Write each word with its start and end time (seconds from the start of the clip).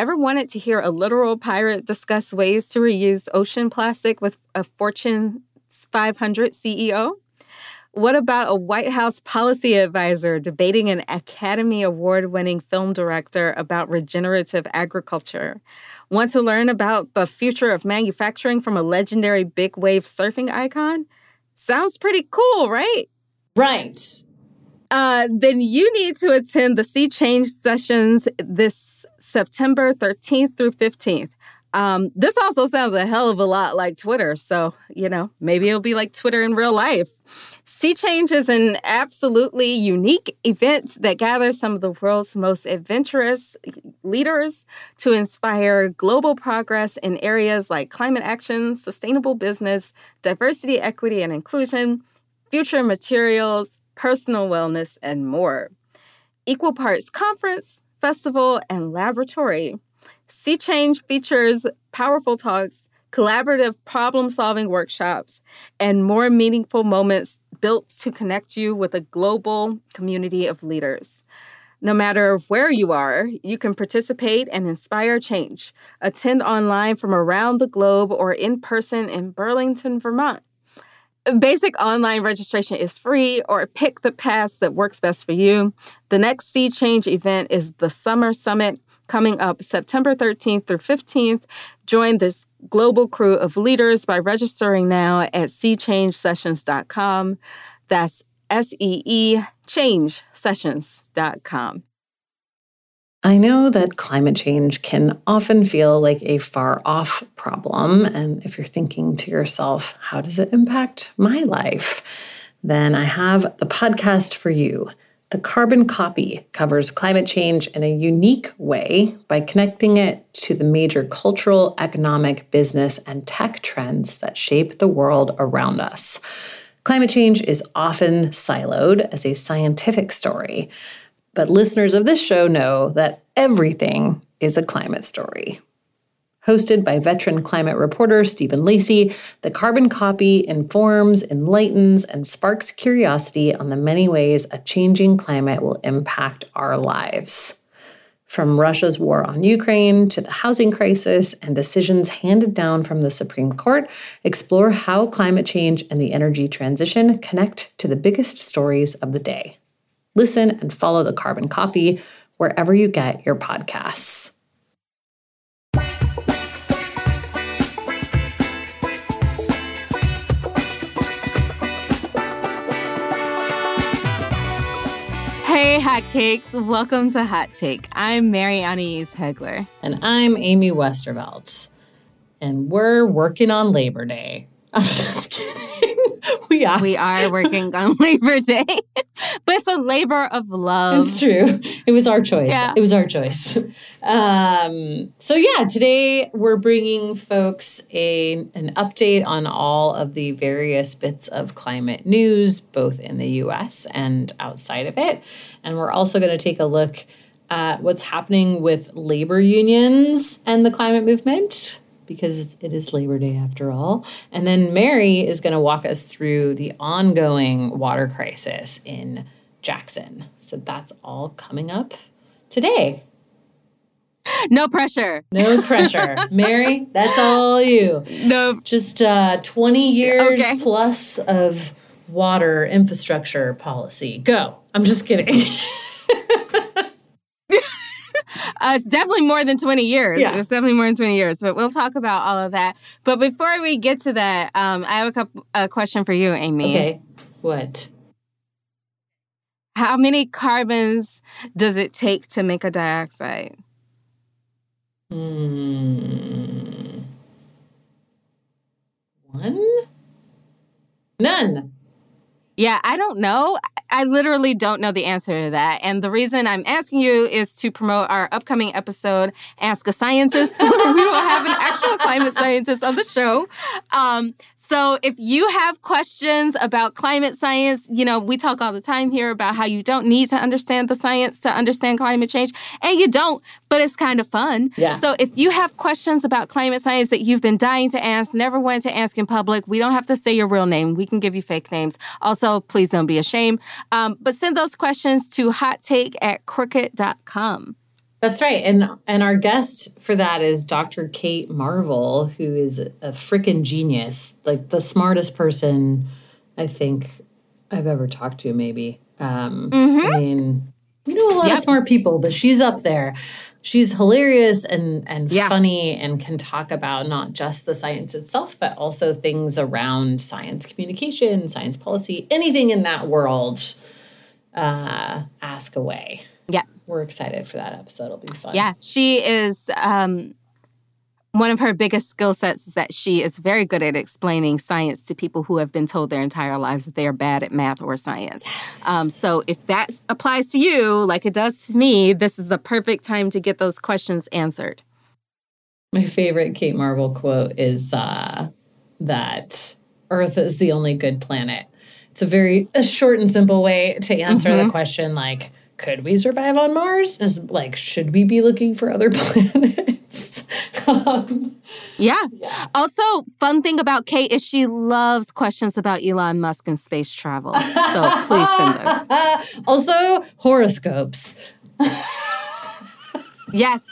Ever 0.00 0.16
wanted 0.16 0.48
to 0.48 0.58
hear 0.58 0.80
a 0.80 0.88
literal 0.88 1.36
pirate 1.36 1.84
discuss 1.84 2.32
ways 2.32 2.68
to 2.68 2.78
reuse 2.78 3.28
ocean 3.34 3.68
plastic 3.68 4.22
with 4.22 4.38
a 4.54 4.64
Fortune 4.64 5.42
500 5.68 6.52
CEO? 6.52 7.16
What 7.92 8.16
about 8.16 8.48
a 8.48 8.54
White 8.54 8.92
House 8.92 9.20
policy 9.20 9.74
advisor 9.74 10.38
debating 10.38 10.88
an 10.88 11.04
Academy 11.06 11.82
Award 11.82 12.32
winning 12.32 12.60
film 12.60 12.94
director 12.94 13.52
about 13.58 13.90
regenerative 13.90 14.66
agriculture? 14.72 15.60
Want 16.08 16.30
to 16.30 16.40
learn 16.40 16.70
about 16.70 17.12
the 17.12 17.26
future 17.26 17.70
of 17.70 17.84
manufacturing 17.84 18.62
from 18.62 18.78
a 18.78 18.82
legendary 18.82 19.44
big 19.44 19.76
wave 19.76 20.04
surfing 20.04 20.50
icon? 20.50 21.04
Sounds 21.56 21.98
pretty 21.98 22.26
cool, 22.30 22.70
right? 22.70 23.04
Right 23.54 24.24
uh, 24.90 25.28
then 25.30 25.60
you 25.60 25.92
need 25.94 26.16
to 26.16 26.32
attend 26.32 26.76
the 26.76 26.84
Sea 26.84 27.08
Change 27.08 27.46
sessions 27.46 28.28
this 28.38 29.06
September 29.18 29.94
13th 29.94 30.56
through 30.56 30.72
15th. 30.72 31.30
Um, 31.72 32.10
this 32.16 32.36
also 32.36 32.66
sounds 32.66 32.94
a 32.94 33.06
hell 33.06 33.30
of 33.30 33.38
a 33.38 33.44
lot 33.44 33.76
like 33.76 33.96
Twitter. 33.96 34.34
So, 34.34 34.74
you 34.94 35.08
know, 35.08 35.30
maybe 35.40 35.68
it'll 35.68 35.80
be 35.80 35.94
like 35.94 36.12
Twitter 36.12 36.42
in 36.42 36.54
real 36.54 36.72
life. 36.72 37.10
Sea 37.64 37.94
Change 37.94 38.32
is 38.32 38.48
an 38.48 38.76
absolutely 38.82 39.72
unique 39.72 40.36
event 40.44 41.00
that 41.00 41.18
gathers 41.18 41.60
some 41.60 41.74
of 41.74 41.80
the 41.80 41.92
world's 41.92 42.34
most 42.34 42.66
adventurous 42.66 43.56
leaders 44.02 44.66
to 44.98 45.12
inspire 45.12 45.88
global 45.88 46.34
progress 46.34 46.96
in 46.96 47.18
areas 47.18 47.70
like 47.70 47.88
climate 47.88 48.24
action, 48.24 48.74
sustainable 48.74 49.36
business, 49.36 49.92
diversity, 50.22 50.80
equity, 50.80 51.22
and 51.22 51.32
inclusion, 51.32 52.02
future 52.50 52.82
materials, 52.82 53.79
personal 54.00 54.48
wellness, 54.48 54.96
and 55.02 55.28
more. 55.28 55.70
Equal 56.46 56.72
parts 56.72 57.10
conference, 57.10 57.82
festival, 58.00 58.58
and 58.70 58.92
laboratory. 58.94 59.76
Sea 60.26 60.56
Change 60.56 61.04
features 61.04 61.66
powerful 61.92 62.38
talks, 62.38 62.88
collaborative 63.12 63.74
problem 63.84 64.30
solving 64.30 64.70
workshops, 64.70 65.42
and 65.78 66.02
more 66.02 66.30
meaningful 66.30 66.82
moments 66.82 67.40
built 67.60 67.90
to 67.90 68.10
connect 68.10 68.56
you 68.56 68.74
with 68.74 68.94
a 68.94 69.02
global 69.02 69.78
community 69.92 70.46
of 70.46 70.62
leaders. 70.62 71.22
No 71.82 71.92
matter 71.92 72.38
where 72.48 72.70
you 72.70 72.92
are, 72.92 73.28
you 73.42 73.58
can 73.58 73.74
participate 73.74 74.48
and 74.50 74.66
inspire 74.66 75.20
change. 75.20 75.74
Attend 76.00 76.42
online 76.42 76.96
from 76.96 77.14
around 77.14 77.58
the 77.58 77.66
globe 77.66 78.12
or 78.12 78.32
in 78.32 78.62
person 78.62 79.10
in 79.10 79.32
Burlington, 79.32 80.00
Vermont. 80.00 80.42
Basic 81.38 81.78
online 81.80 82.22
registration 82.22 82.78
is 82.78 82.98
free, 82.98 83.42
or 83.48 83.66
pick 83.66 84.00
the 84.00 84.12
pass 84.12 84.54
that 84.54 84.74
works 84.74 84.98
best 85.00 85.26
for 85.26 85.32
you. 85.32 85.74
The 86.08 86.18
next 86.18 86.46
Sea 86.46 86.70
Change 86.70 87.06
event 87.06 87.48
is 87.50 87.72
the 87.72 87.90
Summer 87.90 88.32
Summit 88.32 88.80
coming 89.06 89.38
up 89.40 89.62
September 89.62 90.14
13th 90.14 90.66
through 90.66 90.78
15th. 90.78 91.44
Join 91.84 92.16
this 92.18 92.46
global 92.68 93.08
crew 93.08 93.34
of 93.34 93.58
leaders 93.58 94.06
by 94.06 94.18
registering 94.18 94.88
now 94.88 95.22
at 95.22 95.50
seachangesessions.com. 95.50 97.38
That's 97.88 98.22
S 98.48 98.72
E 98.78 99.02
E 99.04 99.40
changesessions.com. 99.66 101.82
I 103.22 103.36
know 103.36 103.68
that 103.68 103.96
climate 103.96 104.34
change 104.34 104.80
can 104.80 105.20
often 105.26 105.62
feel 105.66 106.00
like 106.00 106.22
a 106.22 106.38
far 106.38 106.80
off 106.86 107.22
problem. 107.36 108.06
And 108.06 108.42
if 108.46 108.56
you're 108.56 108.64
thinking 108.64 109.14
to 109.18 109.30
yourself, 109.30 109.98
how 110.00 110.22
does 110.22 110.38
it 110.38 110.54
impact 110.54 111.12
my 111.18 111.42
life? 111.42 112.02
Then 112.64 112.94
I 112.94 113.04
have 113.04 113.42
the 113.58 113.66
podcast 113.66 114.34
for 114.34 114.48
you. 114.48 114.88
The 115.28 115.38
Carbon 115.38 115.86
Copy 115.86 116.46
covers 116.52 116.90
climate 116.90 117.26
change 117.26 117.66
in 117.68 117.84
a 117.84 117.94
unique 117.94 118.52
way 118.56 119.18
by 119.28 119.40
connecting 119.40 119.98
it 119.98 120.32
to 120.34 120.54
the 120.54 120.64
major 120.64 121.04
cultural, 121.04 121.74
economic, 121.76 122.50
business, 122.50 122.98
and 123.06 123.26
tech 123.26 123.60
trends 123.60 124.18
that 124.18 124.38
shape 124.38 124.78
the 124.78 124.88
world 124.88 125.36
around 125.38 125.78
us. 125.78 126.20
Climate 126.84 127.10
change 127.10 127.42
is 127.42 127.62
often 127.74 128.28
siloed 128.28 129.06
as 129.12 129.26
a 129.26 129.34
scientific 129.34 130.10
story, 130.10 130.70
but 131.34 131.48
listeners 131.48 131.94
of 131.94 132.04
this 132.04 132.22
show 132.22 132.46
know 132.46 132.90
that 132.90 133.24
everything 133.36 134.22
is 134.40 134.56
a 134.56 134.62
climate 134.62 135.04
story. 135.04 135.60
Hosted 136.46 136.84
by 136.84 136.98
veteran 136.98 137.42
climate 137.42 137.76
reporter 137.76 138.24
Stephen 138.24 138.64
Lacey, 138.64 139.14
the 139.42 139.50
carbon 139.50 139.90
copy 139.90 140.46
informs, 140.46 141.22
enlightens, 141.22 142.04
and 142.04 142.26
sparks 142.26 142.72
curiosity 142.72 143.54
on 143.54 143.68
the 143.68 143.76
many 143.76 144.08
ways 144.08 144.46
a 144.50 144.58
changing 144.58 145.18
climate 145.18 145.62
will 145.62 145.80
impact 145.84 146.46
our 146.54 146.78
lives. 146.78 147.58
From 148.24 148.58
Russia's 148.58 148.98
war 148.98 149.22
on 149.26 149.42
Ukraine 149.42 150.08
to 150.10 150.20
the 150.20 150.30
housing 150.30 150.70
crisis 150.70 151.34
and 151.42 151.54
decisions 151.54 152.08
handed 152.08 152.54
down 152.54 152.84
from 152.84 153.02
the 153.02 153.10
Supreme 153.10 153.52
Court, 153.52 153.90
explore 154.24 154.70
how 154.70 155.08
climate 155.08 155.46
change 155.46 155.84
and 155.90 156.00
the 156.00 156.12
energy 156.12 156.48
transition 156.48 157.18
connect 157.18 157.76
to 157.78 157.88
the 157.88 157.96
biggest 157.96 158.38
stories 158.38 158.94
of 158.94 159.12
the 159.12 159.18
day. 159.18 159.58
Listen 160.20 160.50
and 160.50 160.70
follow 160.70 161.02
the 161.02 161.14
carbon 161.14 161.48
copy 161.48 162.02
wherever 162.36 162.74
you 162.74 162.88
get 162.88 163.24
your 163.24 163.36
podcasts. 163.36 164.32
Hey, 175.46 175.80
Hot 175.80 176.02
Cakes. 176.12 176.52
Welcome 176.52 177.08
to 177.12 177.24
Hot 177.24 177.54
Take. 177.54 177.88
I'm 177.92 178.30
Mary 178.30 178.58
Annaïse 178.58 179.14
Heglar. 179.14 179.66
And 179.82 180.00
I'm 180.02 180.36
Amy 180.36 180.70
Westervelt. 180.70 181.70
And 182.42 182.70
we're 182.70 183.06
working 183.06 183.50
on 183.50 183.72
Labor 183.72 184.04
Day. 184.04 184.49
I'm 184.72 184.82
just 184.82 185.32
kidding. 185.32 185.96
we 186.50 186.64
are. 186.64 186.80
We 186.80 186.96
are 186.96 187.30
working 187.30 187.74
on 187.74 187.96
Labor 188.00 188.40
Day, 188.40 188.64
but 188.64 189.54
it's 189.56 189.66
a 189.66 189.76
labor 189.76 190.26
of 190.26 190.48
love. 190.48 191.08
It's 191.08 191.18
true. 191.18 191.60
It 191.86 191.92
was 191.92 192.06
our 192.06 192.20
choice. 192.20 192.50
Yeah. 192.50 192.72
It 192.76 192.80
was 192.80 192.92
our 192.92 193.06
choice. 193.06 193.58
Um, 194.02 195.12
so 195.18 195.34
yeah, 195.34 195.64
today 195.64 196.30
we're 196.32 196.56
bringing 196.56 197.14
folks 197.14 197.82
a 197.90 198.34
an 198.54 198.72
update 198.76 199.26
on 199.26 199.46
all 199.46 199.94
of 199.94 200.14
the 200.14 200.32
various 200.32 200.94
bits 200.94 201.28
of 201.28 201.54
climate 201.54 202.06
news, 202.06 202.60
both 202.60 203.00
in 203.00 203.18
the 203.18 203.28
U.S. 203.28 203.86
and 203.90 204.32
outside 204.38 204.86
of 204.86 204.98
it, 204.98 205.22
and 205.64 205.76
we're 205.76 205.90
also 205.90 206.18
going 206.18 206.30
to 206.30 206.38
take 206.42 206.60
a 206.60 206.64
look 206.64 207.04
at 207.50 207.82
what's 207.82 208.02
happening 208.02 208.62
with 208.62 208.90
labor 208.94 209.40
unions 209.40 210.38
and 210.46 210.64
the 210.64 210.70
climate 210.70 211.04
movement 211.04 211.79
because 212.10 212.56
it 212.58 212.72
is 212.72 212.92
Labor 212.92 213.20
Day 213.20 213.36
after 213.36 213.70
all. 213.70 214.04
And 214.32 214.44
then 214.44 214.74
Mary 214.74 215.20
is 215.20 215.38
going 215.38 215.52
to 215.52 215.60
walk 215.60 215.86
us 215.86 216.02
through 216.02 216.56
the 216.56 216.72
ongoing 216.80 217.78
water 217.78 218.08
crisis 218.08 218.80
in 218.84 219.26
Jackson. 219.62 220.24
So 220.40 220.56
that's 220.56 220.92
all 221.04 221.28
coming 221.28 221.70
up 221.70 221.94
today. 222.48 223.04
No 224.50 224.66
pressure. 224.66 225.22
No 225.30 225.62
pressure. 225.62 226.16
Mary, 226.32 226.88
that's 226.90 227.16
all 227.16 227.62
you. 227.62 228.04
No. 228.24 228.60
Just 228.64 229.00
uh, 229.00 229.36
20 229.44 229.92
years 229.92 230.40
okay. 230.40 230.58
plus 230.60 231.18
of 231.20 231.72
water 232.08 232.66
infrastructure 232.66 233.54
policy. 233.54 234.18
Go. 234.18 234.56
I'm 234.74 234.82
just 234.82 235.06
kidding. 235.06 235.44
Uh, 238.60 238.74
it's 238.76 238.84
definitely 238.84 239.22
more 239.22 239.44
than 239.44 239.56
20 239.56 239.82
years. 239.82 240.20
Yeah. 240.20 240.36
It's 240.36 240.48
definitely 240.48 240.74
more 240.74 240.84
than 240.86 240.96
20 240.96 241.16
years, 241.16 241.38
but 241.38 241.56
we'll 241.56 241.70
talk 241.70 241.94
about 241.94 242.22
all 242.22 242.38
of 242.38 242.52
that. 242.52 242.76
But 243.04 243.18
before 243.18 243.62
we 243.62 243.78
get 243.78 244.00
to 244.02 244.12
that, 244.12 244.50
um, 244.54 244.84
I 244.84 244.98
have 244.98 245.08
a, 245.08 245.12
couple, 245.12 245.46
a 245.54 245.68
question 245.68 246.04
for 246.04 246.12
you, 246.12 246.32
Amy. 246.32 246.76
Okay. 246.76 247.00
What? 247.40 247.88
How 249.76 249.96
many 249.96 250.26
carbons 250.26 251.22
does 251.56 251.76
it 251.76 251.94
take 251.94 252.26
to 252.28 252.42
make 252.42 252.64
a 252.64 252.70
dioxide? 252.70 253.56
Hmm. 255.10 257.00
One? 259.32 259.66
None. 261.18 261.72
Yeah, 262.60 262.78
I 262.84 262.98
don't 262.98 263.20
know. 263.20 263.58
I 263.88 264.04
literally 264.04 264.54
don't 264.54 264.82
know 264.82 264.92
the 264.92 265.06
answer 265.06 265.44
to 265.44 265.50
that. 265.52 265.80
And 265.82 266.04
the 266.04 266.10
reason 266.10 266.46
I'm 266.46 266.62
asking 266.66 267.00
you 267.00 267.24
is 267.24 267.54
to 267.56 267.70
promote 267.70 268.10
our 268.10 268.28
upcoming 268.32 268.74
episode, 268.74 269.32
Ask 269.62 269.88
a 269.88 269.94
Scientist, 269.94 270.52
we 270.60 270.68
will 270.68 271.14
have 271.14 271.46
an 271.46 271.56
actual 271.58 271.96
climate 271.96 272.34
scientist 272.34 272.84
on 272.84 272.96
the 272.96 273.04
show. 273.04 273.48
Um, 273.96 274.34
so 274.70 275.00
if 275.02 275.16
you 275.18 275.48
have 275.48 275.82
questions 275.82 276.56
about 276.60 276.94
climate 276.94 277.36
science, 277.36 277.88
you 277.92 278.04
know, 278.04 278.20
we 278.20 278.36
talk 278.36 278.60
all 278.60 278.72
the 278.72 278.80
time 278.80 279.10
here 279.10 279.30
about 279.30 279.56
how 279.56 279.64
you 279.64 279.82
don't 279.82 280.06
need 280.06 280.30
to 280.30 280.36
understand 280.36 280.88
the 280.88 280.94
science 280.94 281.40
to 281.40 281.50
understand 281.50 281.98
climate 281.98 282.30
change, 282.30 282.52
and 282.80 283.00
you 283.00 283.08
don't, 283.08 283.42
but 283.68 283.80
it's 283.80 283.96
kind 283.96 284.20
of 284.20 284.28
fun. 284.28 284.70
Yeah. 284.76 284.94
So 284.94 285.16
if 285.18 285.36
you 285.36 285.50
have 285.50 285.76
questions 285.76 286.24
about 286.24 286.50
climate 286.50 286.82
science 286.82 287.08
that 287.08 287.22
you've 287.22 287.40
been 287.40 287.56
dying 287.56 287.90
to 287.90 288.04
ask, 288.04 288.32
never 288.32 288.60
wanted 288.60 288.84
to 288.84 288.96
ask 288.96 289.18
in 289.18 289.26
public, 289.26 289.66
we 289.66 289.80
don't 289.80 289.90
have 289.90 290.06
to 290.06 290.14
say 290.14 290.32
your 290.32 290.46
real 290.46 290.66
name. 290.66 290.94
We 290.94 291.04
can 291.04 291.18
give 291.18 291.34
you 291.34 291.42
fake 291.42 291.72
names. 291.72 291.98
Also, 292.22 292.60
please 292.60 292.90
don't 292.90 293.06
be 293.06 293.18
ashamed. 293.18 293.58
Um, 293.90 294.18
but 294.20 294.36
send 294.36 294.56
those 294.56 294.76
questions 294.76 295.28
to 295.30 295.50
hottake 295.50 296.14
at 296.22 296.46
crooked.com. 296.46 297.74
That's 298.20 298.42
right. 298.42 298.62
And 298.64 298.88
and 299.06 299.22
our 299.22 299.36
guest 299.36 299.88
for 299.98 300.14
that 300.14 300.42
is 300.42 300.64
Dr. 300.66 301.08
Kate 301.08 301.50
Marvel, 301.50 302.26
who 302.26 302.54
is 302.54 302.78
a 302.78 302.90
freaking 303.12 303.62
genius, 303.62 304.36
like 304.44 304.68
the 304.68 304.80
smartest 304.80 305.34
person 305.34 306.06
I 306.58 306.66
think 306.66 307.08
I've 307.70 307.86
ever 307.86 308.06
talked 308.06 308.40
to, 308.40 308.52
maybe. 308.52 309.00
Um, 309.18 309.70
Mm-hmm. 309.70 310.06
I 310.14 310.18
mean, 310.20 310.72
we 311.06 311.14
know 311.14 311.30
a 311.30 311.34
lot 311.36 311.46
Yep. 311.48 311.56
of 311.58 311.62
smart 311.64 311.88
people, 311.88 312.18
but 312.18 312.32
she's 312.34 312.60
up 312.60 312.82
there. 312.82 313.14
She's 313.62 313.92
hilarious 313.94 314.64
and 314.66 315.08
and 315.08 315.32
Yeah. 315.32 315.48
funny 315.48 315.96
and 315.96 316.20
can 316.20 316.36
talk 316.36 316.70
about 316.70 317.08
not 317.08 317.32
just 317.32 317.64
the 317.64 317.74
science 317.74 318.14
itself, 318.14 318.54
but 318.60 318.76
also 318.76 319.14
things 319.14 319.56
around 319.58 320.20
science 320.20 320.66
communication, 320.66 321.48
science 321.48 321.78
policy, 321.78 322.26
anything 322.30 322.68
in 322.68 322.82
that 322.82 323.08
world. 323.08 323.60
Uh, 324.54 325.22
ask 325.40 325.76
away. 325.76 326.22
We're 326.90 327.02
excited 327.02 327.48
for 327.48 327.56
that 327.56 327.72
episode. 327.72 328.06
It'll 328.06 328.18
be 328.18 328.28
fun. 328.34 328.54
Yeah, 328.54 328.74
she 328.80 329.24
is. 329.24 329.70
Um, 329.76 330.34
one 331.32 331.52
of 331.52 331.60
her 331.60 331.72
biggest 331.72 332.08
skill 332.08 332.34
sets 332.34 332.66
is 332.66 332.74
that 332.74 332.92
she 332.92 333.22
is 333.22 333.38
very 333.38 333.64
good 333.64 333.82
at 333.82 333.94
explaining 333.94 334.58
science 334.58 335.06
to 335.06 335.14
people 335.14 335.44
who 335.44 335.58
have 335.58 335.70
been 335.70 335.86
told 335.86 336.10
their 336.10 336.20
entire 336.20 336.58
lives 336.58 336.86
that 336.86 336.96
they 336.96 337.06
are 337.06 337.12
bad 337.12 337.44
at 337.44 337.52
math 337.52 337.80
or 337.80 337.96
science. 337.96 338.44
Um, 338.86 339.10
so, 339.10 339.44
if 339.46 339.64
that 339.66 339.90
applies 340.08 340.48
to 340.50 340.58
you, 340.58 341.04
like 341.04 341.24
it 341.24 341.32
does 341.32 341.66
to 341.66 341.76
me, 341.76 342.12
this 342.12 342.38
is 342.38 342.48
the 342.48 342.58
perfect 342.58 343.04
time 343.04 343.30
to 343.30 343.38
get 343.38 343.58
those 343.58 343.78
questions 343.78 344.26
answered. 344.28 344.82
My 345.92 346.04
favorite 346.04 346.54
Kate 346.54 346.74
Marvel 346.74 347.14
quote 347.14 347.58
is 347.58 347.94
uh, 347.94 348.50
that 348.98 349.76
Earth 350.10 350.36
is 350.36 350.58
the 350.58 350.72
only 350.72 350.94
good 350.94 351.20
planet. 351.20 351.66
It's 352.10 352.22
a 352.22 352.26
very 352.26 352.68
a 352.74 352.82
short 352.82 353.20
and 353.20 353.30
simple 353.30 353.62
way 353.62 353.98
to 354.02 354.20
answer 354.20 354.56
the 354.56 354.68
question 354.68 355.14
like, 355.14 355.52
could 355.80 356.04
we 356.04 356.18
survive 356.18 356.56
on 356.58 356.74
Mars? 356.74 357.18
Is 357.18 357.50
like, 357.50 357.74
should 357.74 358.12
we 358.12 358.22
be 358.24 358.42
looking 358.42 358.74
for 358.74 358.92
other 358.92 359.10
planets? 359.14 360.44
um, 360.86 361.56
Yeah. 361.96 362.22
Also, 362.74 363.02
fun 363.40 363.62
thing 363.62 363.80
about 363.80 364.04
Kate 364.04 364.30
is 364.30 364.44
she 364.44 364.66
loves 364.66 365.30
questions 365.30 365.78
about 365.78 366.04
Elon 366.04 366.38
Musk 366.38 366.68
and 366.68 366.78
space 366.78 367.12
travel. 367.12 367.54
So 367.54 368.10
please 368.26 368.48
send 368.58 368.74
those. 369.10 369.60
also, 369.66 370.22
horoscopes. 370.36 371.34
Yes. 373.52 373.82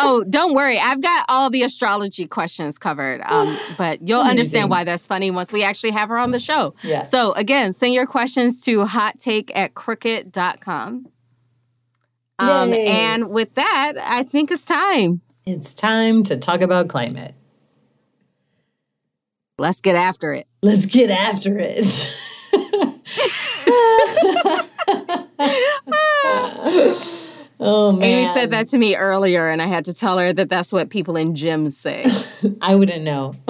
Oh, 0.00 0.24
don't 0.24 0.54
worry. 0.54 0.78
I've 0.78 1.00
got 1.00 1.24
all 1.28 1.50
the 1.50 1.62
astrology 1.62 2.26
questions 2.26 2.78
covered. 2.78 3.20
Um, 3.24 3.56
but 3.78 4.06
you'll 4.06 4.22
understand 4.22 4.70
why 4.70 4.84
that's 4.84 5.06
funny 5.06 5.30
once 5.30 5.52
we 5.52 5.62
actually 5.62 5.90
have 5.90 6.08
her 6.08 6.18
on 6.18 6.30
the 6.30 6.40
show. 6.40 6.74
Yes. 6.82 7.10
So 7.10 7.32
again, 7.34 7.72
send 7.72 7.94
your 7.94 8.06
questions 8.06 8.60
to 8.62 8.84
hottake 8.84 9.50
at 9.54 9.74
crooked.com. 9.74 11.08
Um, 12.38 12.72
Yay. 12.72 12.86
and 12.86 13.30
with 13.30 13.54
that, 13.54 13.92
I 14.02 14.22
think 14.22 14.50
it's 14.50 14.64
time. 14.64 15.20
It's 15.44 15.74
time 15.74 16.22
to 16.24 16.38
talk 16.38 16.62
about 16.62 16.88
climate. 16.88 17.34
Let's 19.58 19.82
get 19.82 19.94
after 19.94 20.32
it. 20.32 20.46
Let's 20.62 20.86
get 20.86 21.10
after 21.10 21.58
it. 21.58 22.14
oh 27.60 27.92
man. 27.92 28.02
Amy 28.02 28.32
said 28.32 28.50
that 28.50 28.68
to 28.68 28.78
me 28.78 28.96
earlier, 28.96 29.48
and 29.48 29.62
I 29.62 29.66
had 29.66 29.84
to 29.84 29.94
tell 29.94 30.18
her 30.18 30.32
that 30.32 30.48
that's 30.48 30.72
what 30.72 30.90
people 30.90 31.16
in 31.16 31.34
gyms 31.34 31.74
say. 31.74 32.06
I 32.60 32.74
wouldn't 32.74 33.04
know. 33.04 33.34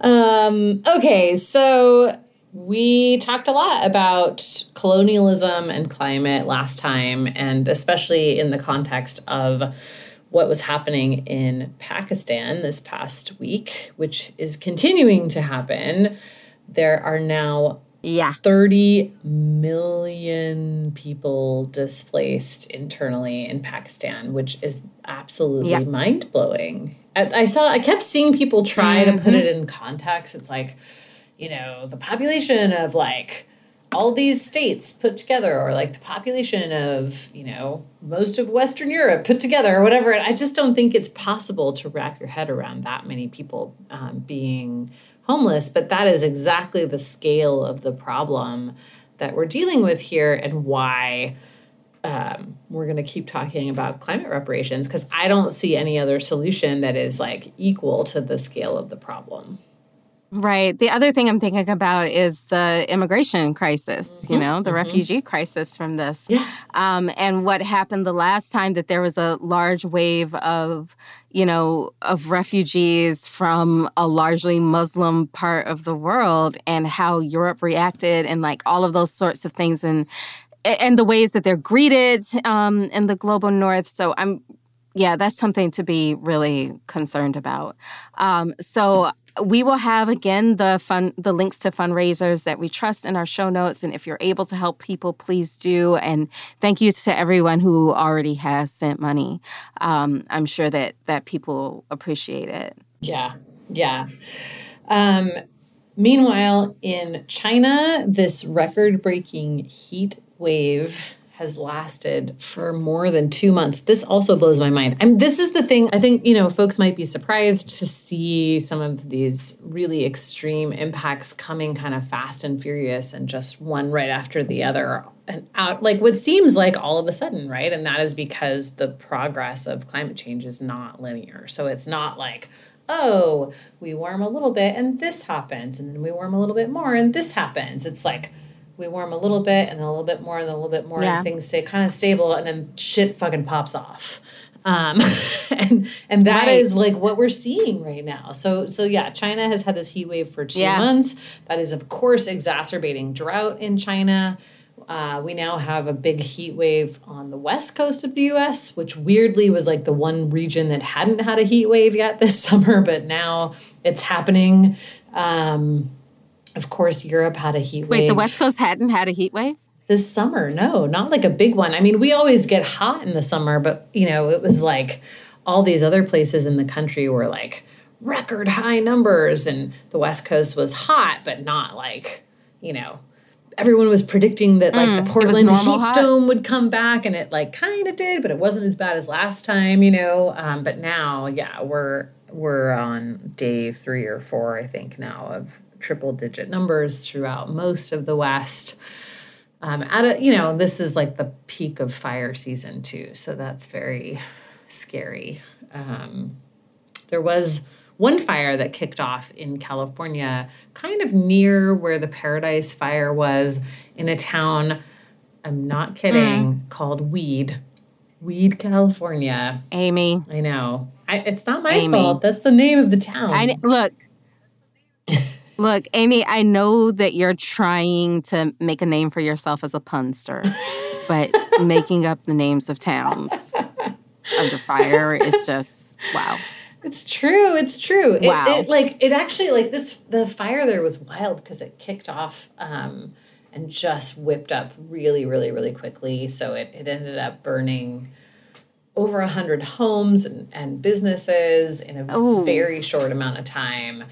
um, 0.00 0.82
okay, 0.86 1.36
so 1.36 2.18
we 2.52 3.18
talked 3.18 3.48
a 3.48 3.52
lot 3.52 3.86
about 3.86 4.64
colonialism 4.74 5.70
and 5.70 5.88
climate 5.88 6.46
last 6.46 6.78
time, 6.78 7.28
and 7.34 7.68
especially 7.68 8.38
in 8.38 8.50
the 8.50 8.58
context 8.58 9.20
of 9.28 9.74
what 10.30 10.48
was 10.48 10.62
happening 10.62 11.26
in 11.26 11.74
Pakistan 11.78 12.62
this 12.62 12.80
past 12.80 13.38
week, 13.38 13.90
which 13.96 14.32
is 14.38 14.56
continuing 14.56 15.28
to 15.28 15.42
happen. 15.42 16.16
There 16.68 17.02
are 17.02 17.18
now 17.18 17.80
Yeah. 18.02 18.32
30 18.42 19.12
million 19.24 20.92
people 20.94 21.66
displaced 21.66 22.70
internally 22.70 23.46
in 23.48 23.60
Pakistan, 23.60 24.32
which 24.32 24.62
is 24.62 24.80
absolutely 25.04 25.72
Yeah. 25.72 25.80
mind 25.80 26.30
blowing. 26.32 26.96
I, 27.16 27.30
I 27.42 27.44
saw, 27.46 27.68
I 27.68 27.78
kept 27.78 28.02
seeing 28.02 28.36
people 28.36 28.64
try 28.64 29.04
to 29.04 29.18
put 29.18 29.34
it 29.34 29.54
in 29.54 29.66
context. 29.66 30.34
It's 30.34 30.48
like, 30.48 30.76
you 31.38 31.48
know, 31.50 31.86
the 31.88 31.96
population 31.96 32.72
of 32.72 32.94
like 32.94 33.46
all 33.92 34.12
these 34.12 34.44
states 34.44 34.92
put 34.92 35.16
together, 35.16 35.60
or 35.60 35.72
like 35.72 35.92
the 35.94 35.98
population 35.98 36.70
of, 36.70 37.28
you 37.34 37.42
know, 37.42 37.84
most 38.00 38.38
of 38.38 38.48
Western 38.48 38.88
Europe 38.88 39.24
put 39.26 39.40
together, 39.40 39.76
or 39.76 39.82
whatever. 39.82 40.12
And 40.12 40.22
I 40.24 40.32
just 40.32 40.54
don't 40.54 40.76
think 40.76 40.94
it's 40.94 41.08
possible 41.08 41.72
to 41.72 41.88
wrap 41.88 42.20
your 42.20 42.28
head 42.28 42.50
around 42.50 42.84
that 42.84 43.04
many 43.04 43.26
people 43.26 43.74
um, 43.90 44.20
being 44.20 44.92
homeless, 45.30 45.68
but 45.68 45.88
that 45.90 46.08
is 46.08 46.24
exactly 46.24 46.84
the 46.84 46.98
scale 46.98 47.64
of 47.64 47.82
the 47.82 47.92
problem 47.92 48.74
that 49.18 49.36
we're 49.36 49.46
dealing 49.46 49.80
with 49.80 50.00
here 50.00 50.34
and 50.34 50.64
why 50.64 51.36
um, 52.02 52.58
we're 52.68 52.86
going 52.86 52.96
to 52.96 53.02
keep 53.04 53.28
talking 53.28 53.70
about 53.70 54.00
climate 54.00 54.28
reparations 54.28 54.88
because 54.88 55.06
I 55.12 55.28
don't 55.28 55.54
see 55.54 55.76
any 55.76 56.00
other 56.00 56.18
solution 56.18 56.80
that 56.80 56.96
is 56.96 57.20
like 57.20 57.52
equal 57.56 58.02
to 58.04 58.20
the 58.20 58.38
scale 58.40 58.76
of 58.76 58.88
the 58.88 58.96
problem. 58.96 59.58
Right. 60.32 60.78
The 60.78 60.90
other 60.90 61.10
thing 61.12 61.28
I'm 61.28 61.40
thinking 61.40 61.68
about 61.68 62.08
is 62.08 62.42
the 62.42 62.86
immigration 62.88 63.52
crisis, 63.52 64.26
you 64.30 64.38
know, 64.38 64.62
the 64.62 64.72
refugee 64.72 65.20
crisis 65.20 65.76
from 65.76 65.96
this. 65.96 66.26
Yeah. 66.28 66.46
Um, 66.74 67.10
and 67.16 67.44
what 67.44 67.62
happened 67.62 68.06
the 68.06 68.12
last 68.12 68.52
time 68.52 68.74
that 68.74 68.86
there 68.86 69.02
was 69.02 69.18
a 69.18 69.38
large 69.40 69.84
wave 69.84 70.32
of, 70.36 70.96
you 71.30 71.44
know, 71.44 71.90
of 72.02 72.30
refugees 72.30 73.26
from 73.26 73.90
a 73.96 74.06
largely 74.06 74.60
Muslim 74.60 75.26
part 75.28 75.66
of 75.66 75.82
the 75.82 75.96
world 75.96 76.56
and 76.64 76.86
how 76.86 77.18
Europe 77.18 77.60
reacted 77.60 78.24
and 78.24 78.40
like 78.40 78.62
all 78.66 78.84
of 78.84 78.92
those 78.92 79.12
sorts 79.12 79.44
of 79.44 79.52
things 79.52 79.82
and 79.82 80.06
and 80.64 80.98
the 80.98 81.04
ways 81.04 81.32
that 81.32 81.42
they're 81.42 81.56
greeted 81.56 82.24
um, 82.44 82.82
in 82.90 83.06
the 83.06 83.16
global 83.16 83.50
north. 83.50 83.88
So 83.88 84.14
I'm 84.16 84.42
yeah, 84.94 85.16
that's 85.16 85.36
something 85.36 85.70
to 85.72 85.84
be 85.84 86.14
really 86.16 86.72
concerned 86.88 87.36
about. 87.36 87.76
Um, 88.18 88.54
so 88.60 89.12
we 89.42 89.62
will 89.62 89.76
have 89.76 90.08
again 90.08 90.56
the 90.56 90.78
fun 90.78 91.12
the 91.16 91.32
links 91.32 91.58
to 91.60 91.70
fundraisers 91.70 92.44
that 92.44 92.58
we 92.58 92.68
trust 92.68 93.04
in 93.04 93.16
our 93.16 93.26
show 93.26 93.48
notes. 93.48 93.82
And 93.82 93.94
if 93.94 94.06
you're 94.06 94.18
able 94.20 94.44
to 94.46 94.56
help 94.56 94.78
people 94.78 95.12
please 95.12 95.56
do. 95.56 95.96
And 95.96 96.28
thank 96.60 96.80
you 96.80 96.92
to 96.92 97.18
everyone 97.18 97.60
who 97.60 97.92
already 97.92 98.34
has 98.34 98.72
sent 98.72 99.00
money. 99.00 99.40
Um, 99.80 100.24
i'm 100.30 100.46
sure 100.46 100.70
that 100.70 100.94
that 101.06 101.24
people 101.24 101.84
appreciate 101.90 102.48
it. 102.48 102.76
Yeah, 103.00 103.34
yeah. 103.68 104.08
Um, 104.88 105.30
meanwhile, 105.96 106.76
in 106.82 107.24
China, 107.28 108.04
this 108.06 108.44
record 108.44 109.00
breaking 109.00 109.64
heat 109.64 110.16
wave 110.38 111.14
has 111.40 111.56
lasted 111.56 112.36
for 112.38 112.70
more 112.70 113.10
than 113.10 113.30
two 113.30 113.50
months. 113.50 113.80
This 113.80 114.04
also 114.04 114.36
blows 114.36 114.60
my 114.60 114.68
mind. 114.68 114.98
I 115.00 115.10
this 115.12 115.38
is 115.38 115.52
the 115.52 115.62
thing. 115.62 115.88
I 115.90 115.98
think, 115.98 116.26
you 116.26 116.34
know, 116.34 116.50
folks 116.50 116.78
might 116.78 116.96
be 116.96 117.06
surprised 117.06 117.70
to 117.78 117.86
see 117.86 118.60
some 118.60 118.82
of 118.82 119.08
these 119.08 119.56
really 119.62 120.04
extreme 120.04 120.70
impacts 120.70 121.32
coming 121.32 121.74
kind 121.74 121.94
of 121.94 122.06
fast 122.06 122.44
and 122.44 122.60
furious 122.60 123.14
and 123.14 123.26
just 123.26 123.58
one 123.58 123.90
right 123.90 124.10
after 124.10 124.44
the 124.44 124.62
other 124.62 125.06
and 125.26 125.48
out 125.54 125.82
like 125.82 126.02
what 126.02 126.18
seems 126.18 126.56
like 126.56 126.76
all 126.76 126.98
of 126.98 127.08
a 127.08 127.12
sudden, 127.12 127.48
right? 127.48 127.72
And 127.72 127.86
that 127.86 128.00
is 128.00 128.12
because 128.12 128.72
the 128.72 128.88
progress 128.88 129.66
of 129.66 129.86
climate 129.86 130.18
change 130.18 130.44
is 130.44 130.60
not 130.60 131.00
linear. 131.00 131.48
So 131.48 131.68
it's 131.68 131.86
not 131.86 132.18
like, 132.18 132.50
oh, 132.86 133.54
we 133.80 133.94
warm 133.94 134.20
a 134.20 134.28
little 134.28 134.52
bit 134.52 134.76
and 134.76 135.00
this 135.00 135.22
happens, 135.22 135.80
and 135.80 135.88
then 135.88 136.02
we 136.02 136.10
warm 136.10 136.34
a 136.34 136.40
little 136.40 136.54
bit 136.54 136.68
more 136.68 136.94
and 136.94 137.14
this 137.14 137.32
happens. 137.32 137.86
It's 137.86 138.04
like 138.04 138.30
we 138.80 138.88
warm 138.88 139.12
a 139.12 139.16
little 139.18 139.42
bit 139.44 139.68
and 139.68 139.80
a 139.80 139.86
little 139.88 140.02
bit 140.04 140.20
more 140.22 140.38
and 140.38 140.48
a 140.48 140.52
little 140.54 140.68
bit 140.68 140.86
more 140.88 141.02
Yeah. 141.02 141.16
and 141.16 141.24
things 141.24 141.46
stay 141.46 141.62
kind 141.62 141.84
of 141.86 141.92
stable 141.92 142.32
and 142.32 142.46
then 142.46 142.72
shit 142.76 143.16
fucking 143.16 143.44
pops 143.44 143.74
off. 143.76 144.20
Um, 144.64 145.00
and 145.50 145.88
and 146.08 146.22
that 146.26 146.48
is 146.48 146.74
Right. 146.74 146.92
like 146.92 146.96
what 146.96 147.16
we're 147.16 147.28
seeing 147.28 147.82
right 147.82 148.04
now. 148.04 148.32
So 148.32 148.66
so 148.66 148.84
yeah, 148.84 149.10
China 149.10 149.46
has 149.48 149.62
had 149.62 149.74
this 149.76 149.90
heat 149.90 150.08
wave 150.08 150.30
for 150.30 150.44
two 150.44 150.60
Yeah. 150.60 150.78
months. 150.78 151.14
That 151.46 151.58
is 151.60 151.70
of 151.72 151.88
course 151.88 152.26
exacerbating 152.26 153.12
drought 153.12 153.60
in 153.60 153.76
China. 153.76 154.38
Uh, 154.88 155.20
we 155.24 155.34
now 155.34 155.56
have 155.56 155.86
a 155.86 155.92
big 155.92 156.18
heat 156.20 156.54
wave 156.54 156.98
on 157.06 157.30
the 157.30 157.36
west 157.36 157.76
coast 157.76 158.02
of 158.02 158.16
the 158.16 158.22
U.S., 158.22 158.76
which 158.76 158.96
weirdly 158.96 159.48
was 159.48 159.64
like 159.64 159.84
the 159.84 159.92
one 159.92 160.30
region 160.30 160.68
that 160.70 160.82
hadn't 160.82 161.20
had 161.20 161.38
a 161.38 161.44
heat 161.44 161.66
wave 161.66 161.94
yet 161.94 162.18
this 162.18 162.42
summer, 162.46 162.80
but 162.80 163.04
now 163.04 163.54
it's 163.84 164.02
happening. 164.02 164.76
Um, 165.14 165.90
of 166.56 166.70
course, 166.70 167.04
Europe 167.04 167.36
had 167.36 167.54
a 167.54 167.60
heat 167.60 167.82
wave 167.82 167.90
Wait, 167.90 168.06
the 168.08 168.14
West 168.14 168.38
Coast 168.38 168.58
hadn't 168.58 168.90
had 168.90 169.08
a 169.08 169.12
heat 169.12 169.32
wave? 169.32 169.56
this 169.90 170.08
summer. 170.08 170.52
No, 170.52 170.86
not 170.86 171.10
like 171.10 171.24
a 171.24 171.30
big 171.30 171.56
one. 171.56 171.74
I 171.74 171.80
mean, 171.80 171.98
we 171.98 172.12
always 172.12 172.46
get 172.46 172.64
hot 172.64 173.02
in 173.02 173.12
the 173.12 173.22
summer, 173.22 173.58
but 173.58 173.88
you 173.92 174.08
know, 174.08 174.30
it 174.30 174.40
was 174.40 174.62
like 174.62 175.02
all 175.44 175.64
these 175.64 175.82
other 175.82 176.04
places 176.04 176.46
in 176.46 176.56
the 176.56 176.64
country 176.64 177.08
were 177.08 177.26
like 177.26 177.64
record 178.00 178.46
high 178.46 178.78
numbers, 178.78 179.48
and 179.48 179.72
the 179.90 179.98
West 179.98 180.24
Coast 180.24 180.54
was 180.54 180.72
hot, 180.72 181.22
but 181.24 181.42
not 181.42 181.74
like, 181.74 182.22
you 182.60 182.72
know, 182.72 183.00
everyone 183.58 183.88
was 183.88 184.04
predicting 184.04 184.60
that 184.60 184.74
like 184.74 185.04
the 185.04 185.10
Portland 185.10 185.50
heat 185.50 185.80
hot. 185.80 185.96
dome 185.96 186.28
would 186.28 186.44
come 186.44 186.70
back, 186.70 187.04
and 187.04 187.16
it 187.16 187.32
like 187.32 187.52
kind 187.52 187.88
of 187.88 187.96
did, 187.96 188.22
but 188.22 188.30
it 188.30 188.38
wasn't 188.38 188.64
as 188.66 188.76
bad 188.76 188.96
as 188.96 189.08
last 189.08 189.44
time, 189.44 189.82
you 189.82 189.90
know. 189.90 190.32
Um, 190.36 190.62
but 190.62 190.78
now, 190.78 191.26
yeah, 191.26 191.62
we're 191.62 192.10
we're 192.30 192.70
on 192.70 193.32
day 193.36 193.72
three 193.72 194.06
or 194.06 194.20
four, 194.20 194.56
I 194.56 194.68
think, 194.68 195.00
now 195.00 195.26
of 195.32 195.60
triple 195.80 196.12
digit 196.12 196.48
numbers 196.48 197.08
throughout 197.08 197.50
most 197.50 197.92
of 197.92 198.06
the 198.06 198.16
West. 198.16 198.76
Um, 199.62 199.82
at 199.82 200.04
a, 200.04 200.22
you 200.22 200.32
know 200.32 200.56
this 200.56 200.80
is 200.80 200.96
like 200.96 201.16
the 201.18 201.32
peak 201.46 201.80
of 201.80 201.92
fire 201.92 202.32
season 202.32 202.80
too 202.82 203.10
so 203.14 203.34
that's 203.34 203.66
very 203.66 204.18
scary. 204.68 205.42
Um, 205.74 206.36
there 207.08 207.20
was 207.20 207.62
one 207.96 208.18
fire 208.18 208.56
that 208.56 208.72
kicked 208.72 208.98
off 208.98 209.30
in 209.32 209.58
california 209.58 210.48
kind 210.72 211.02
of 211.02 211.12
near 211.12 211.74
where 211.74 211.98
the 211.98 212.08
paradise 212.08 212.72
fire 212.72 213.12
was 213.12 213.60
in 213.94 214.08
a 214.08 214.16
town 214.16 214.82
i'm 215.44 215.66
not 215.66 215.96
kidding 215.96 216.64
called 216.70 217.12
weed. 217.12 217.60
Weed 218.20 218.58
california. 218.58 219.62
Amy. 219.72 220.22
i 220.30 220.40
know. 220.40 220.90
I, 221.08 221.18
it's 221.18 221.46
not 221.46 221.62
my 221.62 221.72
Amy. 221.72 221.92
fault. 221.92 222.20
That's 222.20 222.40
the 222.40 222.50
name 222.50 222.78
of 222.78 222.90
the 222.90 222.96
town. 222.96 223.30
I 223.30 223.56
look. 223.62 223.92
Look, 225.60 225.84
Amy, 225.92 226.24
I 226.26 226.42
know 226.42 226.90
that 226.90 227.12
you're 227.12 227.34
trying 227.34 228.22
to 228.22 228.54
make 228.60 228.80
a 228.80 228.86
name 228.86 229.10
for 229.10 229.20
yourself 229.20 229.62
as 229.62 229.74
a 229.74 229.80
punster, 229.80 230.42
but 231.08 231.30
making 231.60 232.06
up 232.06 232.24
the 232.24 232.32
names 232.32 232.70
of 232.70 232.78
towns 232.78 233.54
under 234.38 234.56
fire 234.58 235.14
is 235.14 235.44
just 235.46 235.96
wow. 236.14 236.38
It's 236.82 237.04
true. 237.04 237.56
It's 237.56 237.78
true. 237.78 238.14
It- 238.14 238.22
Wow. 238.22 238.46
It, 238.60 238.68
like 238.70 238.96
it 239.00 239.12
actually 239.12 239.50
like 239.50 239.70
this 239.70 239.96
the 240.08 240.26
fire 240.26 240.66
there 240.66 240.80
was 240.80 240.98
wild 240.98 241.42
because 241.44 241.60
it 241.60 241.78
kicked 241.78 242.08
off 242.08 242.48
um, 242.56 243.12
and 243.52 243.68
just 243.68 244.16
whipped 244.16 244.50
up 244.52 244.72
really, 244.78 245.26
really, 245.26 245.52
really 245.52 245.72
quickly. 245.72 246.26
So 246.28 246.54
it, 246.54 246.70
it 246.72 246.88
ended 246.88 247.18
up 247.18 247.42
burning 247.42 248.12
over 248.96 249.20
a 249.20 249.28
hundred 249.28 249.62
homes 249.62 250.24
and, 250.24 250.48
and 250.52 250.80
businesses 250.80 251.82
in 251.82 252.08
a 252.08 252.16
Ooh. 252.18 252.44
very 252.46 252.80
short 252.80 253.12
amount 253.12 253.38
of 253.38 253.44
time. 253.44 254.04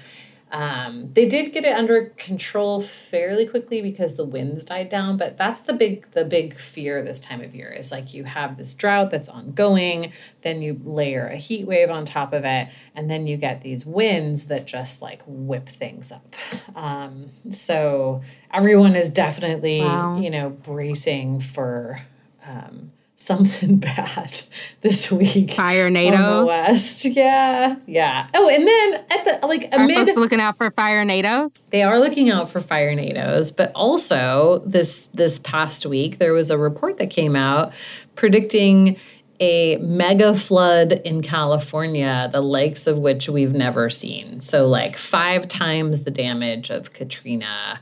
Um, 0.51 1.13
they 1.13 1.27
did 1.27 1.53
get 1.53 1.63
it 1.63 1.73
under 1.75 2.05
control 2.17 2.81
fairly 2.81 3.45
quickly 3.45 3.81
because 3.83 4.17
the 4.17 4.25
winds 4.25 4.65
died 4.65 4.89
down, 4.89 5.15
but 5.15 5.37
that's 5.37 5.61
the 5.61 5.73
big 5.73 6.09
the 6.11 6.25
big 6.25 6.55
fear 6.55 7.03
this 7.03 7.19
time 7.19 7.41
of 7.41 7.53
year 7.53 7.69
is 7.71 7.91
like 7.91 8.13
you 8.15 8.23
have 8.23 8.57
this 8.57 8.73
drought 8.73 9.11
that's 9.11 9.29
ongoing, 9.29 10.11
then 10.41 10.61
you 10.63 10.81
layer 10.83 11.27
a 11.27 11.35
heat 11.37 11.67
wave 11.67 11.91
on 11.91 12.03
top 12.03 12.33
of 12.33 12.45
it, 12.45 12.67
and 12.95 13.11
then 13.11 13.27
you 13.27 13.37
get 13.37 13.61
these 13.61 13.85
winds 13.85 14.47
that 14.47 14.65
just 14.65 15.01
like 15.03 15.21
whip 15.27 15.69
things 15.69 16.11
up. 16.11 16.35
Um, 16.75 17.29
so 17.51 18.21
everyone 18.51 18.95
is 18.95 19.09
definitely 19.09 19.81
Wow. 19.81 20.19
you 20.19 20.31
know 20.31 20.49
bracing 20.49 21.39
for 21.41 22.01
um, 22.45 22.91
something 23.19 23.77
bad 23.79 24.41
this 24.81 25.11
week. 25.11 25.51
Fire 25.51 25.91
nados. 25.91 26.47
west, 26.47 27.05
yeah, 27.05 27.75
yeah. 27.85 28.27
Oh, 28.33 28.49
and 28.49 28.65
then 28.67 28.93
at 29.09 29.25
the 29.41 29.47
like 29.47 29.69
Are 29.73 29.83
amid 29.83 29.95
folks 29.95 30.15
looking 30.17 30.39
out 30.39 30.57
for 30.57 30.71
fire 30.71 31.03
nados? 31.05 31.69
they 31.69 31.83
are 31.83 31.99
looking 31.99 32.29
out 32.29 32.49
for 32.49 32.61
fire 32.61 32.95
nados, 32.95 33.55
but 33.55 33.71
also 33.75 34.63
this 34.65 35.07
this 35.07 35.37
past 35.39 35.85
week 35.85 36.17
there 36.17 36.33
was 36.33 36.49
a 36.49 36.57
report 36.57 36.97
that 36.97 37.09
came 37.09 37.35
out 37.35 37.73
predicting 38.15 38.97
a 39.41 39.77
mega 39.77 40.33
flood 40.33 40.93
in 41.05 41.21
California, 41.21 42.27
the 42.31 42.41
likes 42.41 42.87
of 42.87 42.99
which 42.99 43.29
we've 43.29 43.53
never 43.53 43.89
seen. 43.89 44.41
So 44.41 44.67
like 44.67 44.97
five 44.97 45.47
times 45.47 46.03
the 46.03 46.11
damage 46.11 46.69
of 46.69 46.93
Katrina. 46.93 47.79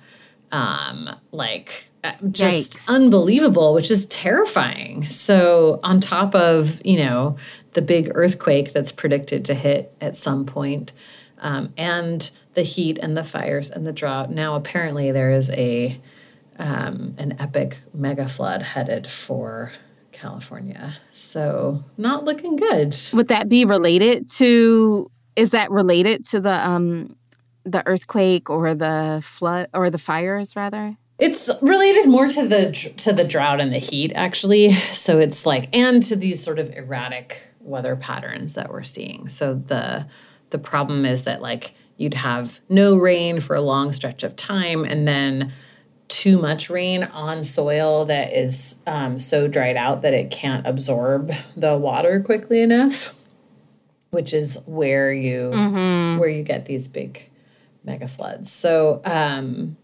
Um, 0.49 1.09
like 1.33 1.86
just 2.31 2.73
Yikes. 2.73 2.89
unbelievable, 2.89 3.73
which 3.73 3.91
is 3.91 4.05
terrifying. 4.07 5.05
So 5.05 5.79
on 5.83 5.99
top 5.99 6.35
of, 6.35 6.81
you 6.85 6.97
know, 6.97 7.37
the 7.73 7.81
big 7.81 8.11
earthquake 8.15 8.73
that's 8.73 8.91
predicted 8.91 9.45
to 9.45 9.53
hit 9.53 9.93
at 10.01 10.15
some 10.15 10.45
point, 10.45 10.93
um, 11.39 11.73
and 11.77 12.29
the 12.53 12.63
heat 12.63 12.97
and 12.97 13.15
the 13.15 13.23
fires 13.23 13.69
and 13.69 13.85
the 13.85 13.91
drought. 13.91 14.31
Now, 14.31 14.55
apparently, 14.55 15.11
there 15.11 15.31
is 15.31 15.49
a 15.51 15.99
um, 16.59 17.13
an 17.19 17.35
epic 17.39 17.77
mega 17.93 18.27
flood 18.27 18.63
headed 18.63 19.05
for 19.05 19.71
California. 20.11 20.95
So, 21.11 21.83
not 21.97 22.23
looking 22.23 22.55
good. 22.55 22.97
Would 23.13 23.27
that 23.27 23.47
be 23.47 23.65
related 23.65 24.27
to? 24.37 25.11
Is 25.35 25.51
that 25.51 25.69
related 25.69 26.25
to 26.29 26.39
the 26.39 26.67
um 26.67 27.15
the 27.63 27.85
earthquake 27.85 28.49
or 28.49 28.73
the 28.73 29.21
flood 29.23 29.67
or 29.73 29.91
the 29.91 29.99
fires 29.99 30.55
rather? 30.55 30.97
It's 31.19 31.49
related 31.61 32.07
more 32.07 32.27
to 32.27 32.47
the 32.47 32.71
to 32.97 33.11
the 33.11 33.23
drought 33.23 33.59
and 33.59 33.73
the 33.73 33.79
heat, 33.79 34.11
actually. 34.13 34.73
So 34.93 35.19
it's 35.19 35.45
like, 35.45 35.69
and 35.73 36.03
to 36.03 36.15
these 36.15 36.43
sort 36.43 36.59
of 36.59 36.69
erratic 36.75 37.41
weather 37.59 37.95
patterns 37.95 38.53
that 38.53 38.69
we're 38.69 38.83
seeing. 38.83 39.27
So 39.29 39.55
the 39.55 40.05
the 40.51 40.59
problem 40.59 41.05
is 41.05 41.23
that 41.23 41.41
like 41.41 41.73
you'd 41.97 42.13
have 42.13 42.59
no 42.69 42.95
rain 42.95 43.39
for 43.41 43.55
a 43.55 43.61
long 43.61 43.91
stretch 43.93 44.23
of 44.23 44.35
time, 44.35 44.83
and 44.83 45.07
then 45.07 45.53
too 46.07 46.37
much 46.37 46.69
rain 46.69 47.03
on 47.03 47.43
soil 47.43 48.05
that 48.05 48.31
is 48.31 48.77
um, 48.87 49.19
so 49.19 49.47
dried 49.47 49.75
out 49.75 50.03
that 50.03 50.13
it 50.13 50.31
can't 50.31 50.65
absorb 50.65 51.33
the 51.55 51.77
water 51.77 52.21
quickly 52.21 52.61
enough, 52.61 53.13
which 54.11 54.33
is 54.33 54.57
where 54.65 55.11
you 55.11 55.49
where 56.19 56.29
you 56.29 56.43
get 56.43 56.65
these 56.65 56.87
big 56.87 57.29
mega 57.83 58.07
floods. 58.07 58.51
So 58.51 59.01
um, 59.03 59.75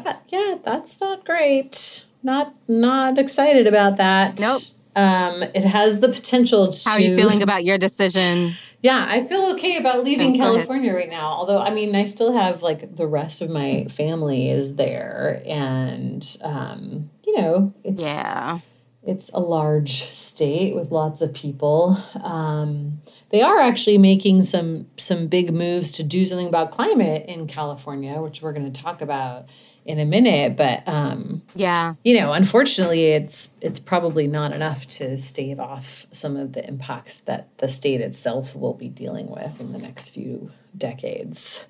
that 0.00 0.22
yeah, 0.28 0.56
that's 0.62 1.00
not 1.00 1.24
great. 1.24 2.04
Not 2.22 2.54
not 2.68 3.18
excited 3.18 3.66
about 3.66 3.96
that. 3.98 4.40
Nope. 4.40 4.62
Um, 4.96 5.42
it 5.42 5.64
has 5.64 6.00
the 6.00 6.08
potential 6.08 6.72
to. 6.72 6.88
How 6.88 6.94
are 6.96 7.00
you 7.00 7.16
feeling 7.16 7.42
about 7.42 7.64
your 7.64 7.78
decision? 7.78 8.54
Yeah, 8.80 9.06
I 9.08 9.24
feel 9.24 9.46
okay 9.52 9.78
about 9.78 10.04
leaving 10.04 10.30
Okay, 10.30 10.38
go 10.38 10.44
ahead. 10.44 10.54
California 10.56 10.94
right 10.94 11.08
now. 11.08 11.28
Although, 11.28 11.58
I 11.58 11.70
mean, 11.70 11.94
I 11.96 12.04
still 12.04 12.34
have 12.34 12.62
like 12.62 12.96
the 12.96 13.06
rest 13.06 13.40
of 13.40 13.48
my 13.50 13.86
family 13.88 14.50
is 14.50 14.76
there, 14.76 15.42
and 15.46 16.36
um, 16.42 17.10
you 17.26 17.36
know, 17.38 17.72
it's 17.82 18.00
Yeah. 18.02 18.60
it's 19.02 19.30
a 19.32 19.40
large 19.40 20.04
state 20.10 20.74
with 20.74 20.90
lots 20.92 21.22
of 21.22 21.32
people. 21.32 21.96
Um, 22.22 23.00
they 23.30 23.40
are 23.42 23.58
actually 23.58 23.98
making 23.98 24.42
some 24.44 24.86
some 24.98 25.28
big 25.28 25.52
moves 25.52 25.90
to 25.92 26.02
do 26.02 26.24
something 26.26 26.46
about 26.46 26.70
climate 26.70 27.24
in 27.26 27.46
California, 27.46 28.20
which 28.20 28.42
we're 28.42 28.52
going 28.52 28.70
to 28.70 28.82
talk 28.82 29.00
about 29.00 29.46
in 29.84 29.98
a 29.98 30.04
minute. 30.04 30.56
But 30.56 30.86
um, 30.88 31.42
Yeah. 31.54 31.94
you 32.04 32.18
know, 32.18 32.32
unfortunately, 32.32 33.12
it's 33.12 33.50
it's 33.60 33.78
probably 33.78 34.26
not 34.26 34.52
enough 34.52 34.86
to 34.88 35.16
stave 35.18 35.60
off 35.60 36.06
some 36.12 36.36
of 36.36 36.52
the 36.52 36.66
impacts 36.66 37.18
that 37.18 37.48
the 37.58 37.68
state 37.68 38.00
itself 38.00 38.54
will 38.56 38.74
be 38.74 38.88
dealing 38.88 39.28
with 39.28 39.60
in 39.60 39.72
the 39.72 39.78
next 39.78 40.10
few 40.10 40.50
decades. 40.76 41.64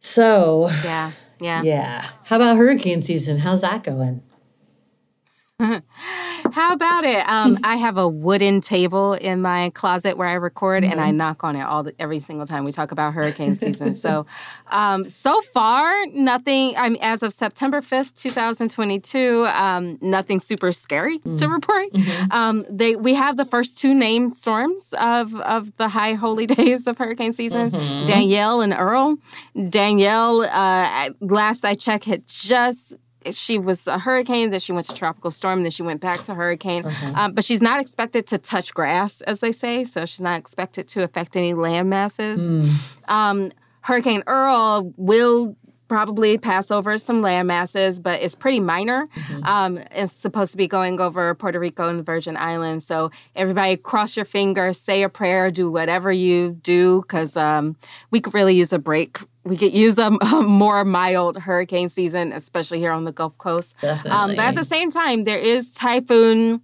So, 0.00 0.68
Yeah. 0.84 1.12
Yeah. 1.40 1.62
yeah. 1.62 2.02
How 2.24 2.36
about 2.36 2.56
hurricane 2.56 3.02
season? 3.02 3.38
How's 3.38 3.62
that 3.62 3.82
going? 3.82 4.22
How 6.52 6.72
about 6.72 7.04
it? 7.04 7.28
Um, 7.28 7.58
I 7.64 7.76
have 7.76 7.96
a 7.96 8.06
wooden 8.06 8.60
table 8.60 9.14
in 9.14 9.40
my 9.40 9.70
closet 9.70 10.16
where 10.16 10.28
I 10.28 10.34
record, 10.34 10.84
and 10.84 11.00
I 11.00 11.10
knock 11.10 11.42
on 11.42 11.56
it 11.56 11.62
all 11.62 11.82
the, 11.84 11.94
every 11.98 12.20
single 12.20 12.46
time 12.46 12.64
we 12.64 12.72
talk 12.72 12.92
about 12.92 13.14
hurricane 13.14 13.56
season. 13.56 13.94
so, 13.94 14.26
um, 14.68 15.08
so 15.08 15.40
far, 15.40 16.06
nothing. 16.12 16.76
I 16.76 16.88
mean, 16.90 17.02
as 17.02 17.22
of 17.22 17.32
September 17.32 17.80
fifth, 17.80 18.14
two 18.14 18.30
thousand 18.30 18.70
twenty-two, 18.70 19.46
um, 19.46 19.98
nothing 20.00 20.38
super 20.38 20.70
scary 20.70 21.18
to 21.38 21.48
report. 21.48 21.88
Um, 22.30 22.64
they 22.68 22.94
we 22.96 23.14
have 23.14 23.36
the 23.36 23.44
first 23.44 23.78
two 23.78 23.94
named 23.94 24.34
storms 24.34 24.94
of 25.00 25.34
of 25.40 25.74
the 25.76 25.88
high 25.88 26.12
holy 26.12 26.46
days 26.58 26.86
of 26.86 26.98
hurricane 26.98 27.32
season, 27.32 27.70
Danielle 28.06 28.60
and 28.60 28.74
Earl. 28.74 29.16
Danielle, 29.70 30.42
uh, 30.42 31.10
last 31.20 31.64
I 31.64 31.74
checked, 31.74 32.04
had 32.04 32.26
just 32.26 32.96
she 33.32 33.58
was 33.58 33.86
a 33.86 33.98
hurricane, 33.98 34.50
then 34.50 34.60
she 34.60 34.72
went 34.72 34.86
to 34.86 34.94
tropical 34.94 35.30
storm, 35.30 35.62
then 35.62 35.70
she 35.70 35.82
went 35.82 36.00
back 36.00 36.24
to 36.24 36.34
hurricane. 36.34 36.84
Uh-huh. 36.84 37.12
Um, 37.16 37.32
but 37.32 37.44
she's 37.44 37.62
not 37.62 37.80
expected 37.80 38.26
to 38.28 38.38
touch 38.38 38.74
grass, 38.74 39.20
as 39.22 39.40
they 39.40 39.52
say. 39.52 39.84
So 39.84 40.06
she's 40.06 40.20
not 40.20 40.38
expected 40.38 40.88
to 40.88 41.02
affect 41.02 41.36
any 41.36 41.54
land 41.54 41.90
masses. 41.90 42.54
Mm. 42.54 43.10
Um, 43.10 43.52
Hurricane 43.82 44.22
Earl 44.26 44.92
will 44.96 45.56
probably 45.88 46.38
pass 46.38 46.70
over 46.70 46.96
some 46.96 47.20
land 47.20 47.46
masses, 47.46 48.00
but 48.00 48.20
it's 48.22 48.34
pretty 48.34 48.60
minor. 48.60 49.06
Mm-hmm. 49.06 49.44
Um, 49.44 49.78
it's 49.90 50.12
supposed 50.12 50.52
to 50.52 50.56
be 50.56 50.66
going 50.66 50.98
over 51.00 51.34
Puerto 51.34 51.60
Rico 51.60 51.88
and 51.88 51.98
the 51.98 52.02
Virgin 52.02 52.36
Islands. 52.36 52.86
So 52.86 53.10
everybody 53.36 53.76
cross 53.76 54.16
your 54.16 54.24
fingers, 54.24 54.80
say 54.80 55.02
a 55.02 55.08
prayer, 55.08 55.50
do 55.50 55.70
whatever 55.70 56.10
you 56.10 56.52
do, 56.62 57.02
because 57.02 57.36
um, 57.36 57.76
we 58.10 58.20
could 58.20 58.34
really 58.34 58.54
use 58.54 58.72
a 58.72 58.78
break. 58.78 59.18
We 59.44 59.56
could 59.56 59.74
use 59.74 59.98
a, 59.98 60.06
a, 60.20 60.42
more 60.42 60.84
mild 60.84 61.38
hurricane 61.38 61.88
season, 61.88 62.32
especially 62.32 62.78
here 62.78 62.92
on 62.92 63.04
the 63.04 63.12
Gulf 63.12 63.36
Coast. 63.38 63.76
Um, 63.82 64.30
but 64.36 64.40
at 64.40 64.54
the 64.54 64.64
same 64.64 64.90
time, 64.90 65.24
there 65.24 65.38
is 65.38 65.70
typhoon 65.72 66.62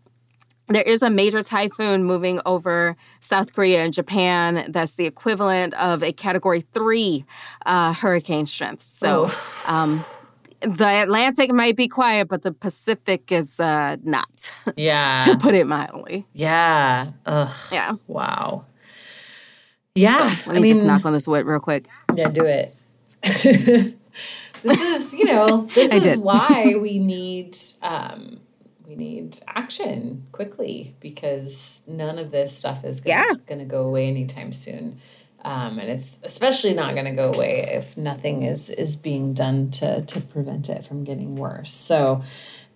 there 0.70 0.82
is 0.82 1.02
a 1.02 1.10
major 1.10 1.42
typhoon 1.42 2.04
moving 2.04 2.40
over 2.46 2.96
South 3.20 3.52
Korea 3.52 3.82
and 3.84 3.92
Japan 3.92 4.66
that's 4.68 4.94
the 4.94 5.04
equivalent 5.04 5.74
of 5.74 6.02
a 6.02 6.12
category 6.12 6.60
three 6.72 7.24
uh, 7.66 7.92
hurricane 7.92 8.46
strength. 8.46 8.82
So 8.82 9.30
um, 9.66 10.04
the 10.60 11.02
Atlantic 11.02 11.52
might 11.52 11.76
be 11.76 11.88
quiet, 11.88 12.28
but 12.28 12.42
the 12.42 12.52
Pacific 12.52 13.32
is 13.32 13.58
uh, 13.60 13.96
not. 14.02 14.52
Yeah. 14.76 15.22
to 15.26 15.36
put 15.36 15.54
it 15.54 15.66
mildly. 15.66 16.26
Yeah. 16.32 17.10
Ugh. 17.26 17.54
Yeah. 17.72 17.96
Wow. 18.06 18.66
Yeah. 19.94 20.36
So, 20.36 20.50
let 20.50 20.54
me 20.54 20.56
I 20.56 20.60
mean, 20.60 20.74
just 20.74 20.86
knock 20.86 21.04
on 21.04 21.12
this 21.12 21.26
wood 21.26 21.46
real 21.46 21.60
quick. 21.60 21.86
Yeah, 22.14 22.28
do 22.28 22.44
it. 22.44 22.74
this 23.22 23.94
is, 24.64 25.12
you 25.12 25.24
know, 25.24 25.66
this 25.66 25.92
is 25.92 26.16
why 26.16 26.74
we 26.80 26.98
need 26.98 27.56
um, 27.82 28.40
we 28.86 28.96
need 28.96 29.38
action 29.46 30.26
quickly 30.32 30.94
because 31.00 31.82
none 31.86 32.18
of 32.18 32.30
this 32.30 32.56
stuff 32.56 32.84
is 32.84 33.00
gonna, 33.00 33.24
yeah. 33.28 33.34
going 33.46 33.58
to 33.58 33.64
go 33.64 33.86
away 33.86 34.08
anytime 34.08 34.52
soon. 34.52 35.00
Um, 35.42 35.78
and 35.78 35.88
it's 35.88 36.18
especially 36.22 36.74
not 36.74 36.94
going 36.94 37.06
to 37.06 37.12
go 37.12 37.32
away 37.32 37.60
if 37.72 37.96
nothing 37.96 38.42
is 38.42 38.68
is 38.68 38.96
being 38.96 39.32
done 39.32 39.70
to 39.72 40.02
to 40.02 40.20
prevent 40.20 40.68
it 40.68 40.84
from 40.84 41.04
getting 41.04 41.36
worse. 41.36 41.72
So, 41.72 42.22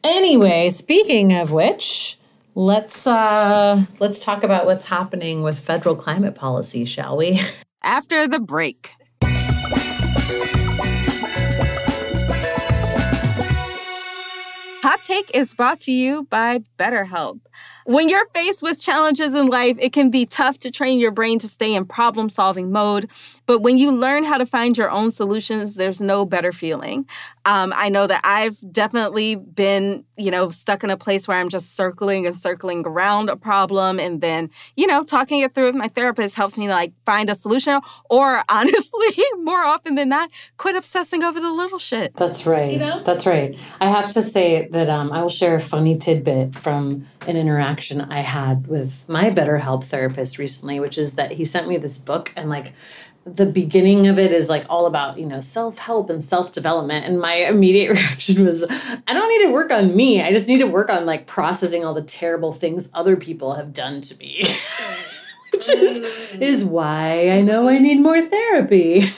anyway, 0.03 0.71
speaking 0.71 1.33
of 1.33 1.53
which, 1.53 2.19
let's 2.55 3.07
uh, 3.07 3.85
let's 4.01 4.25
talk 4.25 4.43
about 4.43 4.67
what's 4.67 4.85
happening 4.85 5.43
with 5.43 5.59
federal 5.59 5.97
climate 5.97 6.35
policy, 6.35 6.85
shall 6.85 7.17
we? 7.17 7.41
After 7.83 8.27
the 8.27 8.39
break. 8.39 8.93
Hot 14.83 15.01
Take 15.01 15.31
is 15.35 15.55
brought 15.55 15.81
to 15.81 15.93
you 15.93 16.25
by 16.29 16.61
BetterHelp. 16.79 17.41
When 17.87 18.11
you're 18.11 18.27
faced 18.35 18.63
with 18.63 18.81
challenges 18.81 19.33
in 19.33 19.47
life, 19.47 19.79
it 19.81 19.95
can 19.95 20.11
be 20.11 20.27
tough 20.27 20.59
to 20.59 20.71
train 20.71 20.99
your 20.99 21.11
brain 21.11 21.39
to 21.39 21.49
stay 21.49 21.75
in 21.75 21.87
problem 21.87 22.29
solving 22.29 22.71
mode. 22.71 23.09
But 23.47 23.61
when 23.61 23.79
you 23.79 23.91
learn 23.91 24.25
how 24.25 24.39
to 24.39 24.47
find 24.47 24.77
your 24.77 24.91
own 24.91 25.11
solutions, 25.11 25.77
there's 25.77 26.01
no 26.01 26.25
better 26.25 26.53
feeling. 26.53 27.07
Um, 27.47 27.75
I 27.77 27.91
know 27.91 28.07
that 28.07 28.23
I've 28.25 28.57
definitely 28.73 29.35
been, 29.35 30.05
you 30.17 30.31
know, 30.31 30.49
stuck 30.49 30.83
in 30.83 30.89
a 30.89 30.97
place 30.97 31.29
where 31.29 31.37
I'm 31.37 31.51
just 31.51 31.77
circling 31.77 32.27
and 32.27 32.37
circling 32.37 32.87
around 32.87 33.29
a 33.29 33.37
problem. 33.37 34.01
And 34.01 34.23
then, 34.23 34.49
you 34.77 34.87
know, 34.87 35.03
talking 35.03 35.41
it 35.41 35.55
through 35.55 35.67
with 35.67 35.75
my 35.75 35.89
therapist 35.89 36.37
helps 36.37 36.57
me 36.57 36.69
like 36.69 36.95
find 37.05 37.29
a 37.29 37.35
solution. 37.35 37.81
Or 38.09 38.45
honestly, 38.49 39.25
more 39.43 39.65
often 39.65 39.95
than 39.95 40.09
not, 40.09 40.31
quit 40.57 40.75
obsessing 40.75 41.23
over 41.23 41.39
the 41.39 41.53
little 41.53 41.79
shit. 41.79 42.17
That's 42.17 42.47
right. 42.47 42.73
You 42.73 42.79
know? 42.79 43.03
That's 43.03 43.27
right. 43.27 43.59
I 43.81 43.91
have 43.91 44.11
to 44.15 44.23
say 44.23 44.69
that 44.69 44.89
um, 44.89 45.13
I 45.13 45.21
will 45.21 45.29
share 45.29 45.57
a 45.57 45.61
funny 45.61 45.99
tidbit 45.99 46.55
from 46.55 47.07
an 47.27 47.37
interaction 47.37 48.01
I 48.01 48.21
had 48.21 48.67
with 48.69 49.07
my 49.09 49.31
BetterHelp 49.31 49.85
therapist 49.85 50.39
recently, 50.39 50.81
which 50.81 50.97
is 50.97 51.15
that 51.15 51.33
he 51.33 51.45
sent 51.45 51.69
me 51.69 51.77
this 51.77 51.99
book 51.99 52.33
and 52.37 52.49
like 52.49 52.73
the 53.27 53.47
beginning 53.47 54.07
of 54.07 54.19
it 54.19 54.33
is 54.33 54.49
like 54.49 54.65
all 54.69 54.87
about 54.87 55.19
you 55.19 55.27
know 55.27 55.41
self-help 55.41 56.11
and 56.11 56.23
self-development 56.23 57.07
and 57.07 57.21
my 57.21 57.35
immediate 57.35 57.91
reaction 57.97 58.45
was 58.45 58.65
i 59.07 59.15
don't 59.15 59.29
need 59.29 59.47
to 59.47 59.53
work 59.53 59.73
on 59.73 59.97
me 59.97 60.23
i 60.23 60.31
just 60.31 60.49
need 60.49 60.59
to 60.59 60.67
work 60.67 60.91
on 60.91 61.07
like 61.07 61.27
processing 61.27 61.85
all 61.85 61.95
the 61.95 62.03
terrible 62.03 62.53
things 62.53 62.89
other 62.93 63.17
people 63.17 63.55
have 63.55 63.73
done 63.73 64.01
to 64.01 64.17
me 64.19 64.45
which 65.53 65.69
is 65.69 66.01
mm. 66.35 66.43
is 66.43 66.65
why 66.65 67.31
i 67.31 67.41
know 67.41 67.69
i 67.69 67.79
need 67.79 68.01
more 68.01 68.21
therapy 68.21 69.03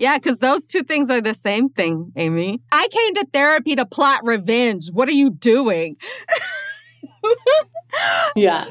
Yeah, 0.00 0.16
because 0.16 0.38
those 0.38 0.66
two 0.66 0.82
things 0.82 1.10
are 1.10 1.20
the 1.20 1.34
same 1.34 1.68
thing, 1.68 2.10
Amy. 2.16 2.62
I 2.72 2.88
came 2.90 3.14
to 3.16 3.26
therapy 3.34 3.76
to 3.76 3.84
plot 3.84 4.22
revenge. 4.24 4.90
What 4.90 5.10
are 5.10 5.12
you 5.12 5.28
doing? 5.28 5.96
yeah. 8.34 8.64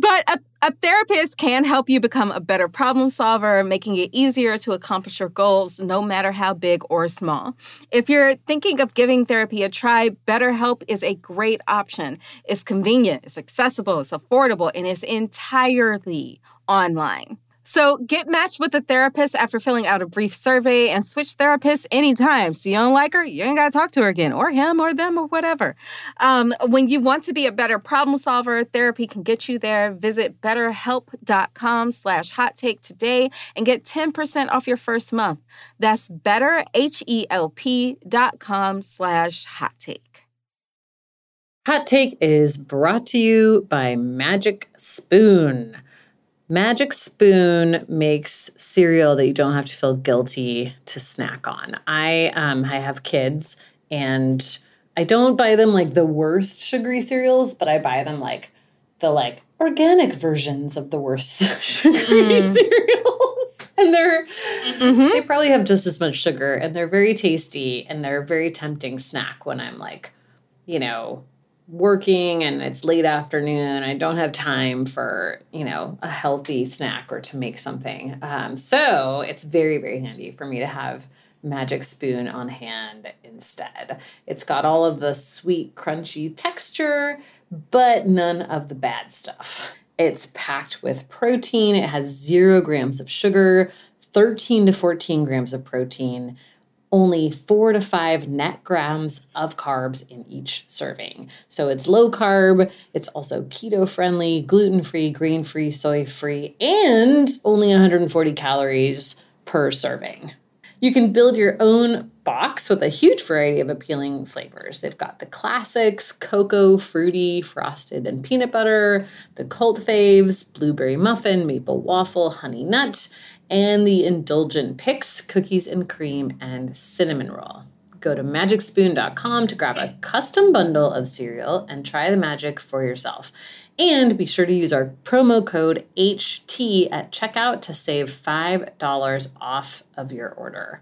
But 0.00 0.24
a, 0.30 0.38
a, 0.62 0.72
therapist 0.80 1.36
can 1.36 1.62
help 1.64 1.90
you 1.90 2.00
become 2.00 2.30
a 2.30 2.40
better 2.40 2.68
problem 2.68 3.10
solver, 3.10 3.62
making 3.62 3.96
it 3.96 4.08
easier 4.12 4.56
to 4.56 4.72
accomplish 4.72 5.20
your 5.20 5.28
goals, 5.28 5.78
no 5.78 6.00
matter 6.00 6.32
how 6.32 6.54
big 6.54 6.82
or 6.88 7.06
small. 7.08 7.54
If 7.90 8.08
you're 8.08 8.36
thinking 8.46 8.80
of 8.80 8.94
giving 8.94 9.26
therapy 9.26 9.62
a 9.62 9.68
try, 9.68 10.08
BetterHelp 10.26 10.84
is 10.88 11.02
a 11.02 11.16
great 11.16 11.60
option. 11.68 12.18
It's 12.44 12.62
convenient, 12.62 13.24
it's 13.26 13.36
accessible, 13.36 14.00
it's 14.00 14.12
affordable, 14.12 14.70
and 14.74 14.86
it's 14.86 15.02
entirely 15.02 16.40
online. 16.66 17.36
So 17.72 17.98
get 17.98 18.26
matched 18.26 18.58
with 18.58 18.74
a 18.74 18.80
therapist 18.80 19.36
after 19.36 19.60
filling 19.60 19.86
out 19.86 20.02
a 20.02 20.06
brief 20.06 20.34
survey 20.34 20.88
and 20.88 21.06
switch 21.06 21.36
therapists 21.36 21.86
anytime. 21.92 22.52
So 22.52 22.68
you 22.68 22.74
don't 22.74 22.92
like 22.92 23.12
her, 23.12 23.24
you 23.24 23.44
ain't 23.44 23.56
got 23.56 23.72
to 23.72 23.78
talk 23.78 23.92
to 23.92 24.02
her 24.02 24.08
again, 24.08 24.32
or 24.32 24.50
him, 24.50 24.80
or 24.80 24.92
them, 24.92 25.16
or 25.16 25.26
whatever. 25.26 25.76
Um, 26.16 26.52
when 26.66 26.88
you 26.88 26.98
want 26.98 27.22
to 27.24 27.32
be 27.32 27.46
a 27.46 27.52
better 27.52 27.78
problem 27.78 28.18
solver, 28.18 28.64
therapy 28.64 29.06
can 29.06 29.22
get 29.22 29.48
you 29.48 29.60
there. 29.60 29.92
Visit 29.92 30.40
betterhelp.com 30.40 31.92
slash 31.92 32.30
hot 32.30 32.56
take 32.56 32.82
today 32.82 33.30
and 33.54 33.64
get 33.64 33.84
10% 33.84 34.50
off 34.50 34.66
your 34.66 34.76
first 34.76 35.12
month. 35.12 35.38
That's 35.78 36.08
betterhelp.com 36.08 38.82
slash 38.82 39.44
hot 39.44 39.74
take. 39.78 40.24
Hot 41.66 41.86
Take 41.86 42.16
is 42.20 42.56
brought 42.56 43.06
to 43.08 43.18
you 43.18 43.66
by 43.68 43.94
Magic 43.94 44.70
Spoon. 44.76 45.76
Magic 46.50 46.92
Spoon 46.92 47.86
makes 47.88 48.50
cereal 48.56 49.14
that 49.14 49.24
you 49.24 49.32
don't 49.32 49.54
have 49.54 49.66
to 49.66 49.76
feel 49.76 49.94
guilty 49.94 50.74
to 50.86 50.98
snack 50.98 51.46
on. 51.46 51.76
I 51.86 52.32
um 52.34 52.64
I 52.64 52.80
have 52.80 53.04
kids 53.04 53.56
and 53.88 54.58
I 54.96 55.04
don't 55.04 55.36
buy 55.36 55.54
them 55.54 55.72
like 55.72 55.94
the 55.94 56.04
worst 56.04 56.58
sugary 56.58 57.02
cereals, 57.02 57.54
but 57.54 57.68
I 57.68 57.78
buy 57.78 58.02
them 58.02 58.18
like 58.18 58.50
the 58.98 59.10
like 59.10 59.42
organic 59.60 60.12
versions 60.12 60.76
of 60.76 60.90
the 60.90 60.98
worst 60.98 61.40
sugary 61.62 61.94
mm. 61.94 62.42
cereals. 62.42 63.06
And 63.78 63.94
they're 63.94 64.26
mm-hmm. 64.26 65.08
they 65.08 65.22
probably 65.22 65.48
have 65.48 65.64
just 65.64 65.86
as 65.86 66.00
much 66.00 66.16
sugar 66.16 66.54
and 66.54 66.76
they're 66.76 66.86
very 66.86 67.14
tasty 67.14 67.86
and 67.86 68.04
they're 68.04 68.20
a 68.20 68.26
very 68.26 68.50
tempting 68.50 68.98
snack 68.98 69.46
when 69.46 69.58
I'm 69.58 69.78
like, 69.78 70.12
you 70.66 70.78
know, 70.78 71.24
working 71.70 72.42
and 72.42 72.60
it's 72.60 72.84
late 72.84 73.04
afternoon 73.04 73.84
i 73.84 73.94
don't 73.94 74.16
have 74.16 74.32
time 74.32 74.84
for 74.84 75.40
you 75.52 75.64
know 75.64 75.96
a 76.02 76.08
healthy 76.08 76.64
snack 76.64 77.12
or 77.12 77.20
to 77.20 77.36
make 77.36 77.58
something. 77.58 78.18
Um, 78.22 78.56
so 78.56 79.20
it's 79.20 79.44
very 79.44 79.78
very 79.78 80.00
handy 80.00 80.30
for 80.30 80.46
me 80.46 80.58
to 80.58 80.66
have 80.66 81.06
magic 81.42 81.82
spoon 81.84 82.28
on 82.28 82.48
hand 82.48 83.10
instead. 83.24 83.98
It's 84.26 84.44
got 84.44 84.64
all 84.64 84.84
of 84.84 85.00
the 85.00 85.14
sweet 85.14 85.74
crunchy 85.74 86.34
texture 86.36 87.18
but 87.70 88.06
none 88.06 88.42
of 88.42 88.68
the 88.68 88.74
bad 88.74 89.12
stuff. 89.12 89.72
It's 89.98 90.28
packed 90.34 90.82
with 90.82 91.08
protein. 91.08 91.74
It 91.74 91.88
has 91.88 92.06
zero 92.06 92.60
grams 92.60 93.00
of 93.00 93.10
sugar 93.10 93.72
13 94.12 94.66
to 94.66 94.72
14 94.72 95.24
grams 95.24 95.52
of 95.52 95.64
protein 95.64 96.36
only 96.92 97.30
four 97.30 97.72
to 97.72 97.80
five 97.80 98.28
net 98.28 98.62
grams 98.64 99.26
of 99.34 99.56
carbs 99.56 100.08
in 100.08 100.24
each 100.28 100.64
serving. 100.68 101.30
So 101.48 101.68
it's 101.68 101.86
low 101.86 102.10
carb, 102.10 102.70
it's 102.94 103.08
also 103.08 103.42
keto 103.44 103.88
friendly, 103.88 104.42
gluten 104.42 104.82
free, 104.82 105.10
grain 105.10 105.44
free, 105.44 105.70
soy 105.70 106.04
free, 106.04 106.56
and 106.60 107.28
only 107.44 107.68
140 107.68 108.32
calories 108.32 109.16
per 109.44 109.70
serving. 109.70 110.32
You 110.80 110.94
can 110.94 111.12
build 111.12 111.36
your 111.36 111.56
own 111.60 112.10
box 112.24 112.70
with 112.70 112.82
a 112.82 112.88
huge 112.88 113.22
variety 113.22 113.60
of 113.60 113.68
appealing 113.68 114.24
flavors. 114.24 114.80
They've 114.80 114.96
got 114.96 115.18
the 115.18 115.26
classics 115.26 116.10
cocoa, 116.10 116.78
fruity, 116.78 117.42
frosted, 117.42 118.06
and 118.06 118.24
peanut 118.24 118.50
butter, 118.50 119.06
the 119.34 119.44
cult 119.44 119.78
faves, 119.78 120.50
blueberry 120.50 120.96
muffin, 120.96 121.46
maple 121.46 121.82
waffle, 121.82 122.30
honey 122.30 122.64
nut, 122.64 123.10
and 123.50 123.86
the 123.86 124.06
indulgent 124.06 124.78
picks, 124.78 125.20
cookies 125.20 125.66
and 125.66 125.88
cream, 125.88 126.38
and 126.40 126.76
cinnamon 126.76 127.32
roll. 127.32 127.64
Go 128.00 128.14
to 128.14 128.22
magicspoon.com 128.22 129.46
to 129.48 129.54
grab 129.54 129.76
a 129.76 129.94
custom 130.00 130.52
bundle 130.52 130.90
of 130.90 131.06
cereal 131.06 131.66
and 131.68 131.84
try 131.84 132.10
the 132.10 132.16
magic 132.16 132.58
for 132.58 132.82
yourself. 132.82 133.30
And 133.78 134.16
be 134.16 134.24
sure 134.24 134.46
to 134.46 134.52
use 134.52 134.72
our 134.72 134.94
promo 135.04 135.44
code 135.44 135.86
HT 135.96 136.88
at 136.90 137.12
checkout 137.12 137.60
to 137.62 137.74
save 137.74 138.08
$5 138.08 139.28
off 139.40 139.82
of 139.96 140.12
your 140.12 140.30
order. 140.30 140.80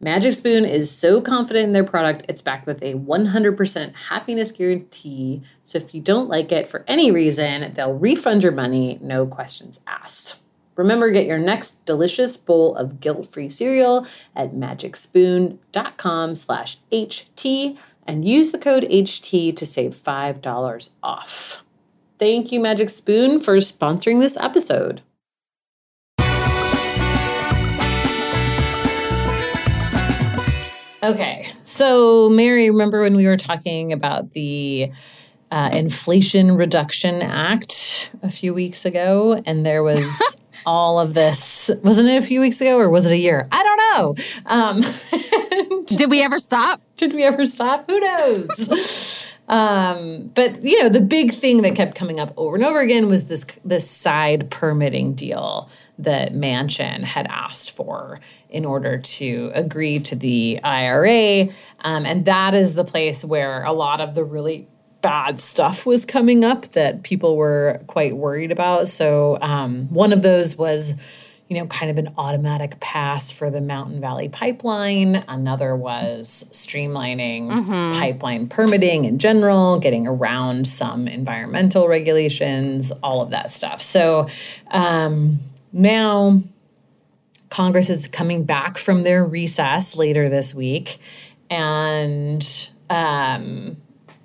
Magic 0.00 0.34
Spoon 0.34 0.64
is 0.64 0.90
so 0.90 1.20
confident 1.20 1.66
in 1.66 1.72
their 1.72 1.84
product, 1.84 2.26
it's 2.28 2.42
backed 2.42 2.66
with 2.66 2.82
a 2.82 2.94
100% 2.94 3.94
happiness 3.94 4.50
guarantee. 4.50 5.42
So 5.62 5.78
if 5.78 5.94
you 5.94 6.00
don't 6.00 6.28
like 6.28 6.50
it 6.50 6.68
for 6.68 6.84
any 6.88 7.12
reason, 7.12 7.72
they'll 7.74 7.94
refund 7.94 8.42
your 8.42 8.50
money, 8.50 8.98
no 9.00 9.26
questions 9.26 9.78
asked. 9.86 10.41
Remember, 10.76 11.10
get 11.10 11.26
your 11.26 11.38
next 11.38 11.84
delicious 11.84 12.36
bowl 12.36 12.74
of 12.76 13.00
guilt-free 13.00 13.50
cereal 13.50 14.06
at 14.34 14.54
magicspoon.com 14.54 16.34
slash 16.34 16.78
HT 16.90 17.76
and 18.06 18.26
use 18.26 18.52
the 18.52 18.58
code 18.58 18.84
HT 18.84 19.56
to 19.56 19.66
save 19.66 19.94
$5 19.94 20.90
off. 21.02 21.62
Thank 22.18 22.52
you, 22.52 22.60
Magic 22.60 22.90
Spoon, 22.90 23.40
for 23.40 23.56
sponsoring 23.56 24.20
this 24.20 24.36
episode. 24.36 25.02
Okay, 31.04 31.50
so 31.64 32.30
Mary, 32.30 32.70
remember 32.70 33.00
when 33.00 33.16
we 33.16 33.26
were 33.26 33.36
talking 33.36 33.92
about 33.92 34.30
the 34.30 34.92
uh, 35.50 35.70
Inflation 35.72 36.56
Reduction 36.56 37.22
Act 37.22 38.10
a 38.22 38.30
few 38.30 38.54
weeks 38.54 38.84
ago, 38.84 39.42
and 39.44 39.66
there 39.66 39.82
was 39.82 40.36
all 40.66 40.98
of 40.98 41.14
this. 41.14 41.70
Wasn't 41.82 42.08
it 42.08 42.22
a 42.22 42.26
few 42.26 42.40
weeks 42.40 42.60
ago, 42.60 42.78
or 42.78 42.88
was 42.88 43.06
it 43.06 43.12
a 43.12 43.18
year? 43.18 43.48
I 43.50 43.62
don't 43.62 43.76
know. 43.76 44.24
Um, 44.46 45.84
did 45.86 46.10
we 46.10 46.22
ever 46.22 46.38
stop? 46.38 46.80
Did 46.96 47.12
we 47.12 47.22
ever 47.22 47.46
stop? 47.46 47.90
Who 47.90 48.00
knows? 48.00 49.18
Um, 49.48 50.30
but 50.34 50.64
you 50.64 50.80
know, 50.82 50.88
the 50.88 51.00
big 51.00 51.34
thing 51.34 51.62
that 51.62 51.74
kept 51.74 51.94
coming 51.94 52.20
up 52.20 52.32
over 52.36 52.54
and 52.56 52.64
over 52.64 52.80
again 52.80 53.08
was 53.08 53.26
this 53.26 53.44
this 53.64 53.88
side 53.88 54.50
permitting 54.50 55.12
deal 55.14 55.68
that 55.98 56.32
Manchin 56.32 57.02
had 57.02 57.26
asked 57.26 57.72
for 57.72 58.20
in 58.48 58.64
order 58.64 58.98
to 58.98 59.50
agree 59.52 59.98
to 60.00 60.16
the 60.16 60.58
IRA, 60.62 61.48
um, 61.80 62.06
and 62.06 62.24
that 62.24 62.54
is 62.54 62.74
the 62.74 62.84
place 62.84 63.24
where 63.24 63.62
a 63.64 63.72
lot 63.72 64.00
of 64.00 64.14
the 64.14 64.24
really 64.24 64.68
bad 65.02 65.40
stuff 65.40 65.84
was 65.84 66.04
coming 66.04 66.44
up 66.44 66.72
that 66.72 67.02
people 67.02 67.36
were 67.36 67.80
quite 67.88 68.16
worried 68.16 68.52
about. 68.52 68.88
So 68.88 69.36
um, 69.40 69.88
one 69.88 70.12
of 70.12 70.22
those 70.22 70.56
was 70.56 70.94
you 71.52 71.58
know, 71.58 71.66
kind 71.66 71.90
of 71.90 71.98
an 71.98 72.14
automatic 72.16 72.80
pass 72.80 73.30
for 73.30 73.50
the 73.50 73.60
Mountain 73.60 74.00
Valley 74.00 74.30
pipeline. 74.30 75.16
Another 75.28 75.76
was 75.76 76.46
streamlining 76.50 77.48
mm-hmm. 77.48 78.00
pipeline 78.00 78.48
permitting 78.48 79.04
in 79.04 79.18
general, 79.18 79.78
getting 79.78 80.06
around 80.06 80.66
some 80.66 81.06
environmental 81.06 81.88
regulations, 81.88 82.90
all 83.02 83.20
of 83.20 83.28
that 83.30 83.52
stuff. 83.52 83.82
So 83.82 84.28
um, 84.70 85.40
now 85.74 86.42
Congress 87.50 87.90
is 87.90 88.08
coming 88.08 88.44
back 88.44 88.78
from 88.78 89.02
their 89.02 89.22
recess 89.22 89.94
later 89.94 90.30
this 90.30 90.54
week. 90.54 91.00
And 91.50 92.70
um, 92.88 93.76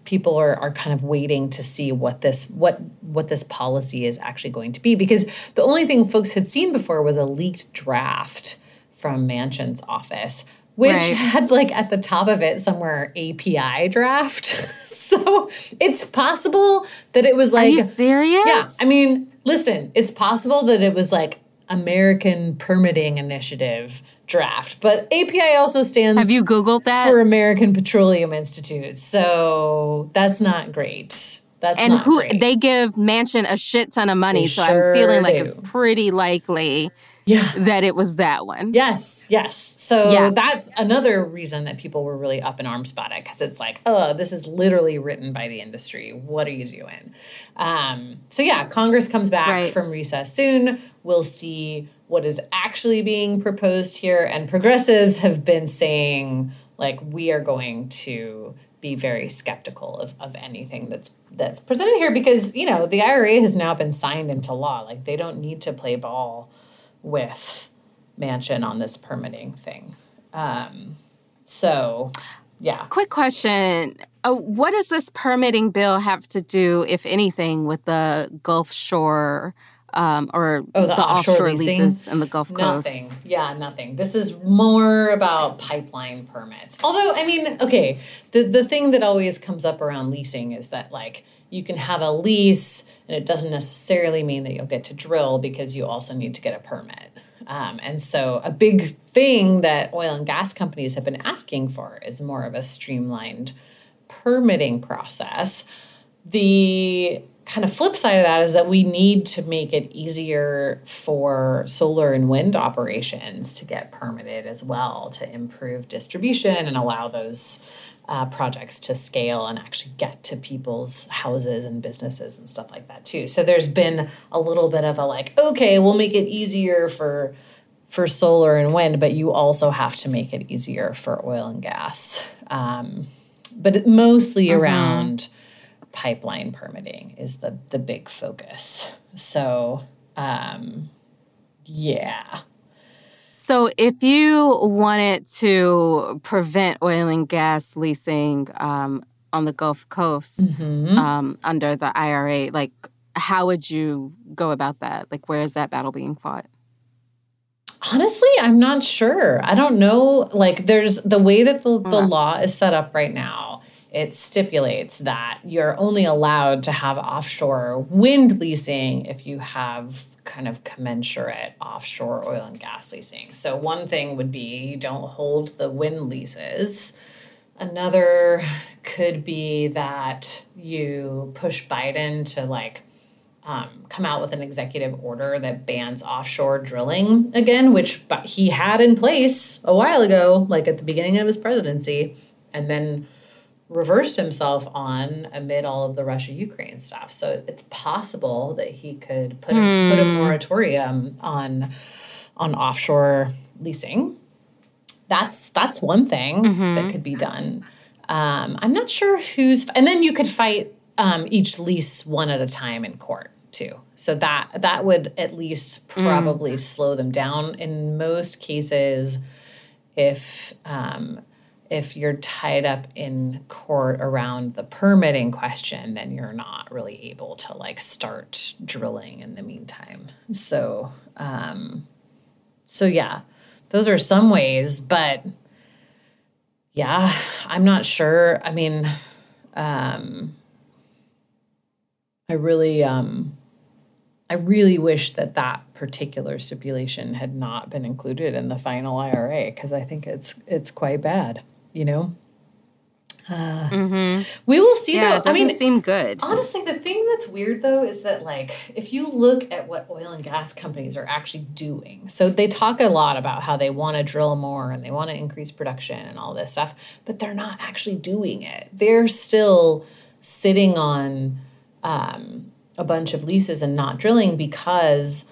people 0.08 0.38
are, 0.38 0.56
are 0.56 0.72
kind 0.72 0.94
of 0.94 1.04
waiting 1.04 1.50
to 1.50 1.64
see 1.64 1.92
what 1.92 2.22
this 2.22 2.50
what 2.50 2.80
what 3.02 3.28
this 3.28 3.44
policy 3.44 4.06
is 4.06 4.18
actually 4.20 4.50
going 4.50 4.72
to 4.72 4.82
be 4.82 4.96
because 4.96 5.26
the 5.56 5.62
only 5.62 5.86
thing 5.86 6.06
folks 6.06 6.32
had 6.32 6.48
seen 6.48 6.72
before 6.72 7.04
was 7.04 7.18
a 7.18 7.26
leaked 7.26 7.72
draft 7.74 8.58
from 8.92 9.28
Manchin's 9.28 9.82
office 9.88 10.46
which 10.76 10.92
right. 10.92 11.16
had 11.16 11.52
like 11.52 11.72
at 11.72 11.90
the 11.90 11.98
top 11.98 12.28
of 12.28 12.42
it 12.42 12.60
somewhere 12.62 13.12
API 13.18 13.90
draft. 13.90 14.46
so 14.88 15.50
it's 15.80 16.06
possible 16.06 16.86
that 17.14 17.26
it 17.26 17.36
was 17.36 17.52
like 17.52 17.66
Are 17.66 17.78
you 17.78 17.82
serious? 17.82 18.46
Yeah. 18.46 18.64
I 18.80 18.86
mean, 18.86 19.32
listen, 19.44 19.92
it's 19.96 20.12
possible 20.12 20.62
that 20.66 20.84
it 20.84 20.94
was 20.94 21.12
like 21.12 21.40
American 21.70 22.56
Permitting 22.56 23.18
Initiative 23.18 24.02
draft. 24.28 24.80
But 24.82 25.06
API 25.12 25.56
also 25.58 25.84
stands 25.84 26.20
Have 26.20 26.30
you 26.30 26.44
Googled 26.44 26.84
that? 26.84 27.10
For 27.10 27.20
American 27.20 27.74
Petroleum 27.74 28.34
Institute. 28.34 28.98
So 28.98 30.10
that's 30.14 30.42
not 30.42 30.72
great. 30.72 31.42
That's 31.60 31.82
and 31.82 32.00
who 32.00 32.22
great. 32.22 32.40
they 32.40 32.56
give 32.56 32.94
Manchin 32.94 33.52
a 33.52 33.58
shit 33.58 33.92
ton 33.92 34.10
of 34.10 34.18
money. 34.18 34.44
They 34.44 34.48
so 34.48 34.66
sure 34.66 34.90
I'm 34.90 34.96
feeling 34.96 35.24
like 35.24 35.38
do. 35.38 35.44
it's 35.44 35.56
pretty 35.64 36.12
likely 36.12 36.92
yeah. 37.28 37.52
that 37.58 37.84
it 37.84 37.96
was 37.96 38.16
that 38.16 38.46
one. 38.46 38.74
Yes, 38.74 39.28
yes. 39.30 39.76
So 39.78 40.12
yeah. 40.12 40.30
that's 40.32 40.70
another 40.78 41.24
reason 41.24 41.66
that 41.66 41.78
people 41.78 42.04
were 42.04 42.18
really 42.18 42.42
up 42.42 42.60
in 42.60 42.66
arms 42.66 42.92
about 42.92 43.12
it 43.12 43.24
because 43.24 43.42
it's 43.42 43.60
like, 43.60 43.80
oh, 43.86 44.14
this 44.14 44.32
is 44.32 44.48
literally 44.48 44.98
written 44.98 45.34
by 45.34 45.48
the 45.48 45.62
industry. 45.62 46.12
What 46.12 46.48
are 46.48 46.52
you 46.52 46.66
doing? 46.66 47.14
Um, 47.56 48.22
so 48.30 48.44
yeah, 48.44 48.66
Congress 48.68 49.08
comes 49.08 49.30
back 49.30 49.48
right. 49.48 49.74
from 49.74 49.90
recess 49.90 50.34
soon. 50.34 50.80
We'll 51.04 51.24
see 51.24 51.90
what 52.08 52.26
is 52.26 52.40
actually 52.52 53.02
being 53.02 53.42
proposed 53.42 53.98
here. 53.98 54.28
And 54.30 54.50
progressives 54.50 55.20
have 55.20 55.44
been 55.44 55.68
saying, 55.68 56.52
like, 56.78 57.00
we 57.02 57.32
are 57.32 57.42
going 57.42 57.90
to 57.90 58.56
be 58.80 58.96
very 58.96 59.28
skeptical 59.28 59.98
of, 59.98 60.14
of 60.20 60.36
anything 60.36 60.90
that's 60.90 61.12
that's 61.32 61.60
presented 61.60 61.98
here 61.98 62.12
because 62.12 62.56
you 62.56 62.66
know 62.66 62.86
the 62.86 63.02
IRA 63.02 63.40
has 63.42 63.56
now 63.56 63.74
been 63.74 63.92
signed 63.92 64.32
into 64.32 64.54
law. 64.54 64.82
Like 64.82 65.06
they 65.06 65.16
don't 65.16 65.40
need 65.40 65.62
to 65.64 65.74
play 65.74 65.96
ball 65.96 66.50
with 67.08 67.70
Manchin 68.20 68.66
on 68.66 68.80
this 68.80 68.98
permitting 68.98 69.54
thing. 69.54 69.96
Um, 70.34 70.98
so, 71.46 72.12
yeah. 72.60 72.86
Quick 72.90 73.10
question. 73.10 73.98
Uh, 74.24 74.34
what 74.34 74.72
does 74.72 74.90
this 74.90 75.10
permitting 75.14 75.72
bill 75.72 76.00
have 76.00 76.28
to 76.30 76.42
do, 76.42 76.86
if 76.88 77.06
anything, 77.06 77.66
with 77.66 77.86
the 77.86 78.30
Gulf 78.44 78.72
Shore 78.72 79.56
um, 79.94 80.30
or 80.34 80.66
oh, 80.76 80.82
the, 80.82 80.88
the 80.88 81.02
offshore, 81.02 81.34
offshore 81.36 81.54
leases 81.54 82.08
in 82.08 82.20
the 82.20 82.26
Gulf 82.26 82.54
Coast? 82.54 82.88
Nothing. 82.88 83.18
Yeah, 83.24 83.54
nothing. 83.54 83.96
This 83.96 84.14
is 84.14 84.38
more 84.44 85.10
about 85.10 85.60
pipeline 85.60 86.28
permits. 86.28 86.78
Although, 86.84 87.14
I 87.16 87.26
mean, 87.26 87.58
okay, 87.62 88.00
the, 88.32 88.44
the 88.44 88.66
thing 88.66 88.92
that 88.92 89.02
always 89.02 89.38
comes 89.38 89.64
up 89.64 89.80
around 89.80 90.12
leasing 90.12 90.52
is 90.52 90.72
that, 90.72 90.92
like, 90.92 91.24
you 91.50 91.64
can 91.64 91.78
have 91.78 92.02
a 92.02 92.12
lease 92.12 92.84
and 93.08 93.16
it 93.16 93.26
doesn't 93.26 93.52
necessarily 93.52 94.24
mean 94.24 94.44
that 94.44 94.54
you'll 94.54 94.66
get 94.66 94.84
to 94.86 94.94
drill 94.94 95.40
because 95.40 95.76
you 95.76 95.86
also 95.86 96.14
need 96.14 96.34
to 96.36 96.42
get 96.42 96.54
a 96.54 96.60
permit. 96.60 97.12
Um, 97.48 97.80
and 97.82 98.02
so, 98.02 98.42
a 98.44 98.52
big 98.52 98.98
thing 99.08 99.62
that 99.62 99.94
oil 99.94 100.16
and 100.16 100.26
gas 100.26 100.54
companies 100.54 100.96
have 100.96 101.06
been 101.06 101.22
asking 101.22 101.70
for 101.70 102.00
is 102.06 102.22
more 102.22 102.44
of 102.44 102.54
a 102.54 102.62
streamlined 102.62 103.54
permitting 104.10 104.82
process. 104.82 105.64
The 106.26 107.22
kind 107.46 107.64
of 107.64 107.74
flip 107.74 107.96
side 107.96 108.16
of 108.16 108.26
that 108.26 108.44
is 108.44 108.54
that 108.54 108.68
we 108.68 108.84
need 108.84 109.26
to 109.26 109.42
make 109.42 109.72
it 109.72 109.90
easier 109.94 110.82
for 110.84 111.64
solar 111.66 112.12
and 112.12 112.28
wind 112.28 112.58
operations 112.58 113.54
to 113.54 113.64
get 113.64 113.90
permitted 113.90 114.46
as 114.46 114.62
well 114.62 115.10
to 115.12 115.32
improve 115.32 115.88
distribution 115.88 116.68
and 116.68 116.76
allow 116.76 117.08
those 117.08 117.87
uh, 118.08 118.26
projects 118.26 118.80
to 118.80 118.96
scale 118.96 119.46
and 119.48 119.60
actually 119.60 119.94
get 119.98 120.24
to 120.24 120.38
people's 120.38 121.08
houses 121.08 121.66
and 121.66 121.82
businesses 121.82 122.38
and 122.38 122.50
stuff 122.50 122.72
like 122.72 122.88
that 122.88 123.06
too. 123.06 123.28
So 123.28 123.44
there's 123.44 123.68
been 123.68 124.10
a 124.32 124.40
little 124.40 124.70
bit 124.70 124.84
of 124.84 124.98
a 124.98 125.06
like, 125.06 125.38
okay, 125.38 125.80
we'll 125.80 125.98
make 125.98 126.14
it 126.14 126.28
easier 126.28 126.90
for 126.90 127.36
for 127.90 128.08
solar 128.08 128.58
and 128.58 128.74
wind, 128.74 129.00
but 129.00 129.14
you 129.14 129.32
also 129.32 129.70
have 129.70 129.96
to 129.96 130.10
make 130.10 130.34
it 130.34 130.46
easier 130.50 130.94
for 130.94 131.26
oil 131.26 131.48
and 131.48 131.62
gas. 131.62 132.26
Um, 132.48 133.08
but 133.56 133.88
mostly 133.88 134.48
mm-hmm. 134.48 134.60
around 134.60 135.30
pipeline 135.94 136.52
permitting 136.52 137.16
is 137.18 137.38
the 137.38 137.58
the 137.70 137.80
big 137.80 138.10
focus. 138.10 138.90
So 139.16 139.86
um, 140.16 140.90
yeah. 141.66 142.42
So, 143.48 143.70
if 143.78 144.04
you 144.04 144.60
wanted 144.62 145.26
to 145.38 146.20
prevent 146.22 146.80
oil 146.84 147.08
and 147.08 147.30
gas 147.30 147.78
leasing 147.78 148.50
um, 148.56 149.06
on 149.32 149.46
the 149.46 149.54
Gulf 149.54 149.88
Coast 149.88 150.42
mm-hmm. 150.42 150.98
um, 150.98 151.40
under 151.46 151.78
the 151.78 151.98
IRA, 151.98 152.52
like 152.52 152.74
how 153.16 153.46
would 153.46 153.70
you 153.70 154.14
go 154.36 154.52
about 154.52 154.80
that? 154.80 155.08
Like, 155.12 155.30
where 155.30 155.44
is 155.44 155.54
that 155.54 155.70
battle 155.70 155.94
being 155.94 156.18
fought? 156.18 156.46
Honestly, 157.94 158.28
I'm 158.42 158.60
not 158.60 158.84
sure. 158.84 159.40
I 159.46 159.56
don't 159.56 159.80
know. 159.80 160.30
Like, 160.34 160.66
there's 160.66 161.02
the 161.04 161.18
way 161.18 161.44
that 161.44 161.62
the, 161.62 161.80
the 161.80 162.02
law 162.02 162.40
is 162.40 162.54
set 162.54 162.74
up 162.74 162.94
right 162.94 163.14
now, 163.14 163.57
it 163.98 164.14
stipulates 164.14 165.00
that 165.00 165.40
you're 165.44 165.76
only 165.80 166.06
allowed 166.06 166.62
to 166.64 166.72
have 166.72 167.00
offshore 167.00 167.80
wind 167.80 168.40
leasing 168.40 169.08
if 169.08 169.26
you 169.26 169.40
have 169.40 170.06
kind 170.24 170.48
of 170.48 170.64
commensurate 170.64 171.54
offshore 171.60 172.24
oil 172.28 172.44
and 172.44 172.60
gas 172.60 172.94
leasing. 172.94 173.34
So 173.34 173.56
one 173.56 173.88
thing 173.88 174.16
would 174.16 174.32
be 174.32 174.68
you 174.68 174.78
don't 174.78 175.10
hold 175.10 175.58
the 175.58 175.72
wind 175.72 176.10
leases. 176.10 176.94
Another 177.58 178.40
could 178.84 179.26
be 179.26 179.70
that 179.70 180.44
you 180.56 181.32
push 181.34 181.68
Biden 181.68 182.24
to 182.36 182.46
like 182.46 182.84
um, 183.46 183.86
come 183.90 184.06
out 184.06 184.22
with 184.22 184.32
an 184.32 184.44
executive 184.44 185.04
order 185.04 185.40
that 185.40 185.66
bans 185.66 186.04
offshore 186.04 186.60
drilling 186.60 187.32
again, 187.34 187.74
which 187.74 188.04
he 188.26 188.50
had 188.50 188.80
in 188.80 188.96
place 188.96 189.60
a 189.64 189.74
while 189.74 190.04
ago, 190.04 190.46
like 190.50 190.68
at 190.68 190.78
the 190.78 190.84
beginning 190.84 191.18
of 191.18 191.26
his 191.26 191.38
presidency, 191.38 192.16
and 192.54 192.70
then 192.70 193.08
reversed 193.70 194.16
himself 194.16 194.66
on 194.74 195.28
amid 195.34 195.66
all 195.66 195.84
of 195.84 195.96
the 195.96 196.06
Russia 196.06 196.32
Ukraine 196.32 196.80
stuff. 196.80 197.12
So 197.12 197.44
it's 197.48 197.64
possible 197.70 198.54
that 198.56 198.70
he 198.70 198.96
could 198.96 199.42
put 199.42 199.56
a, 199.56 199.90
put 199.90 200.00
a 200.00 200.04
hmm. 200.04 200.16
moratorium 200.16 201.18
on 201.20 201.72
on 202.38 202.54
offshore 202.54 203.32
leasing. 203.60 204.18
that's 205.08 205.50
that's 205.50 205.82
one 205.82 206.06
thing 206.06 206.44
mm-hmm. 206.44 206.76
that 206.76 206.92
could 206.92 207.04
be 207.04 207.16
done. 207.16 207.66
Um, 208.10 208.58
I'm 208.62 208.74
not 208.74 208.90
sure 208.90 209.20
who's, 209.20 209.68
and 209.70 209.86
then 209.86 210.02
you 210.02 210.14
could 210.14 210.28
fight 210.28 210.74
um, 210.98 211.28
each 211.30 211.60
lease 211.60 212.06
one 212.06 212.30
at 212.30 212.40
a 212.40 212.48
time 212.48 212.86
in 212.86 212.98
court 212.98 213.32
too. 213.52 213.82
So 213.96 214.16
that 214.16 214.50
that 214.62 214.86
would 214.86 215.14
at 215.18 215.34
least 215.34 215.88
probably 215.88 216.54
mm. 216.54 216.60
slow 216.60 216.96
them 216.96 217.12
down. 217.12 217.56
In 217.56 217.98
most 217.98 218.40
cases, 218.40 219.20
if 219.96 220.54
um, 220.66 221.22
if 221.70 221.98
you're 221.98 222.14
tied 222.14 222.66
up 222.66 222.88
in 222.96 223.44
court 223.48 224.00
around 224.00 224.56
the 224.56 224.64
permitting 224.64 225.32
question, 225.32 225.94
then 225.94 226.12
you're 226.12 226.34
not 226.34 226.72
really 226.72 227.10
able 227.10 227.36
to 227.36 227.56
like 227.56 227.80
start 227.80 228.54
drilling 228.64 229.20
in 229.20 229.36
the 229.36 229.44
meantime. 229.44 230.08
So 230.32 230.92
um, 231.18 231.88
so 232.66 232.86
yeah, 232.86 233.22
those 233.70 233.88
are 233.88 233.98
some 233.98 234.30
ways, 234.30 234.80
but 234.80 235.26
yeah, 236.74 237.12
I'm 237.48 237.64
not 237.64 237.86
sure. 237.86 238.40
I 238.44 238.52
mean, 238.52 238.88
um, 239.56 240.36
I 242.30 242.34
really, 242.34 242.84
um, 242.84 243.38
I 244.30 244.36
really 244.36 244.78
wish 244.78 245.14
that 245.14 245.36
that 245.36 245.64
particular 245.74 246.38
stipulation 246.38 247.16
had 247.16 247.36
not 247.36 247.70
been 247.70 247.86
included 247.86 248.36
in 248.36 248.50
the 248.50 248.58
final 248.58 248.98
IRA 248.98 249.46
because 249.46 249.72
I 249.74 249.84
think 249.84 250.06
it's 250.06 250.36
it's 250.46 250.70
quite 250.70 251.02
bad. 251.02 251.42
You 251.78 251.86
know. 251.86 252.16
Uh, 253.30 253.70
mm-hmm. 253.70 254.24
We 254.46 254.60
will 254.60 254.76
see. 254.78 254.96
Yeah, 254.96 255.20
though. 255.20 255.30
I 255.30 255.34
mean, 255.34 255.56
seem 255.56 255.82
good. 255.82 256.20
Honestly, 256.24 256.64
the 256.64 256.76
thing 256.76 257.06
that's 257.10 257.28
weird 257.28 257.62
though 257.62 257.84
is 257.84 258.04
that 258.04 258.24
like 258.24 258.52
if 258.74 258.94
you 258.94 259.10
look 259.10 259.52
at 259.52 259.68
what 259.68 259.86
oil 259.90 260.12
and 260.12 260.24
gas 260.24 260.54
companies 260.54 260.96
are 260.98 261.06
actually 261.06 261.44
doing, 261.44 262.08
so 262.08 262.30
they 262.30 262.48
talk 262.48 262.80
a 262.80 262.88
lot 262.88 263.18
about 263.18 263.44
how 263.44 263.58
they 263.58 263.70
want 263.70 263.98
to 263.98 264.04
drill 264.04 264.36
more 264.36 264.72
and 264.72 264.84
they 264.84 264.92
want 264.92 265.10
to 265.10 265.16
increase 265.16 265.52
production 265.52 266.00
and 266.00 266.18
all 266.18 266.34
this 266.34 266.54
stuff, 266.54 267.00
but 267.06 267.20
they're 267.20 267.34
not 267.34 267.60
actually 267.60 267.98
doing 267.98 268.42
it. 268.42 268.70
They're 268.74 269.08
still 269.08 269.86
sitting 270.20 270.78
on 270.78 271.38
um, 271.84 272.52
a 272.78 272.84
bunch 272.84 273.14
of 273.14 273.24
leases 273.24 273.62
and 273.62 273.76
not 273.76 274.00
drilling 274.00 274.36
because 274.38 275.26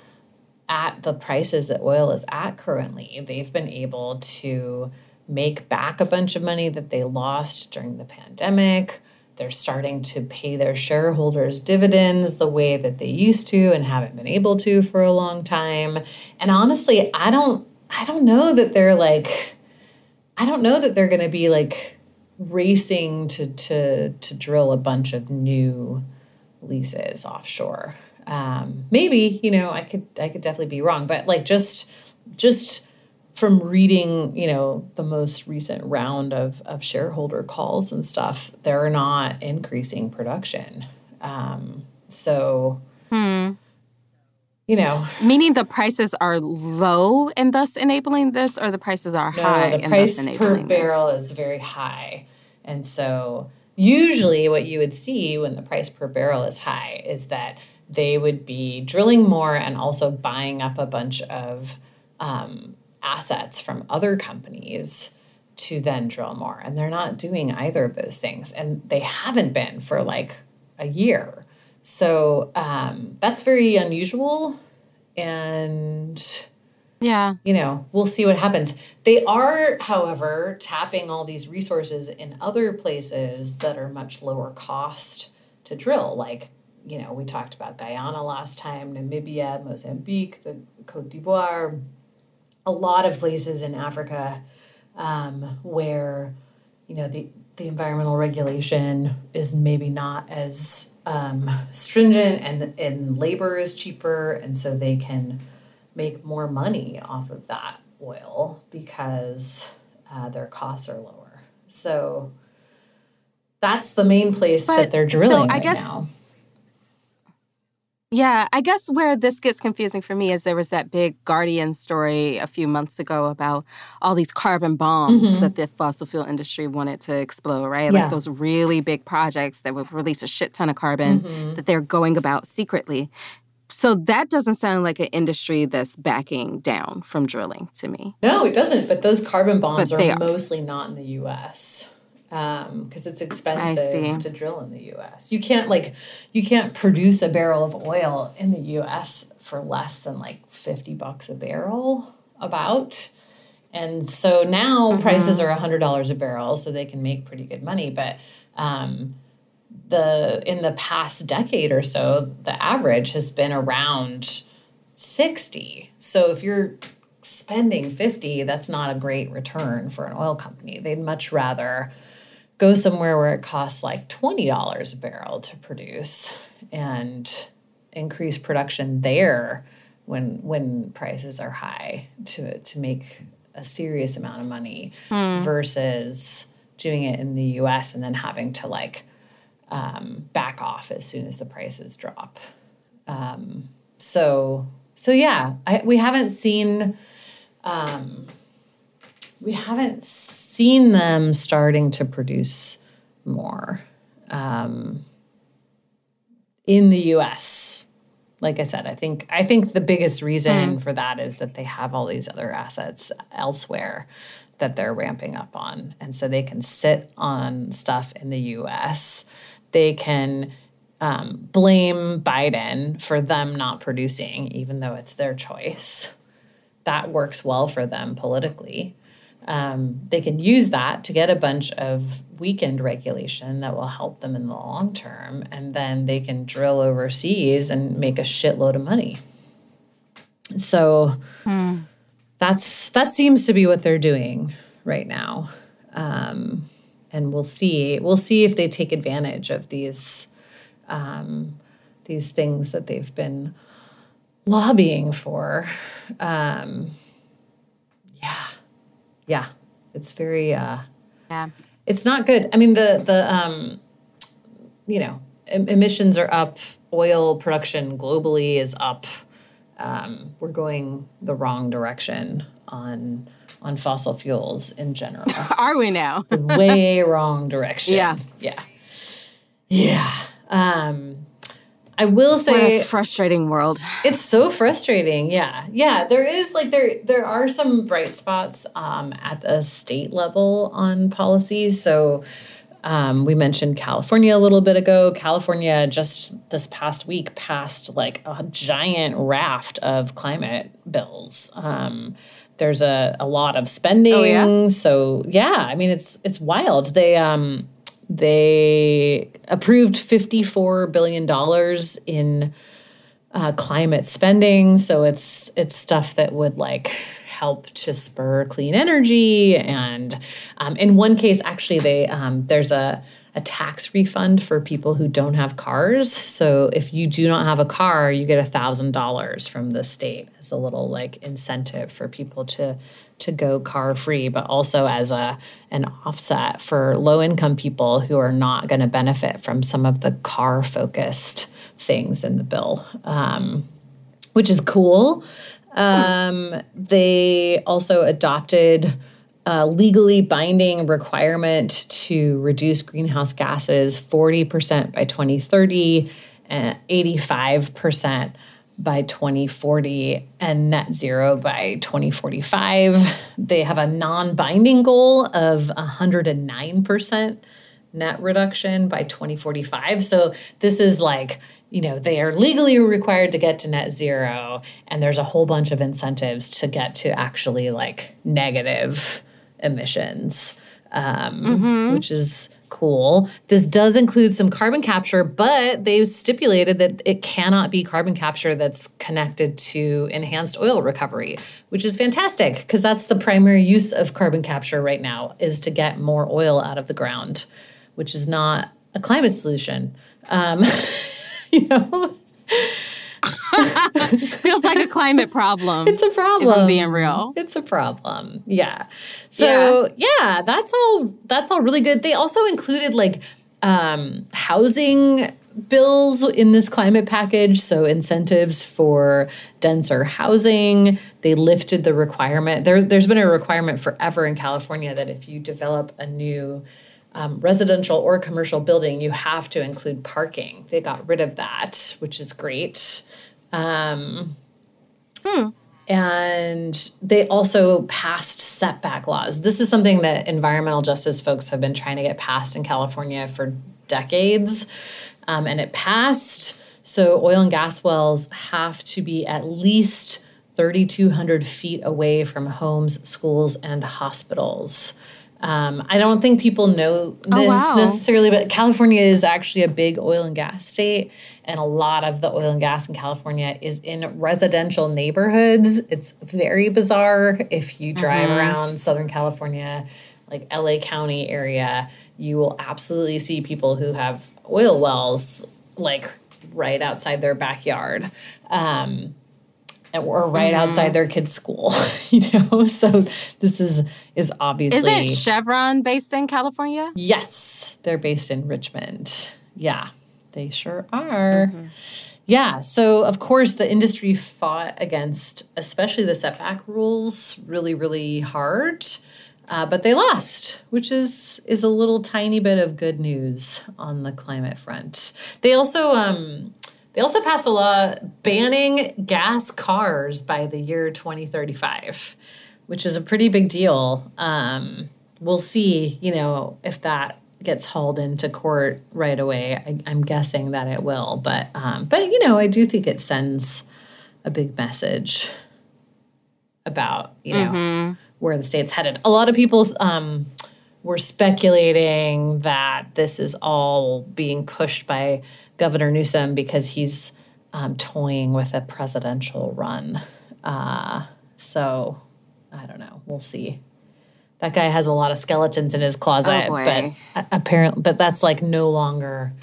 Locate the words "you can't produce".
146.34-147.22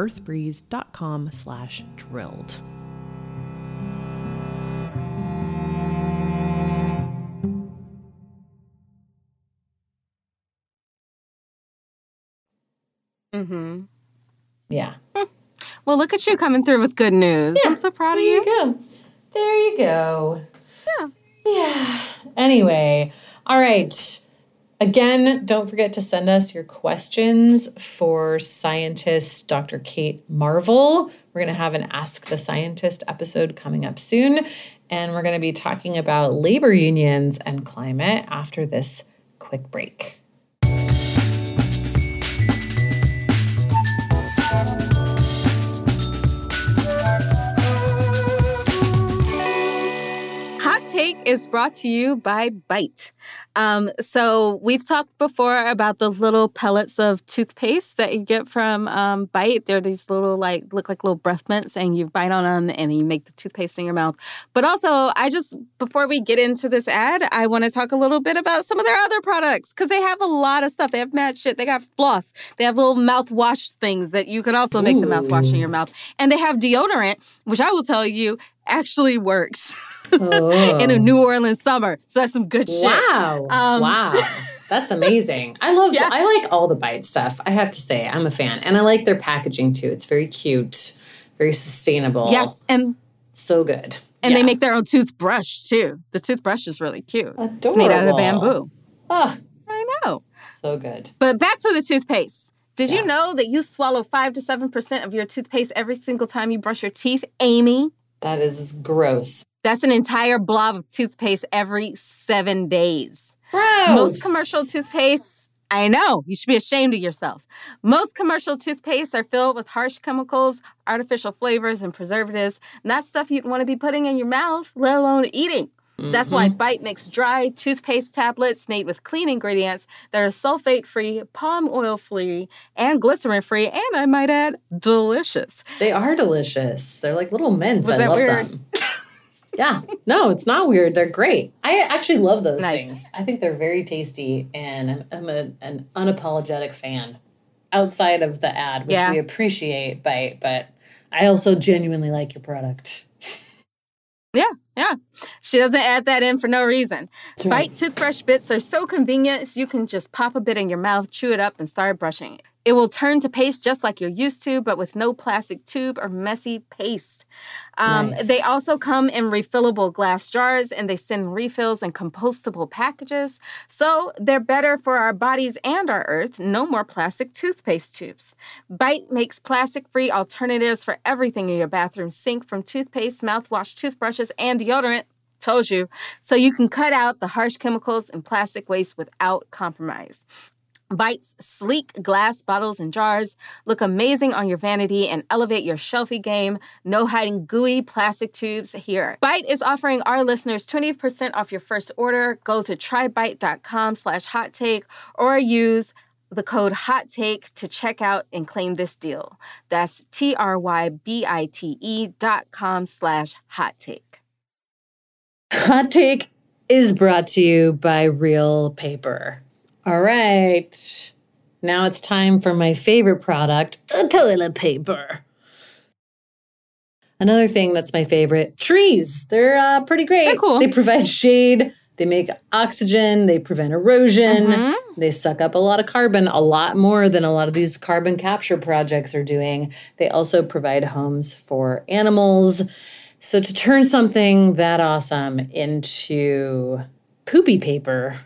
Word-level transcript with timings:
earthbreeze.com 0.00 1.30
slash 1.32 1.84
drilled. 1.96 2.54
Mm-hmm. 13.34 13.82
Yeah. 14.68 14.94
Well, 15.86 15.96
look 15.96 16.12
at 16.12 16.26
you 16.26 16.36
coming 16.36 16.64
through 16.64 16.80
with 16.80 16.94
good 16.94 17.14
news. 17.14 17.58
I'm 17.64 17.76
so 17.76 17.90
proud 17.90 18.18
of 18.18 18.22
you. 18.22 18.44
There 18.44 18.54
you 18.54 18.60
you. 18.60 18.74
go. 18.74 18.78
There 19.32 19.58
you 19.70 19.78
go. 19.78 20.46
Yeah. 20.86 21.06
Yeah. 21.46 22.00
Anyway, 22.36 23.12
all 23.46 23.58
right. 23.58 24.20
Again, 24.82 25.44
don't 25.44 25.68
forget 25.68 25.92
to 25.92 26.00
send 26.00 26.30
us 26.30 26.54
your 26.54 26.64
questions 26.64 27.68
for 27.76 28.38
scientist 28.38 29.46
Dr. 29.46 29.78
Kate 29.78 30.24
Marvel. 30.30 31.10
We're 31.34 31.42
going 31.42 31.48
to 31.48 31.52
have 31.52 31.74
an 31.74 31.88
Ask 31.90 32.26
the 32.26 32.38
Scientist 32.38 33.04
episode 33.06 33.56
coming 33.56 33.84
up 33.84 33.98
soon, 33.98 34.46
and 34.88 35.12
we're 35.12 35.20
going 35.20 35.34
to 35.34 35.40
be 35.40 35.52
talking 35.52 35.98
about 35.98 36.32
labor 36.32 36.72
unions 36.72 37.36
and 37.44 37.66
climate 37.66 38.24
after 38.28 38.64
this 38.64 39.04
quick 39.38 39.70
break. 39.70 40.19
Take 51.14 51.26
is 51.26 51.48
brought 51.48 51.74
to 51.74 51.88
you 51.88 52.16
by 52.16 52.50
Bite. 52.50 53.10
Um, 53.56 53.90
so 54.00 54.60
we've 54.62 54.86
talked 54.86 55.16
before 55.18 55.66
about 55.66 55.98
the 55.98 56.08
little 56.08 56.48
pellets 56.48 57.00
of 57.00 57.24
toothpaste 57.26 57.96
that 57.96 58.14
you 58.14 58.20
get 58.20 58.48
from 58.48 58.86
um, 58.86 59.24
Bite. 59.26 59.66
They're 59.66 59.80
these 59.80 60.08
little 60.08 60.36
like 60.36 60.72
look 60.72 60.88
like 60.88 61.02
little 61.02 61.16
breath 61.16 61.48
mints, 61.48 61.76
and 61.76 61.98
you 61.98 62.06
bite 62.06 62.30
on 62.30 62.44
them, 62.44 62.74
and 62.78 62.96
you 62.96 63.04
make 63.04 63.24
the 63.24 63.32
toothpaste 63.32 63.76
in 63.78 63.86
your 63.86 63.94
mouth. 63.94 64.14
But 64.52 64.64
also, 64.64 65.10
I 65.16 65.30
just 65.30 65.56
before 65.78 66.06
we 66.06 66.20
get 66.20 66.38
into 66.38 66.68
this 66.68 66.86
ad, 66.86 67.22
I 67.32 67.48
want 67.48 67.64
to 67.64 67.70
talk 67.70 67.90
a 67.90 67.96
little 67.96 68.20
bit 68.20 68.36
about 68.36 68.64
some 68.64 68.78
of 68.78 68.86
their 68.86 68.96
other 68.96 69.20
products 69.20 69.70
because 69.70 69.88
they 69.88 70.00
have 70.00 70.20
a 70.20 70.26
lot 70.26 70.62
of 70.62 70.70
stuff. 70.70 70.92
They 70.92 71.00
have 71.00 71.12
mad 71.12 71.36
shit. 71.36 71.56
They 71.56 71.66
got 71.66 71.82
floss. 71.96 72.32
They 72.56 72.64
have 72.64 72.76
little 72.76 72.94
mouthwash 72.94 73.74
things 73.76 74.10
that 74.10 74.28
you 74.28 74.44
could 74.44 74.54
also 74.54 74.80
make 74.80 75.00
the 75.00 75.08
mouthwash 75.08 75.48
in 75.48 75.56
your 75.56 75.68
mouth, 75.68 75.92
and 76.20 76.30
they 76.30 76.38
have 76.38 76.56
deodorant, 76.56 77.16
which 77.44 77.60
I 77.60 77.70
will 77.72 77.84
tell 77.84 78.06
you 78.06 78.38
actually 78.68 79.18
works. 79.18 79.76
Oh. 80.12 80.78
in 80.80 80.90
a 80.90 80.98
New 80.98 81.18
Orleans 81.18 81.62
summer. 81.62 81.98
So 82.06 82.20
that's 82.20 82.32
some 82.32 82.48
good 82.48 82.68
shit. 82.68 82.82
Wow. 82.82 83.46
Um, 83.50 83.80
wow. 83.82 84.14
That's 84.68 84.90
amazing. 84.90 85.56
I 85.60 85.72
love 85.72 85.92
Yeah. 85.94 86.08
I 86.12 86.24
like 86.40 86.52
all 86.52 86.68
the 86.68 86.74
bite 86.76 87.04
stuff. 87.06 87.40
I 87.46 87.50
have 87.50 87.70
to 87.72 87.80
say, 87.80 88.08
I'm 88.08 88.26
a 88.26 88.30
fan. 88.30 88.58
And 88.60 88.76
I 88.76 88.80
like 88.80 89.04
their 89.04 89.18
packaging 89.18 89.72
too. 89.72 89.88
It's 89.88 90.06
very 90.06 90.26
cute, 90.26 90.94
very 91.38 91.52
sustainable. 91.52 92.30
Yes, 92.30 92.64
and 92.68 92.94
So 93.34 93.64
good. 93.64 93.98
and 94.22 94.34
they 94.36 94.42
make 94.42 94.60
their 94.60 94.74
own 94.74 94.84
toothbrush 94.84 95.64
too. 95.68 96.00
The 96.12 96.20
toothbrush 96.20 96.66
is 96.66 96.80
really 96.80 97.02
cute. 97.02 97.34
It's 97.38 97.76
made 97.76 97.90
out 97.90 98.06
of 98.06 98.16
bamboo. 98.16 98.70
Oh, 99.08 99.36
I 99.68 99.86
know. 100.04 100.22
so 100.62 100.76
good. 100.76 101.10
But 101.18 101.38
back 101.38 101.58
to 101.60 101.72
the 101.72 101.82
toothpaste. 101.82 102.52
Did 102.76 102.90
Yeah. 102.90 103.00
you 103.00 103.06
know 103.06 103.34
that 103.34 103.48
you 103.48 103.62
swallow 103.62 104.02
five 104.02 104.32
to 104.34 104.40
seven 104.40 104.70
percent 104.70 105.04
of 105.04 105.12
your 105.12 105.26
toothpaste 105.26 105.72
every 105.76 105.96
single 105.96 106.26
time 106.26 106.50
you 106.50 106.58
brush 106.58 106.82
your 106.82 106.90
teeth, 106.90 107.24
Amy? 107.40 107.90
That 108.20 108.40
is 108.40 108.72
gross. 108.72 109.44
That's 109.62 109.82
an 109.82 109.92
entire 109.92 110.38
blob 110.38 110.76
of 110.76 110.88
toothpaste 110.88 111.44
every 111.52 111.94
seven 111.94 112.68
days. 112.68 113.36
Gross. 113.50 113.90
Most 113.90 114.22
commercial 114.22 114.62
toothpastes, 114.62 115.48
I 115.70 115.88
know, 115.88 116.22
you 116.26 116.34
should 116.34 116.48
be 116.48 116.56
ashamed 116.56 116.94
of 116.94 117.00
yourself. 117.00 117.46
Most 117.82 118.14
commercial 118.14 118.56
toothpastes 118.56 119.14
are 119.14 119.24
filled 119.24 119.56
with 119.56 119.68
harsh 119.68 119.98
chemicals, 119.98 120.62
artificial 120.86 121.32
flavors, 121.32 121.82
and 121.82 121.92
preservatives, 121.92 122.58
not 122.84 123.04
stuff 123.04 123.30
you'd 123.30 123.44
want 123.44 123.60
to 123.60 123.66
be 123.66 123.76
putting 123.76 124.06
in 124.06 124.16
your 124.16 124.26
mouth, 124.26 124.72
let 124.74 124.96
alone 124.96 125.26
eating. 125.32 125.70
That's 126.00 126.30
why 126.30 126.48
mm-hmm. 126.48 126.56
Bite 126.56 126.82
makes 126.82 127.06
dry 127.06 127.50
toothpaste 127.50 128.14
tablets 128.14 128.70
made 128.70 128.86
with 128.86 129.04
clean 129.04 129.28
ingredients 129.28 129.86
that 130.12 130.22
are 130.22 130.28
sulfate 130.28 130.86
free, 130.86 131.22
palm 131.34 131.68
oil 131.68 131.98
free, 131.98 132.48
and 132.74 133.02
glycerin 133.02 133.42
free, 133.42 133.68
and 133.68 133.82
I 133.94 134.06
might 134.06 134.30
add, 134.30 134.56
delicious. 134.78 135.62
They 135.78 135.92
are 135.92 136.16
delicious. 136.16 137.00
They're 137.00 137.14
like 137.14 137.32
little 137.32 137.50
mints. 137.50 137.86
Was 137.86 137.96
I 137.96 137.98
that 137.98 138.08
love 138.08 138.16
weird? 138.16 138.46
them. 138.46 138.66
Yeah. 139.60 139.82
No, 140.06 140.30
it's 140.30 140.46
not 140.46 140.66
weird. 140.68 140.94
They're 140.94 141.08
great. 141.10 141.52
I 141.62 141.80
actually 141.80 142.18
love 142.18 142.44
those 142.44 142.60
Nice. 142.62 142.88
things. 142.88 143.04
I 143.12 143.22
think 143.24 143.40
they're 143.42 143.58
very 143.58 143.84
tasty 143.84 144.48
and 144.54 144.90
I'm, 144.90 145.04
I'm 145.12 145.28
a, 145.28 145.52
an 145.60 145.86
unapologetic 145.94 146.74
fan 146.74 147.18
outside 147.70 148.22
of 148.22 148.40
the 148.40 148.48
ad, 148.56 148.86
which 148.86 148.94
Yeah. 148.94 149.10
we 149.10 149.18
appreciate, 149.18 150.02
Bite, 150.02 150.38
but 150.40 150.70
I 151.12 151.26
also 151.26 151.54
genuinely 151.54 152.10
like 152.10 152.34
your 152.34 152.42
product. 152.42 153.06
Yeah, 154.32 154.50
yeah. 154.76 154.94
She 155.42 155.58
doesn't 155.58 155.78
add 155.80 156.04
that 156.06 156.22
in 156.22 156.38
for 156.38 156.48
no 156.48 156.64
reason. 156.64 157.10
That's 157.36 157.46
right. 157.46 157.68
Bite 157.68 157.74
toothbrush 157.74 158.22
bits 158.22 158.50
are 158.50 158.60
so 158.60 158.86
convenient, 158.86 159.56
you 159.56 159.66
can 159.66 159.86
just 159.86 160.10
pop 160.12 160.34
a 160.36 160.40
bit 160.40 160.56
in 160.56 160.68
your 160.70 160.78
mouth, 160.78 161.10
chew 161.10 161.32
it 161.32 161.40
up, 161.40 161.56
and 161.58 161.68
start 161.68 161.98
brushing 161.98 162.34
it. 162.36 162.42
It 162.64 162.74
will 162.74 162.88
turn 162.88 163.20
to 163.20 163.28
paste 163.28 163.64
just 163.64 163.82
like 163.82 164.00
you're 164.00 164.10
used 164.10 164.42
to, 164.44 164.60
but 164.60 164.76
with 164.76 164.94
no 164.94 165.14
plastic 165.14 165.64
tube 165.64 165.98
or 165.98 166.08
messy 166.08 166.58
paste. 166.58 167.24
Um, 167.78 168.10
Nice. 168.10 168.28
They 168.28 168.40
also 168.40 168.76
come 168.76 169.08
in 169.08 169.24
refillable 169.24 169.92
glass 169.92 170.28
jars 170.28 170.70
and 170.70 170.88
they 170.88 170.96
send 170.96 171.32
refills 171.34 171.82
in 171.82 171.92
compostable 171.92 172.70
packages. 172.70 173.40
So 173.68 174.12
they're 174.18 174.40
better 174.40 174.76
for 174.76 174.98
our 174.98 175.14
bodies 175.14 175.56
and 175.64 175.88
our 175.88 176.04
earth. 176.06 176.38
No 176.38 176.66
more 176.66 176.84
plastic 176.84 177.32
toothpaste 177.32 177.94
tubes. 177.94 178.34
Bite 178.68 179.10
makes 179.10 179.38
plastic 179.38 179.88
free 179.88 180.10
alternatives 180.10 180.84
for 180.84 180.98
everything 181.06 181.48
in 181.48 181.56
your 181.56 181.68
bathroom 181.68 182.10
sink 182.10 182.46
from 182.46 182.62
toothpaste, 182.62 183.22
mouthwash, 183.22 183.74
toothbrushes, 183.74 184.30
and 184.38 184.60
deodorant. 184.60 185.04
Told 185.40 185.70
you. 185.70 185.88
So 186.20 186.34
you 186.34 186.52
can 186.52 186.68
cut 186.68 186.92
out 186.92 187.20
the 187.20 187.28
harsh 187.28 187.56
chemicals 187.56 188.10
and 188.10 188.22
plastic 188.22 188.68
waste 188.68 188.98
without 188.98 189.46
compromise. 189.50 190.26
Bite's 190.90 191.36
sleek 191.40 191.92
glass 192.02 192.42
bottles 192.42 192.80
and 192.80 192.92
jars 192.92 193.36
look 193.64 193.80
amazing 193.80 194.34
on 194.34 194.48
your 194.48 194.58
vanity 194.58 195.08
and 195.08 195.22
elevate 195.30 195.64
your 195.64 195.76
shelfie 195.76 196.20
game. 196.20 196.58
No 196.84 197.06
hiding 197.06 197.46
gooey 197.46 197.80
plastic 197.82 198.32
tubes 198.32 198.72
here. 198.72 199.16
Bite 199.20 199.48
is 199.48 199.62
offering 199.62 200.02
our 200.02 200.24
listeners 200.24 200.66
20% 200.66 201.30
off 201.34 201.52
your 201.52 201.60
first 201.60 201.92
order. 201.96 202.38
Go 202.44 202.62
to 202.62 202.76
trybite.com 202.76 203.94
slash 203.94 204.24
hot 204.26 204.52
take 204.52 204.84
or 205.14 205.38
use 205.38 205.94
the 206.30 206.42
code 206.42 206.72
hot 206.72 207.08
take 207.08 207.54
to 207.54 207.68
check 207.68 208.00
out 208.00 208.26
and 208.32 208.46
claim 208.46 208.74
this 208.74 208.96
deal. 208.96 209.38
That's 209.68 210.06
T-R-Y-B-I-T-E 210.10 212.08
dot 212.18 212.46
com 212.50 212.86
slash 212.86 213.34
hot 213.48 213.74
take. 213.78 214.20
Hot 215.52 215.90
Take 215.90 216.30
is 216.68 216.92
brought 216.92 217.26
to 217.28 217.42
you 217.42 217.72
by 217.72 218.04
Reel 218.04 218.70
Paper. 218.70 219.42
All 219.86 220.00
right. 220.00 221.12
Now 221.62 221.84
it's 221.84 222.00
time 222.00 222.40
for 222.40 222.54
my 222.54 222.74
favorite 222.74 223.20
product, 223.20 223.78
toilet 224.10 224.54
paper. 224.54 225.20
Another 227.18 227.48
thing 227.48 227.74
that's 227.74 227.92
my 227.92 228.04
favorite 228.04 228.56
trees. 228.56 229.26
They're 229.26 229.56
uh, 229.58 229.82
pretty 229.82 230.04
great. 230.04 230.24
They're 230.26 230.36
cool. 230.36 230.58
They 230.58 230.68
provide 230.68 231.06
shade, 231.06 231.74
they 231.96 232.06
make 232.06 232.30
oxygen, 232.50 233.26
they 233.26 233.38
prevent 233.38 233.74
erosion, 233.74 234.46
Mhm. 234.46 234.74
they 234.96 235.10
suck 235.10 235.42
up 235.42 235.54
a 235.54 235.58
lot 235.58 235.80
of 235.80 235.84
carbon, 235.86 236.28
a 236.28 236.40
lot 236.40 236.78
more 236.78 237.10
than 237.10 237.22
a 237.24 237.32
lot 237.32 237.46
of 237.46 237.52
these 237.52 237.76
carbon 237.76 238.16
capture 238.16 238.56
projects 238.56 239.14
are 239.14 239.22
doing. 239.22 239.70
They 239.98 240.08
also 240.08 240.42
provide 240.42 240.84
homes 240.84 241.34
for 241.34 241.84
animals. 241.90 242.62
So 243.18 243.38
to 243.38 243.52
turn 243.52 243.84
something 243.84 244.54
that 244.54 244.80
awesome 244.80 245.40
into 245.50 246.80
poopy 247.26 247.58
paper, 247.58 248.20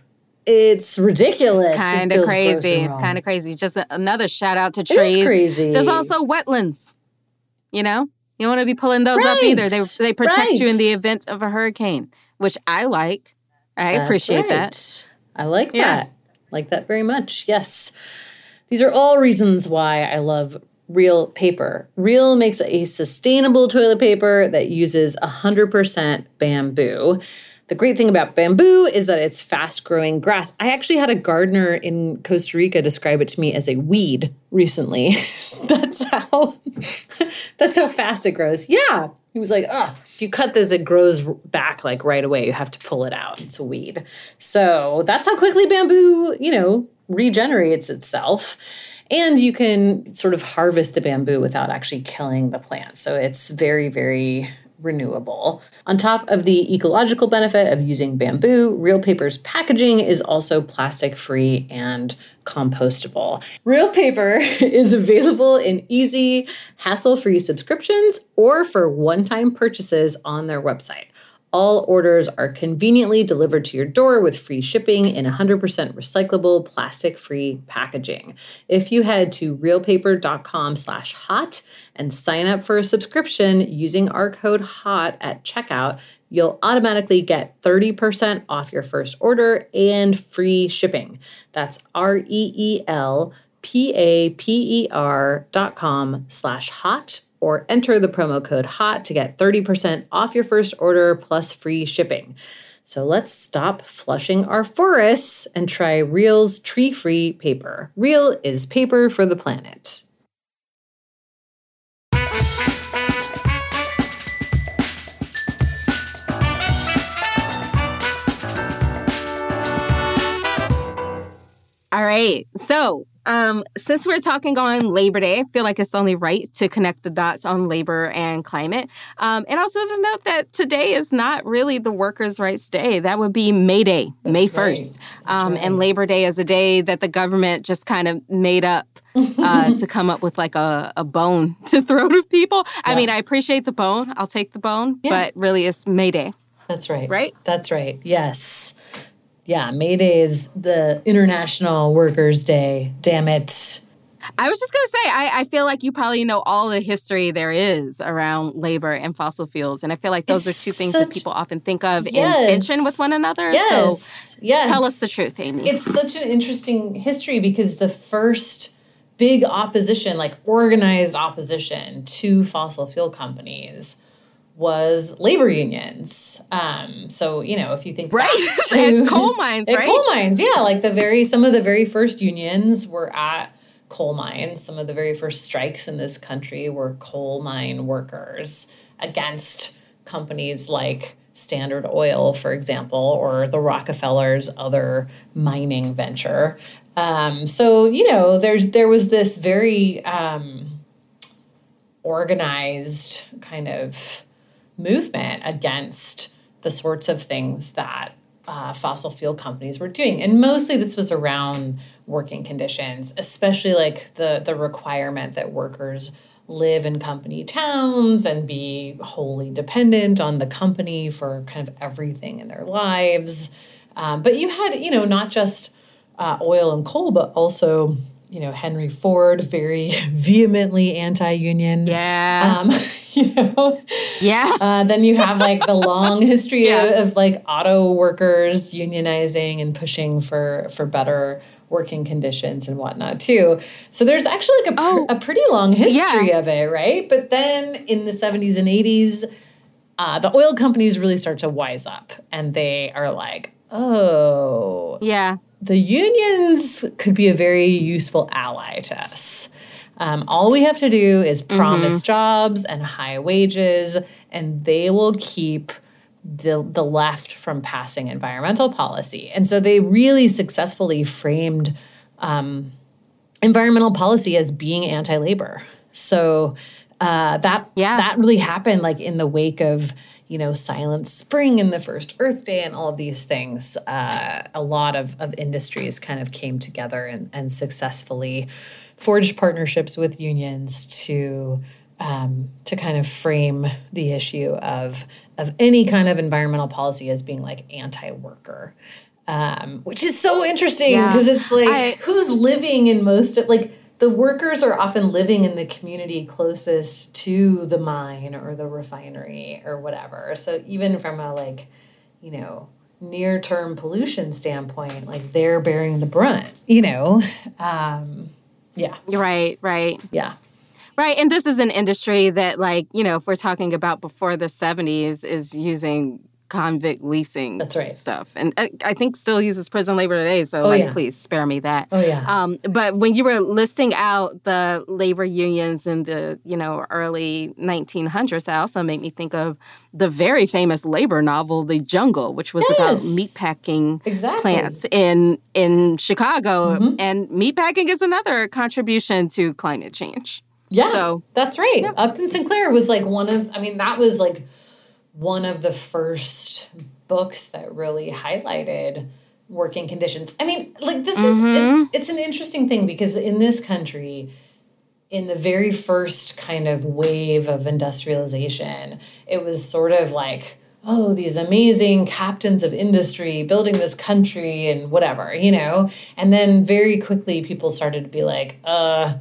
it's 0.46 0.98
ridiculous. 0.98 1.68
It's 1.68 1.76
kind 1.76 2.12
of 2.12 2.24
crazy. 2.24 2.72
It's 2.72 2.96
kind 2.96 3.18
of 3.18 3.24
crazy. 3.24 3.54
Just 3.54 3.76
a- 3.76 3.86
another 3.90 4.28
shout 4.28 4.56
out 4.56 4.74
to 4.74 4.84
trees. 4.84 5.24
crazy. 5.24 5.72
There's 5.72 5.88
also 5.88 6.24
wetlands. 6.24 6.94
You 7.72 7.82
know, 7.82 8.02
you 8.38 8.46
don't 8.46 8.50
want 8.50 8.60
to 8.60 8.66
be 8.66 8.74
pulling 8.74 9.04
those 9.04 9.24
up 9.24 9.42
either. 9.42 9.68
They 9.68 9.82
they 9.98 10.12
protect 10.12 10.52
you 10.52 10.68
in 10.68 10.76
the 10.76 10.90
event 10.90 11.28
of 11.28 11.42
a 11.42 11.50
hurricane, 11.50 12.12
which 12.38 12.56
I 12.66 12.84
like. 12.84 13.34
I 13.76 13.92
appreciate 13.92 14.48
that. 14.48 15.04
I 15.34 15.44
like 15.46 15.70
Yeah. 15.74 15.96
that. 15.96 16.12
Like 16.52 16.70
that 16.70 16.86
very 16.86 17.02
much. 17.02 17.44
Yes. 17.48 17.90
These 18.68 18.80
are 18.80 18.90
all 18.90 19.18
reasons 19.18 19.66
why 19.68 20.04
I 20.04 20.18
love 20.18 20.56
Reel 20.88 21.28
Paper. 21.28 21.88
Reel 21.96 22.36
makes 22.36 22.60
a 22.60 22.84
sustainable 22.84 23.66
toilet 23.68 23.98
paper 23.98 24.46
that 24.48 24.68
uses 24.68 25.16
100% 25.22 26.26
bamboo. 26.38 27.20
The 27.68 27.74
great 27.74 27.96
thing 27.96 28.10
about 28.10 28.34
bamboo 28.34 28.84
is 28.84 29.06
that 29.06 29.20
it's 29.20 29.40
fast 29.40 29.84
growing 29.84 30.20
grass. 30.20 30.52
I 30.60 30.72
actually 30.72 30.98
had 30.98 31.08
a 31.08 31.14
gardener 31.14 31.74
in 31.74 32.22
Costa 32.22 32.58
Rica 32.58 32.82
describe 32.82 33.22
it 33.22 33.28
to 33.28 33.40
me 33.40 33.54
as 33.54 33.68
a 33.68 33.76
weed 33.76 34.34
recently. 34.50 35.12
that's 35.64 36.04
how 36.10 36.58
that's 37.58 37.76
how 37.76 37.88
fast 37.88 38.26
it 38.26 38.32
grows. 38.32 38.68
Yeah. 38.68 39.08
He 39.32 39.40
was 39.40 39.50
like, 39.50 39.66
oh, 39.70 39.96
if 40.04 40.22
you 40.22 40.28
cut 40.28 40.54
this, 40.54 40.70
it 40.70 40.84
grows 40.84 41.22
back 41.22 41.84
like 41.84 42.04
right 42.04 42.22
away. 42.22 42.46
You 42.46 42.52
have 42.52 42.70
to 42.70 42.78
pull 42.78 43.04
it 43.04 43.12
out. 43.12 43.40
It's 43.40 43.58
a 43.58 43.64
weed. 43.64 44.04
So 44.38 45.02
that's 45.06 45.26
how 45.26 45.36
quickly 45.36 45.66
bamboo, 45.66 46.36
you 46.38 46.52
know, 46.52 46.86
regenerates 47.08 47.90
itself. 47.90 48.56
And 49.10 49.40
you 49.40 49.52
can 49.52 50.14
sort 50.14 50.34
of 50.34 50.42
harvest 50.42 50.94
the 50.94 51.00
bamboo 51.00 51.40
without 51.40 51.70
actually 51.70 52.02
killing 52.02 52.50
the 52.50 52.58
plant. 52.58 52.96
So 52.96 53.16
it's 53.16 53.48
very, 53.48 53.88
very 53.88 54.48
renewable. 54.80 55.62
On 55.86 55.96
top 55.96 56.28
of 56.28 56.44
the 56.44 56.74
ecological 56.74 57.28
benefit 57.28 57.72
of 57.72 57.80
using 57.80 58.16
bamboo, 58.16 58.76
Reel 58.76 59.00
Paper's 59.00 59.38
packaging 59.38 60.00
is 60.00 60.20
also 60.20 60.60
plastic 60.60 61.16
free 61.16 61.66
and 61.70 62.14
compostable. 62.44 63.42
Reel 63.64 63.90
Paper 63.90 64.36
is 64.60 64.92
available 64.92 65.56
in 65.56 65.84
easy, 65.88 66.48
hassle 66.76 67.16
free 67.16 67.38
subscriptions 67.38 68.20
or 68.36 68.64
for 68.64 68.88
one 68.88 69.24
time 69.24 69.50
purchases 69.50 70.16
on 70.24 70.46
their 70.46 70.60
website. 70.60 71.06
All 71.54 71.84
orders 71.86 72.26
are 72.26 72.48
conveniently 72.48 73.22
delivered 73.22 73.64
to 73.66 73.76
your 73.76 73.86
door 73.86 74.20
with 74.20 74.36
free 74.36 74.60
shipping 74.60 75.06
in 75.06 75.24
100% 75.24 75.60
recyclable, 75.92 76.64
plastic-free 76.64 77.62
packaging. 77.68 78.34
If 78.66 78.90
you 78.90 79.04
head 79.04 79.30
to 79.34 79.56
reelpaper.com/hot 79.56 81.62
and 81.94 82.12
sign 82.12 82.48
up 82.48 82.64
for 82.64 82.76
a 82.76 82.82
subscription 82.82 83.60
using 83.60 84.08
our 84.08 84.32
code 84.32 84.62
HOT 84.62 85.16
at 85.20 85.44
checkout, 85.44 86.00
you'll 86.28 86.58
automatically 86.60 87.22
get 87.22 87.62
30% 87.62 88.42
off 88.48 88.72
your 88.72 88.82
first 88.82 89.14
order 89.20 89.68
and 89.72 90.18
free 90.18 90.66
shipping. 90.66 91.20
That's 91.52 91.78
R-E-E-L 91.94 93.32
P-A-P-E-R 93.62 95.46
dot 95.52 95.76
com 95.76 96.24
slash 96.26 96.70
hot 96.70 97.20
or 97.44 97.66
enter 97.68 98.00
the 98.00 98.08
promo 98.08 98.42
code 98.42 98.64
HOT 98.64 99.04
to 99.04 99.12
get 99.12 99.36
30% 99.36 100.06
off 100.10 100.34
your 100.34 100.44
first 100.44 100.72
order 100.78 101.14
plus 101.14 101.52
free 101.52 101.84
shipping. 101.84 102.34
So 102.84 103.04
let's 103.04 103.32
stop 103.32 103.82
flushing 103.82 104.46
our 104.46 104.64
forests 104.64 105.46
and 105.54 105.68
try 105.68 105.98
Reel's 105.98 106.58
tree 106.58 106.90
free 106.90 107.34
paper. 107.34 107.90
Reel 107.96 108.38
is 108.42 108.64
paper 108.64 109.10
for 109.10 109.26
the 109.26 109.36
planet. 109.36 110.02
All 121.92 122.04
right. 122.04 122.46
So 122.56 123.06
um, 123.26 123.64
since 123.76 124.06
we're 124.06 124.20
talking 124.20 124.58
on 124.58 124.80
Labor 124.80 125.20
Day, 125.20 125.40
I 125.40 125.44
feel 125.52 125.64
like 125.64 125.78
it's 125.78 125.94
only 125.94 126.14
right 126.14 126.52
to 126.54 126.68
connect 126.68 127.02
the 127.02 127.10
dots 127.10 127.44
on 127.44 127.68
labor 127.68 128.10
and 128.10 128.44
climate. 128.44 128.90
Um, 129.18 129.44
and 129.48 129.58
also 129.58 129.78
to 129.78 130.00
note 130.00 130.24
that 130.24 130.52
today 130.52 130.94
is 130.94 131.12
not 131.12 131.44
really 131.46 131.78
the 131.78 131.92
Workers' 131.92 132.38
Rights 132.38 132.68
Day. 132.68 133.00
That 133.00 133.18
would 133.18 133.32
be 133.32 133.52
May 133.52 133.84
Day, 133.84 134.12
That's 134.22 134.32
May 134.32 134.48
1st. 134.48 134.98
Right. 134.98 134.98
Um, 135.26 135.54
right. 135.54 135.64
And 135.64 135.78
Labor 135.78 136.06
Day 136.06 136.24
is 136.24 136.38
a 136.38 136.44
day 136.44 136.80
that 136.82 137.00
the 137.00 137.08
government 137.08 137.64
just 137.64 137.86
kind 137.86 138.08
of 138.08 138.28
made 138.28 138.64
up 138.64 138.86
uh, 139.14 139.74
to 139.76 139.86
come 139.86 140.10
up 140.10 140.22
with 140.22 140.36
like 140.36 140.54
a, 140.54 140.92
a 140.96 141.04
bone 141.04 141.56
to 141.66 141.80
throw 141.82 142.08
to 142.08 142.22
people. 142.24 142.64
Yeah. 142.66 142.82
I 142.84 142.94
mean, 142.94 143.08
I 143.08 143.16
appreciate 143.16 143.64
the 143.64 143.72
bone. 143.72 144.12
I'll 144.16 144.26
take 144.26 144.52
the 144.52 144.58
bone, 144.58 145.00
yeah. 145.02 145.10
but 145.10 145.36
really 145.36 145.66
it's 145.66 145.86
May 145.86 146.10
Day. 146.10 146.34
That's 146.68 146.88
right. 146.88 147.08
Right? 147.08 147.34
That's 147.44 147.70
right. 147.70 148.00
Yes 148.04 148.74
yeah, 149.46 149.70
May 149.70 149.96
Day 149.96 150.20
is 150.20 150.48
the 150.56 151.02
International 151.04 151.94
Workers' 151.94 152.44
Day. 152.44 152.92
Damn 153.00 153.28
it. 153.28 153.80
I 154.38 154.48
was 154.48 154.58
just 154.58 154.72
going 154.72 154.84
to 154.86 154.90
say, 154.90 155.10
I, 155.10 155.30
I, 155.40 155.44
feel 155.44 155.66
like 155.66 155.82
you 155.82 155.92
probably 155.92 156.24
know 156.24 156.40
all 156.40 156.70
the 156.70 156.80
history 156.80 157.30
there 157.30 157.52
is 157.52 158.00
around 158.00 158.54
labor 158.54 158.92
and 158.92 159.14
fossil 159.14 159.46
fuels. 159.46 159.82
And 159.82 159.92
I 159.92 159.96
feel 159.96 160.10
like 160.10 160.24
those 160.24 160.46
it's 160.46 160.62
are 160.62 160.64
two 160.64 160.72
things 160.72 160.92
such, 160.92 161.08
that 161.08 161.12
people 161.14 161.32
often 161.32 161.60
think 161.60 161.84
of 161.84 162.08
yes, 162.08 162.44
in 162.44 162.48
tension 162.48 162.84
with 162.84 162.98
one 162.98 163.12
another. 163.12 163.52
Yes. 163.52 164.02
So 164.02 164.38
yes. 164.40 164.68
tell 164.68 164.84
us 164.84 164.98
the 164.98 165.08
truth, 165.08 165.38
Amy. 165.38 165.68
It's 165.68 165.84
such 165.84 166.16
an 166.16 166.22
interesting 166.22 166.94
history 166.94 167.38
because 167.38 167.76
the 167.76 167.88
first 167.88 168.74
big 169.18 169.44
opposition, 169.44 170.16
like 170.16 170.36
organized 170.44 171.14
opposition 171.14 172.04
to 172.06 172.44
fossil 172.44 172.86
fuel 172.86 173.10
companies, 173.10 173.96
was 174.56 175.18
labor 175.18 175.48
unions. 175.48 176.40
Um, 176.52 177.10
so 177.10 177.40
you 177.40 177.56
know, 177.56 177.72
if 177.72 177.86
you 177.86 177.92
think 177.92 178.12
right 178.12 178.58
to, 178.68 179.06
coal 179.08 179.34
mines, 179.34 179.68
right? 179.68 179.86
Coal 179.86 180.04
mines, 180.14 180.40
yeah. 180.40 180.60
Like 180.60 180.82
the 180.82 180.92
very 180.92 181.24
some 181.24 181.44
of 181.44 181.52
the 181.52 181.62
very 181.62 181.84
first 181.84 182.20
unions 182.20 182.86
were 182.86 183.14
at 183.14 183.54
coal 183.88 184.14
mines. 184.14 184.62
Some 184.62 184.78
of 184.78 184.86
the 184.86 184.94
very 184.94 185.14
first 185.14 185.44
strikes 185.44 185.88
in 185.88 185.96
this 185.96 186.18
country 186.18 186.68
were 186.68 186.94
coal 187.00 187.42
mine 187.42 187.86
workers 187.86 188.66
against 189.00 189.74
companies 190.04 190.68
like 190.68 191.16
Standard 191.32 191.84
Oil, 191.84 192.32
for 192.32 192.52
example, 192.52 192.98
or 192.98 193.48
the 193.48 193.58
Rockefellers' 193.58 194.50
other 194.56 195.08
mining 195.34 195.94
venture. 195.94 196.58
Um, 196.96 197.48
so 197.48 197.86
you 197.86 198.08
know, 198.10 198.38
there's 198.38 198.70
there 198.70 198.88
was 198.88 199.08
this 199.08 199.36
very 199.36 200.04
um, 200.04 200.80
organized 202.04 203.24
kind 203.40 203.66
of 203.66 204.23
movement 204.76 205.42
against 205.44 206.32
the 206.62 206.70
sorts 206.70 207.08
of 207.08 207.22
things 207.22 207.72
that 207.72 208.14
uh, 208.46 208.72
fossil 208.72 209.10
fuel 209.10 209.34
companies 209.34 209.78
were 209.78 209.88
doing. 209.88 210.22
And 210.22 210.40
mostly 210.40 210.76
this 210.76 210.96
was 210.96 211.10
around 211.10 211.78
working 212.06 212.44
conditions, 212.44 213.12
especially 213.16 213.74
like 213.74 214.14
the, 214.14 214.42
the 214.44 214.54
requirement 214.54 215.34
that 215.34 215.52
workers 215.52 216.12
live 216.46 216.84
in 216.84 216.98
company 216.98 217.42
towns 217.42 218.26
and 218.26 218.46
be 218.46 218.98
wholly 219.00 219.50
dependent 219.50 220.20
on 220.20 220.38
the 220.38 220.46
company 220.46 221.08
for 221.10 221.42
kind 221.46 221.68
of 221.68 221.74
everything 221.80 222.40
in 222.40 222.48
their 222.48 222.64
lives. 222.64 223.50
Um, 223.96 224.22
but 224.22 224.36
you 224.36 224.48
had, 224.48 224.74
you 224.74 224.90
know, 224.90 225.06
not 225.06 225.30
just 225.30 225.74
uh, 226.18 226.38
oil 226.42 226.72
and 226.74 226.84
coal, 226.84 227.10
but 227.10 227.32
also 227.34 227.96
you 228.34 228.40
know 228.40 228.52
Henry 228.52 228.88
Ford, 228.88 229.40
very 229.42 229.92
vehemently 230.08 230.96
anti-union. 230.96 231.86
Yeah. 231.86 232.56
Um, 232.58 232.70
you 233.16 233.34
know. 233.34 233.80
Yeah. 234.20 234.56
Uh, 234.60 234.84
then 234.84 235.04
you 235.04 235.16
have 235.16 235.38
like 235.38 235.66
the 235.66 235.74
long 235.74 236.22
history 236.26 236.66
yeah. 236.66 236.84
of, 236.84 237.08
of, 237.08 237.16
like 237.16 237.42
auto 237.48 237.92
workers 237.92 238.72
unionizing 238.72 239.60
and 239.60 239.74
pushing 239.74 240.20
for 240.20 240.68
for 240.70 240.86
better 240.86 241.40
working 241.68 242.04
conditions 242.04 242.68
and 242.68 242.76
whatnot 242.76 243.20
too. 243.20 243.60
So 243.90 244.04
there's 244.04 244.26
actually 244.26 244.56
like 244.64 244.72
a, 244.72 244.76
oh, 244.78 245.06
a 245.08 245.18
pretty 245.18 245.40
long 245.50 245.72
history 245.72 246.28
yeah. 246.28 246.38
of 246.38 246.46
it, 246.46 246.70
right? 246.70 247.08
But 247.08 247.30
then 247.30 247.74
in 247.86 248.04
the 248.04 248.12
70s 248.12 248.56
and 248.56 248.68
80s, 248.68 249.24
uh, 249.98 250.18
the 250.18 250.36
oil 250.36 250.54
companies 250.54 250.98
really 250.98 251.16
start 251.16 251.38
to 251.38 251.48
wise 251.48 251.86
up 251.86 252.12
and 252.30 252.54
they 252.54 252.92
are 252.94 253.10
like, 253.10 253.52
oh, 253.70 254.98
yeah 255.00 255.36
the 255.64 255.78
unions 255.78 256.84
could 256.98 257.14
be 257.14 257.28
a 257.28 257.34
very 257.34 257.64
useful 257.64 258.28
ally 258.32 258.80
to 258.80 259.00
us. 259.00 259.48
Um, 259.98 260.24
all 260.26 260.50
we 260.50 260.62
have 260.64 260.78
to 260.78 260.90
do 260.90 261.22
is 261.22 261.42
promise 261.42 261.94
mm-hmm. 261.94 262.04
jobs 262.04 262.64
and 262.64 262.82
high 262.82 263.18
wages, 263.18 263.96
and 264.30 264.64
they 264.64 264.90
will 264.90 265.14
keep 265.14 265.72
the, 266.24 266.66
the 266.68 266.84
left 266.84 267.34
from 267.34 267.60
passing 267.60 268.08
environmental 268.08 268.72
policy. 268.72 269.30
And 269.30 269.46
so 269.46 269.60
they 269.60 269.80
really 269.80 270.28
successfully 270.28 271.04
framed 271.04 271.76
um, 272.18 272.72
environmental 273.42 273.92
policy 273.92 274.36
as 274.36 274.50
being 274.50 274.84
anti 274.84 275.16
labor. 275.16 275.62
So 275.92 276.56
uh, 277.00 277.38
that 277.38 277.70
yeah. 277.74 277.96
that 277.98 278.18
really 278.18 278.38
happened 278.38 278.82
like 278.82 279.00
in 279.00 279.18
the 279.18 279.26
wake 279.26 279.60
of 279.60 279.92
you 280.26 280.38
know, 280.38 280.52
Silent 280.52 281.06
Spring 281.06 281.60
and 281.60 281.72
the 281.72 281.80
first 281.80 282.14
Earth 282.18 282.44
Day 282.44 282.62
and 282.62 282.74
all 282.74 282.88
of 282.88 282.96
these 282.96 283.24
things, 283.24 283.76
uh, 283.86 284.42
a 284.54 284.62
lot 284.62 284.96
of, 284.96 285.20
of 285.20 285.34
industries 285.36 286.00
kind 286.00 286.20
of 286.20 286.32
came 286.32 286.58
together 286.58 287.04
and, 287.04 287.28
and 287.32 287.52
successfully 287.52 288.48
forged 288.96 289.36
partnerships 289.36 289.96
with 289.96 290.20
unions 290.20 290.86
to 290.86 291.62
um, 292.00 292.50
to 292.64 292.74
kind 292.74 292.98
of 292.98 293.06
frame 293.06 293.66
the 293.92 294.12
issue 294.12 294.54
of 294.54 295.04
of 295.38 295.52
any 295.58 295.84
kind 295.84 296.08
of 296.08 296.18
environmental 296.18 296.68
policy 296.68 297.10
as 297.10 297.22
being 297.22 297.42
like 297.42 297.64
anti-worker, 297.72 298.74
um, 299.28 299.80
which 299.84 300.02
is 300.02 300.18
so 300.18 300.44
interesting 300.44 301.00
because 301.06 301.26
yeah. 301.26 301.34
it's 301.34 301.50
like 301.52 301.68
I, 301.68 301.90
who's 302.02 302.30
living 302.30 302.86
in 302.86 303.04
most 303.04 303.36
of 303.36 303.48
like 303.48 303.78
the 303.98 304.10
workers 304.10 304.62
are 304.62 304.78
often 304.78 305.12
living 305.12 305.44
in 305.44 305.54
the 305.54 305.64
community 305.64 306.26
closest 306.26 307.14
to 307.14 307.66
the 307.66 307.78
mine 307.78 308.34
or 308.34 308.54
the 308.54 308.66
refinery 308.66 309.62
or 309.64 309.78
whatever. 309.78 310.34
So 310.36 310.62
even 310.66 310.98
from 310.98 311.20
a 311.20 311.32
like, 311.32 311.68
you 312.20 312.30
know, 312.32 312.68
near 313.00 313.40
term 313.40 313.76
pollution 313.76 314.32
standpoint, 314.32 315.06
like 315.06 315.32
they're 315.32 315.60
bearing 315.60 316.00
the 316.00 316.06
brunt, 316.06 316.50
you 316.66 316.82
know? 316.82 317.22
Um, 317.58 318.30
yeah. 318.74 318.96
Right, 319.06 319.58
right. 319.62 320.00
Yeah. 320.10 320.34
Right. 320.96 321.18
And 321.18 321.30
this 321.30 321.46
is 321.46 321.58
an 321.58 321.70
industry 321.70 322.30
that, 322.30 322.58
like, 322.58 322.86
you 322.92 323.02
know, 323.02 323.16
if 323.16 323.26
we're 323.26 323.36
talking 323.36 323.74
about 323.74 324.00
before 324.00 324.36
the 324.36 324.46
70s, 324.46 325.24
is 325.24 325.54
using 325.54 326.20
convict 326.54 327.02
leasing 327.02 327.58
That's 327.58 327.74
right. 327.74 327.96
stuff. 327.96 328.28
And 328.36 328.54
I, 328.56 328.70
I 328.84 328.94
think 328.94 329.16
still 329.16 329.42
uses 329.42 329.68
prison 329.68 329.96
labor 329.96 330.14
today. 330.14 330.44
So, 330.44 330.62
oh, 330.62 330.68
like, 330.68 330.84
yeah. 330.84 330.92
please 330.92 331.16
spare 331.16 331.46
me 331.46 331.58
that. 331.60 331.88
Oh, 331.90 332.00
yeah. 332.00 332.24
Um, 332.28 332.60
but 332.62 332.96
when 332.96 333.16
you 333.16 333.24
were 333.24 333.40
listing 333.40 333.92
out 333.92 334.44
the 334.44 334.84
labor 334.86 335.24
unions 335.24 335.84
in 335.88 336.04
the, 336.04 336.38
you 336.44 336.56
know, 336.56 336.86
early 336.90 337.52
1900s, 337.58 338.44
that 338.44 338.56
also 338.56 338.84
made 338.84 339.00
me 339.00 339.10
think 339.10 339.34
of 339.34 339.56
the 339.92 340.08
very 340.08 340.46
famous 340.46 340.84
labor 340.84 341.22
novel, 341.22 341.64
The 341.64 341.80
Jungle, 341.80 342.34
which 342.34 342.54
was 342.54 342.64
yes. 342.68 342.78
about 342.78 342.98
meatpacking 342.98 344.06
exactly. 344.06 344.40
plants 344.42 344.86
in, 344.92 345.38
in 345.54 345.96
Chicago. 345.96 346.78
Mm-hmm. 346.78 346.94
And 347.00 347.28
meatpacking 347.30 347.88
is 347.88 348.00
another 348.00 348.46
contribution 348.46 349.28
to 349.30 349.54
climate 349.54 349.92
change. 349.92 350.44
Yeah. 350.68 350.92
So, 350.92 351.24
that's 351.34 351.58
right. 351.58 351.80
Yeah. 351.80 351.92
Upton 351.96 352.28
Sinclair 352.28 352.70
was 352.70 352.88
like 352.88 353.04
one 353.04 353.28
of, 353.28 353.50
I 353.52 353.58
mean, 353.58 353.78
that 353.78 353.98
was 353.98 354.20
like, 354.20 354.46
one 355.14 355.44
of 355.44 355.62
the 355.62 355.72
first 355.72 356.70
books 357.08 357.48
that 357.48 357.74
really 357.74 358.10
highlighted 358.10 359.08
working 359.48 359.88
conditions. 359.88 360.34
I 360.38 360.44
mean, 360.44 360.76
like 360.80 361.04
this 361.04 361.18
mm-hmm. 361.18 361.46
is 361.46 361.58
it's 361.58 361.70
mm-hmm. 361.70 361.84
it's 361.92 362.08
an 362.08 362.18
interesting 362.18 362.68
thing 362.68 362.86
because 362.86 363.14
in 363.14 363.38
this 363.38 363.64
country 363.64 364.32
in 365.10 365.28
the 365.28 365.34
very 365.36 365.70
first 365.70 366.36
kind 366.36 366.66
of 366.66 366.84
wave 366.84 367.48
of 367.48 367.66
industrialization, 367.66 368.98
it 369.26 369.44
was 369.44 369.66
sort 369.68 369.92
of 369.92 370.10
like 370.10 370.58
oh, 370.86 371.14
these 371.14 371.36
amazing 371.36 372.06
captains 372.06 372.62
of 372.62 372.74
industry 372.74 373.42
building 373.42 373.78
this 373.78 373.94
country 373.94 374.68
and 374.68 374.90
whatever, 374.90 375.34
you 375.34 375.50
know? 375.50 375.88
And 376.16 376.32
then 376.32 376.64
very 376.64 377.00
quickly 377.00 377.42
people 377.42 377.70
started 377.70 378.04
to 378.04 378.10
be 378.10 378.22
like, 378.22 378.58
uh, 378.64 379.14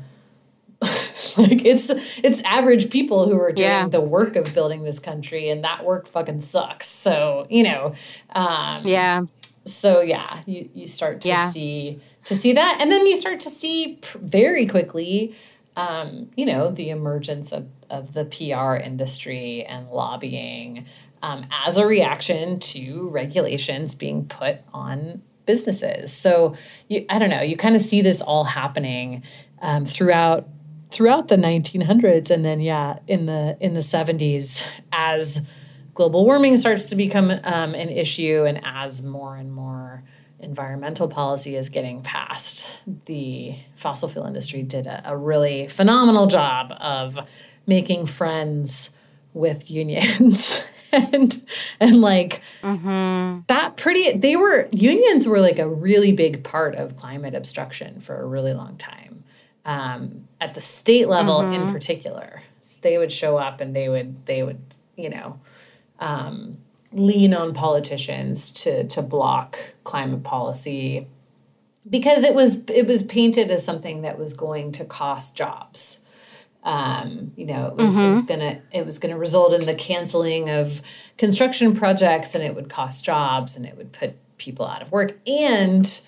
like 1.37 1.65
it's 1.65 1.89
it's 2.23 2.41
average 2.43 2.89
people 2.89 3.27
who 3.27 3.39
are 3.39 3.51
doing 3.51 3.69
yeah. 3.69 3.87
the 3.87 4.01
work 4.01 4.35
of 4.35 4.53
building 4.53 4.83
this 4.83 4.99
country 4.99 5.49
and 5.49 5.63
that 5.63 5.83
work 5.83 6.07
fucking 6.07 6.41
sucks. 6.41 6.87
So, 6.87 7.47
you 7.49 7.63
know, 7.63 7.93
um 8.35 8.85
Yeah. 8.85 9.23
So 9.65 10.01
yeah, 10.01 10.41
you 10.45 10.69
you 10.73 10.87
start 10.87 11.21
to 11.21 11.29
yeah. 11.29 11.49
see 11.49 11.99
to 12.25 12.35
see 12.35 12.53
that 12.53 12.77
and 12.79 12.91
then 12.91 13.05
you 13.05 13.15
start 13.15 13.39
to 13.41 13.49
see 13.49 13.99
pr- 14.01 14.17
very 14.19 14.65
quickly 14.65 15.35
um, 15.75 16.29
you 16.35 16.45
know, 16.45 16.69
the 16.69 16.89
emergence 16.89 17.51
of, 17.51 17.67
of 17.89 18.13
the 18.13 18.25
PR 18.25 18.75
industry 18.75 19.63
and 19.63 19.89
lobbying 19.89 20.85
um, 21.23 21.47
as 21.65 21.77
a 21.77 21.85
reaction 21.85 22.59
to 22.59 23.09
regulations 23.09 23.95
being 23.95 24.25
put 24.25 24.59
on 24.73 25.21
businesses. 25.45 26.13
So 26.13 26.55
you, 26.87 27.05
I 27.09 27.19
don't 27.19 27.29
know, 27.29 27.41
you 27.41 27.57
kind 27.57 27.75
of 27.75 27.81
see 27.81 28.01
this 28.01 28.21
all 28.21 28.43
happening 28.43 29.23
um, 29.61 29.85
throughout 29.85 30.47
throughout 30.93 31.27
the 31.27 31.35
1900s, 31.35 32.29
and 32.29 32.45
then 32.45 32.61
yeah, 32.61 32.99
in 33.07 33.25
the 33.25 33.57
in 33.59 33.73
the 33.73 33.81
70s 33.81 34.65
as 34.93 35.41
global 35.93 36.23
warming 36.23 36.57
starts 36.57 36.85
to 36.85 36.95
become 36.95 37.31
um, 37.31 37.73
an 37.73 37.89
issue, 37.89 38.45
and 38.47 38.61
as 38.63 39.03
more 39.03 39.35
and 39.35 39.53
more 39.53 40.03
environmental 40.39 41.07
policy 41.07 41.55
is 41.55 41.69
getting 41.69 42.01
passed, 42.01 42.69
the 43.05 43.55
fossil 43.75 44.07
fuel 44.07 44.25
industry 44.25 44.61
did 44.61 44.85
a, 44.85 45.01
a 45.05 45.17
really 45.17 45.67
phenomenal 45.67 46.27
job 46.27 46.71
of 46.79 47.17
making 47.65 48.05
friends 48.05 48.91
with 49.33 49.71
unions 49.71 50.63
and 50.91 51.43
and 51.79 52.01
like 52.01 52.43
mm-hmm. 52.61 53.39
that 53.47 53.77
pretty 53.77 54.15
they 54.15 54.35
were 54.35 54.69
unions 54.71 55.25
were 55.25 55.39
like 55.39 55.57
a 55.57 55.67
really 55.67 56.11
big 56.11 56.43
part 56.43 56.75
of 56.75 56.95
climate 56.95 57.33
obstruction 57.33 57.99
for 57.99 58.21
a 58.21 58.25
really 58.25 58.53
long 58.53 58.77
time 58.77 59.23
um, 59.65 60.27
at 60.43 60.53
the 60.53 60.61
state 60.61 61.07
level 61.07 61.39
mm-hmm. 61.39 61.53
in 61.53 61.73
particular 61.73 62.41
so 62.61 62.79
they 62.81 62.97
would 62.97 63.11
show 63.11 63.37
up 63.37 63.61
and 63.61 63.75
they 63.75 63.87
would 63.87 64.25
they 64.25 64.43
would 64.43 64.61
you 64.95 65.09
know 65.09 65.39
um, 65.99 66.57
lean 66.91 67.33
on 67.33 67.53
politicians 67.53 68.51
to 68.51 68.85
to 68.87 69.01
block 69.01 69.57
climate 69.83 70.23
policy 70.23 71.07
because 71.89 72.23
it 72.23 72.33
was 72.33 72.63
it 72.67 72.87
was 72.87 73.03
painted 73.03 73.49
as 73.49 73.63
something 73.63 74.01
that 74.01 74.17
was 74.17 74.33
going 74.33 74.71
to 74.71 74.83
cost 74.85 75.35
jobs 75.35 75.99
um, 76.65 77.33
you 77.35 77.45
know, 77.45 77.67
it 77.67 77.75
was, 77.75 77.91
mm-hmm. 77.91 78.01
it 78.01 78.07
was 78.07 78.21
gonna 78.21 78.61
it 78.71 78.85
was 78.85 78.97
gonna 78.97 79.17
result 79.17 79.53
in 79.53 79.65
the 79.65 79.75
canceling 79.75 80.49
of 80.49 80.81
construction 81.17 81.75
projects, 81.75 82.35
and 82.35 82.43
it 82.43 82.55
would 82.55 82.69
cost 82.69 83.03
jobs, 83.03 83.57
and 83.57 83.65
it 83.65 83.75
would 83.75 83.91
put 83.91 84.15
people 84.37 84.65
out 84.65 84.81
of 84.81 84.89
work. 84.89 85.19
And 85.27 86.01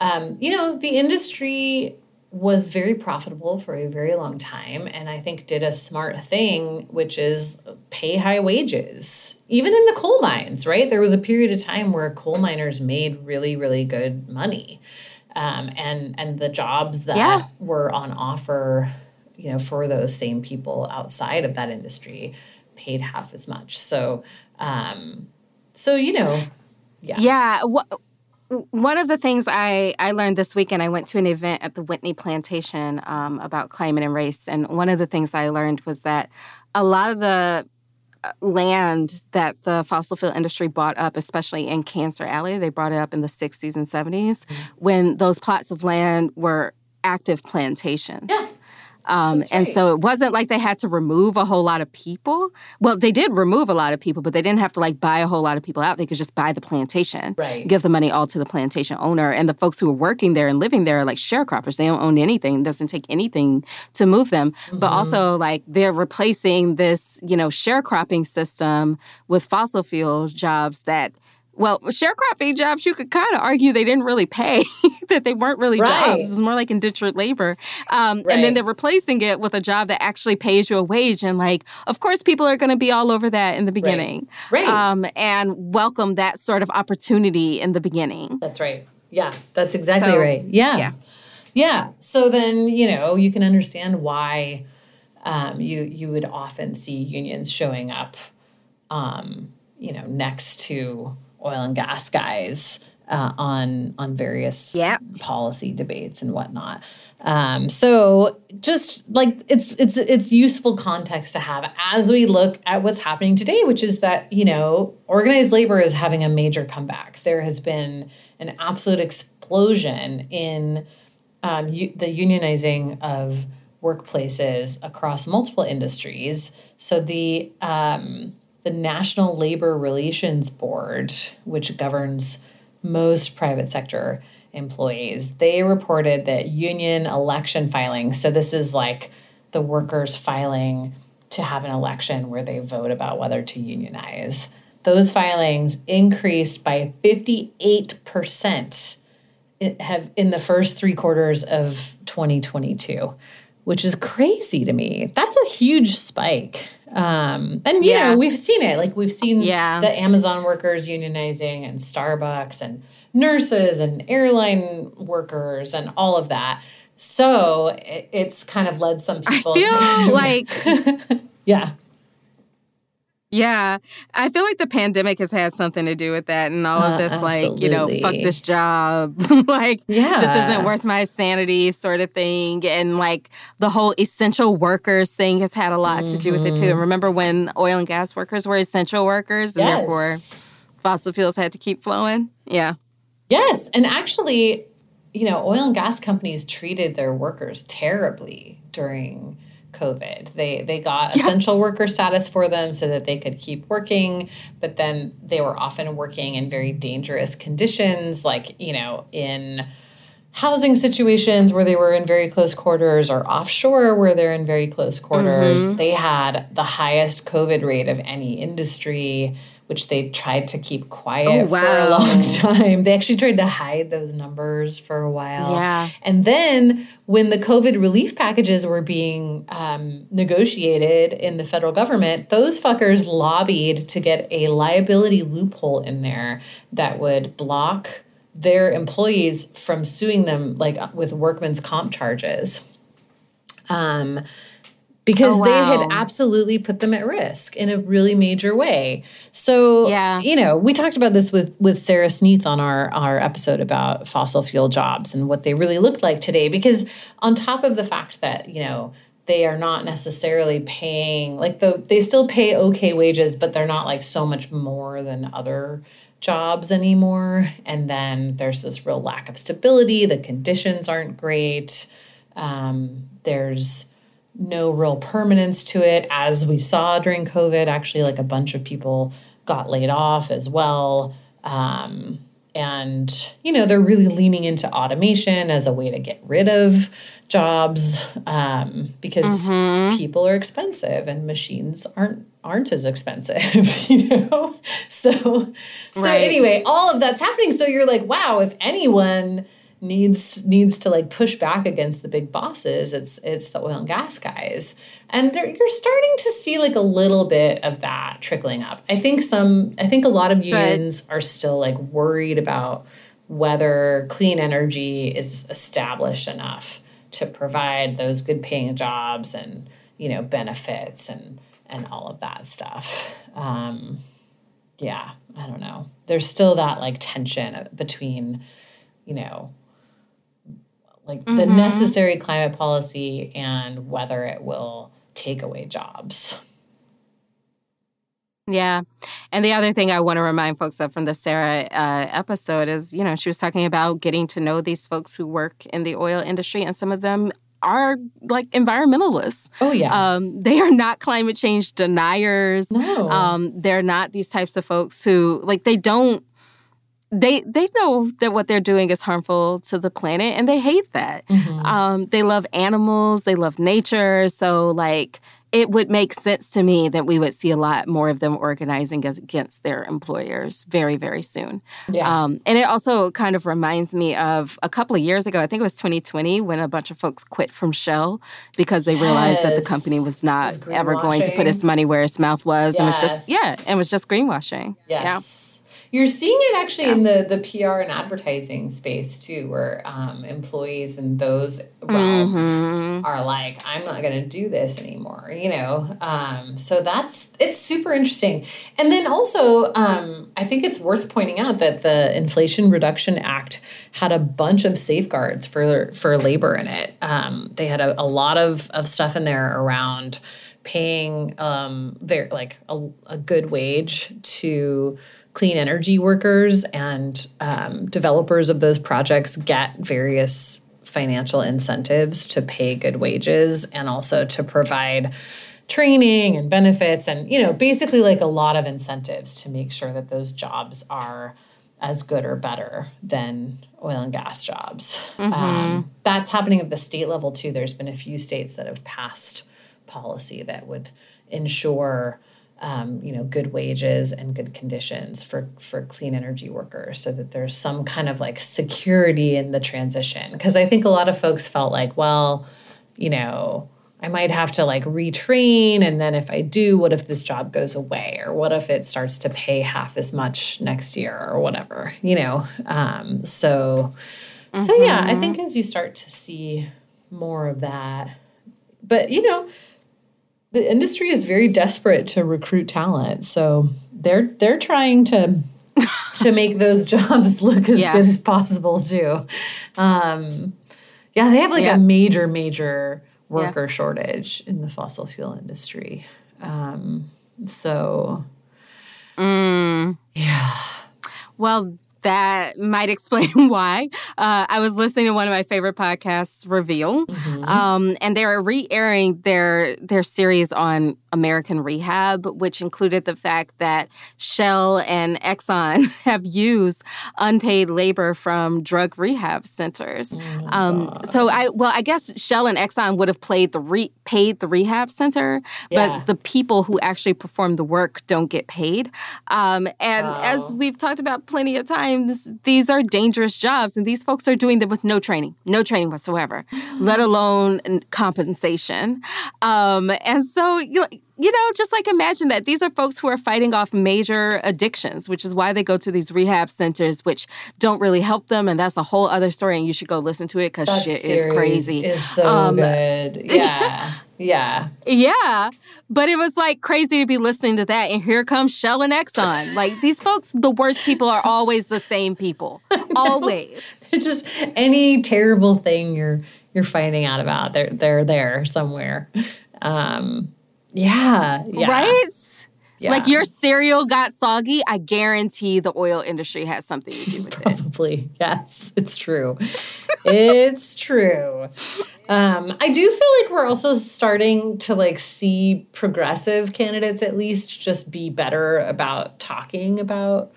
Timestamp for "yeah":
17.16-17.42, 27.00-27.16, 27.18-27.62, 48.28-48.50, 89.10-89.32, 90.44-90.76, 90.76-90.92, 91.54-91.90, 157.90-158.10, 159.42-159.80, 171.44-171.72, 173.34-173.78, 179.88-180.20, 192.44-192.74, 225.52-225.88, 249.88-250.20, 324.78-325.12, 338.46-338.82, 349.72-349.94, 371.88-372.24, 383.28-383.56, 385.04-385.53, 386.88-386.92, 464.76-465.02, 477.78-477.92, 481.12-481.28, 481.64-481.74, 483.62-483.66, 490.14-490.52, 515.70-515.98, 543.34-543.94, 544.18-544.68, 544.86-545.50, 560.72-561.42, 561.50-561.70, 562.84-562.90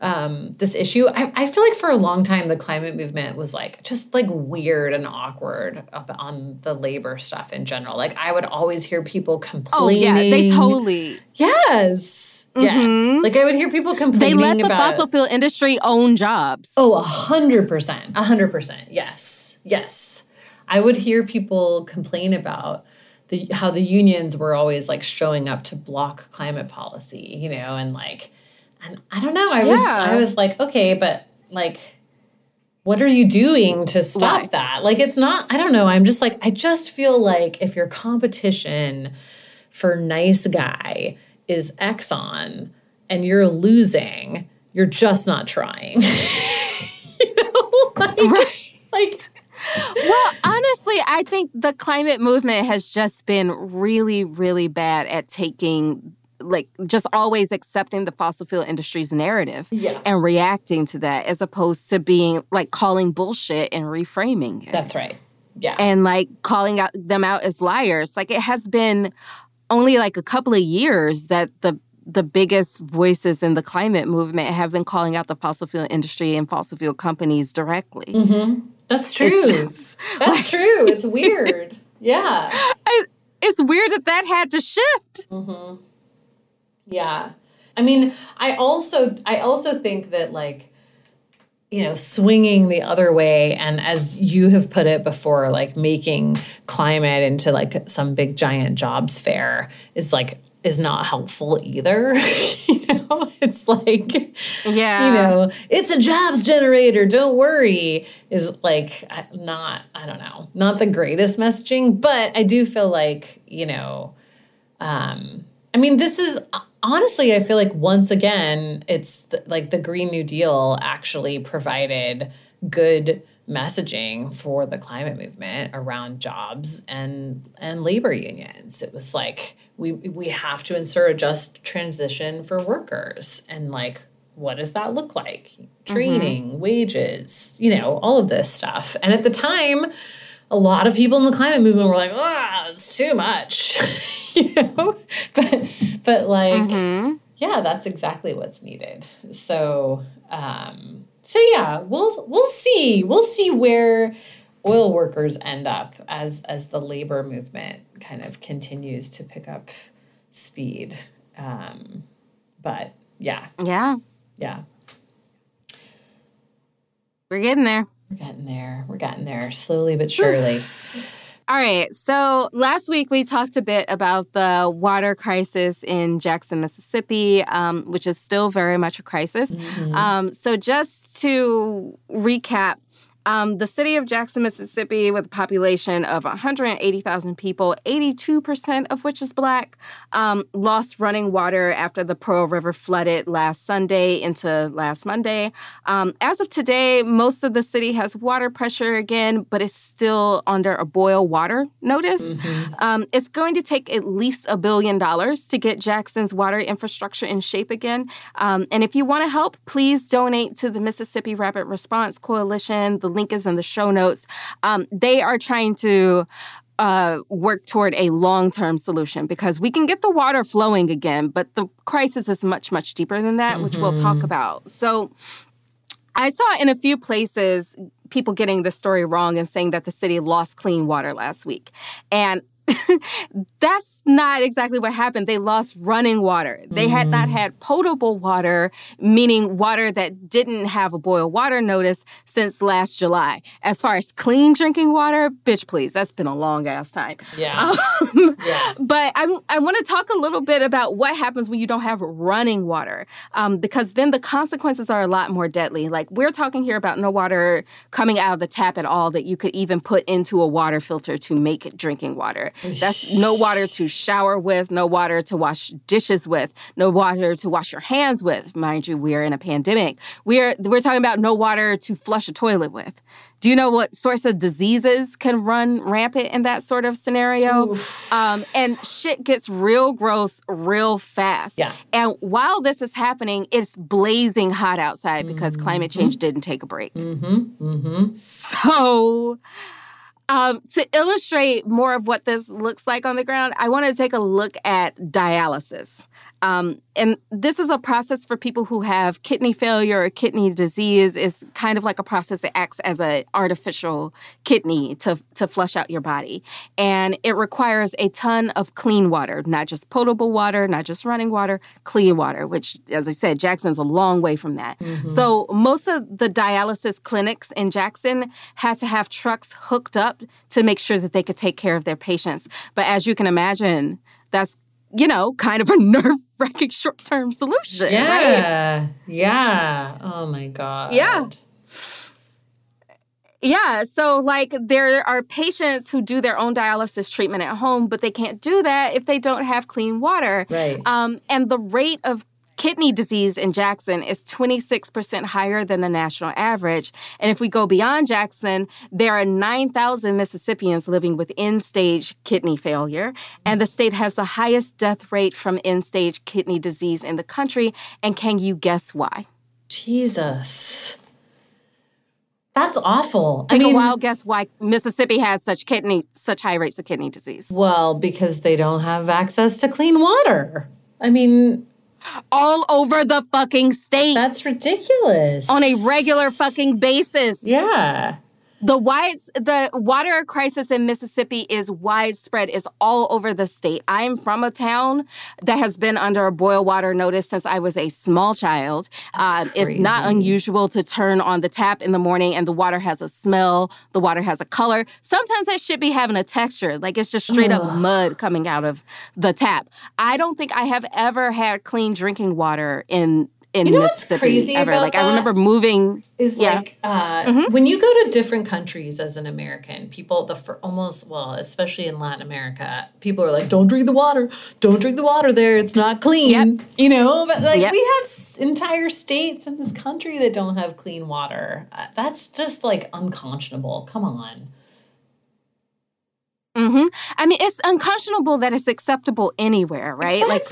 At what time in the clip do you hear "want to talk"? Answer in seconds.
249.58-250.08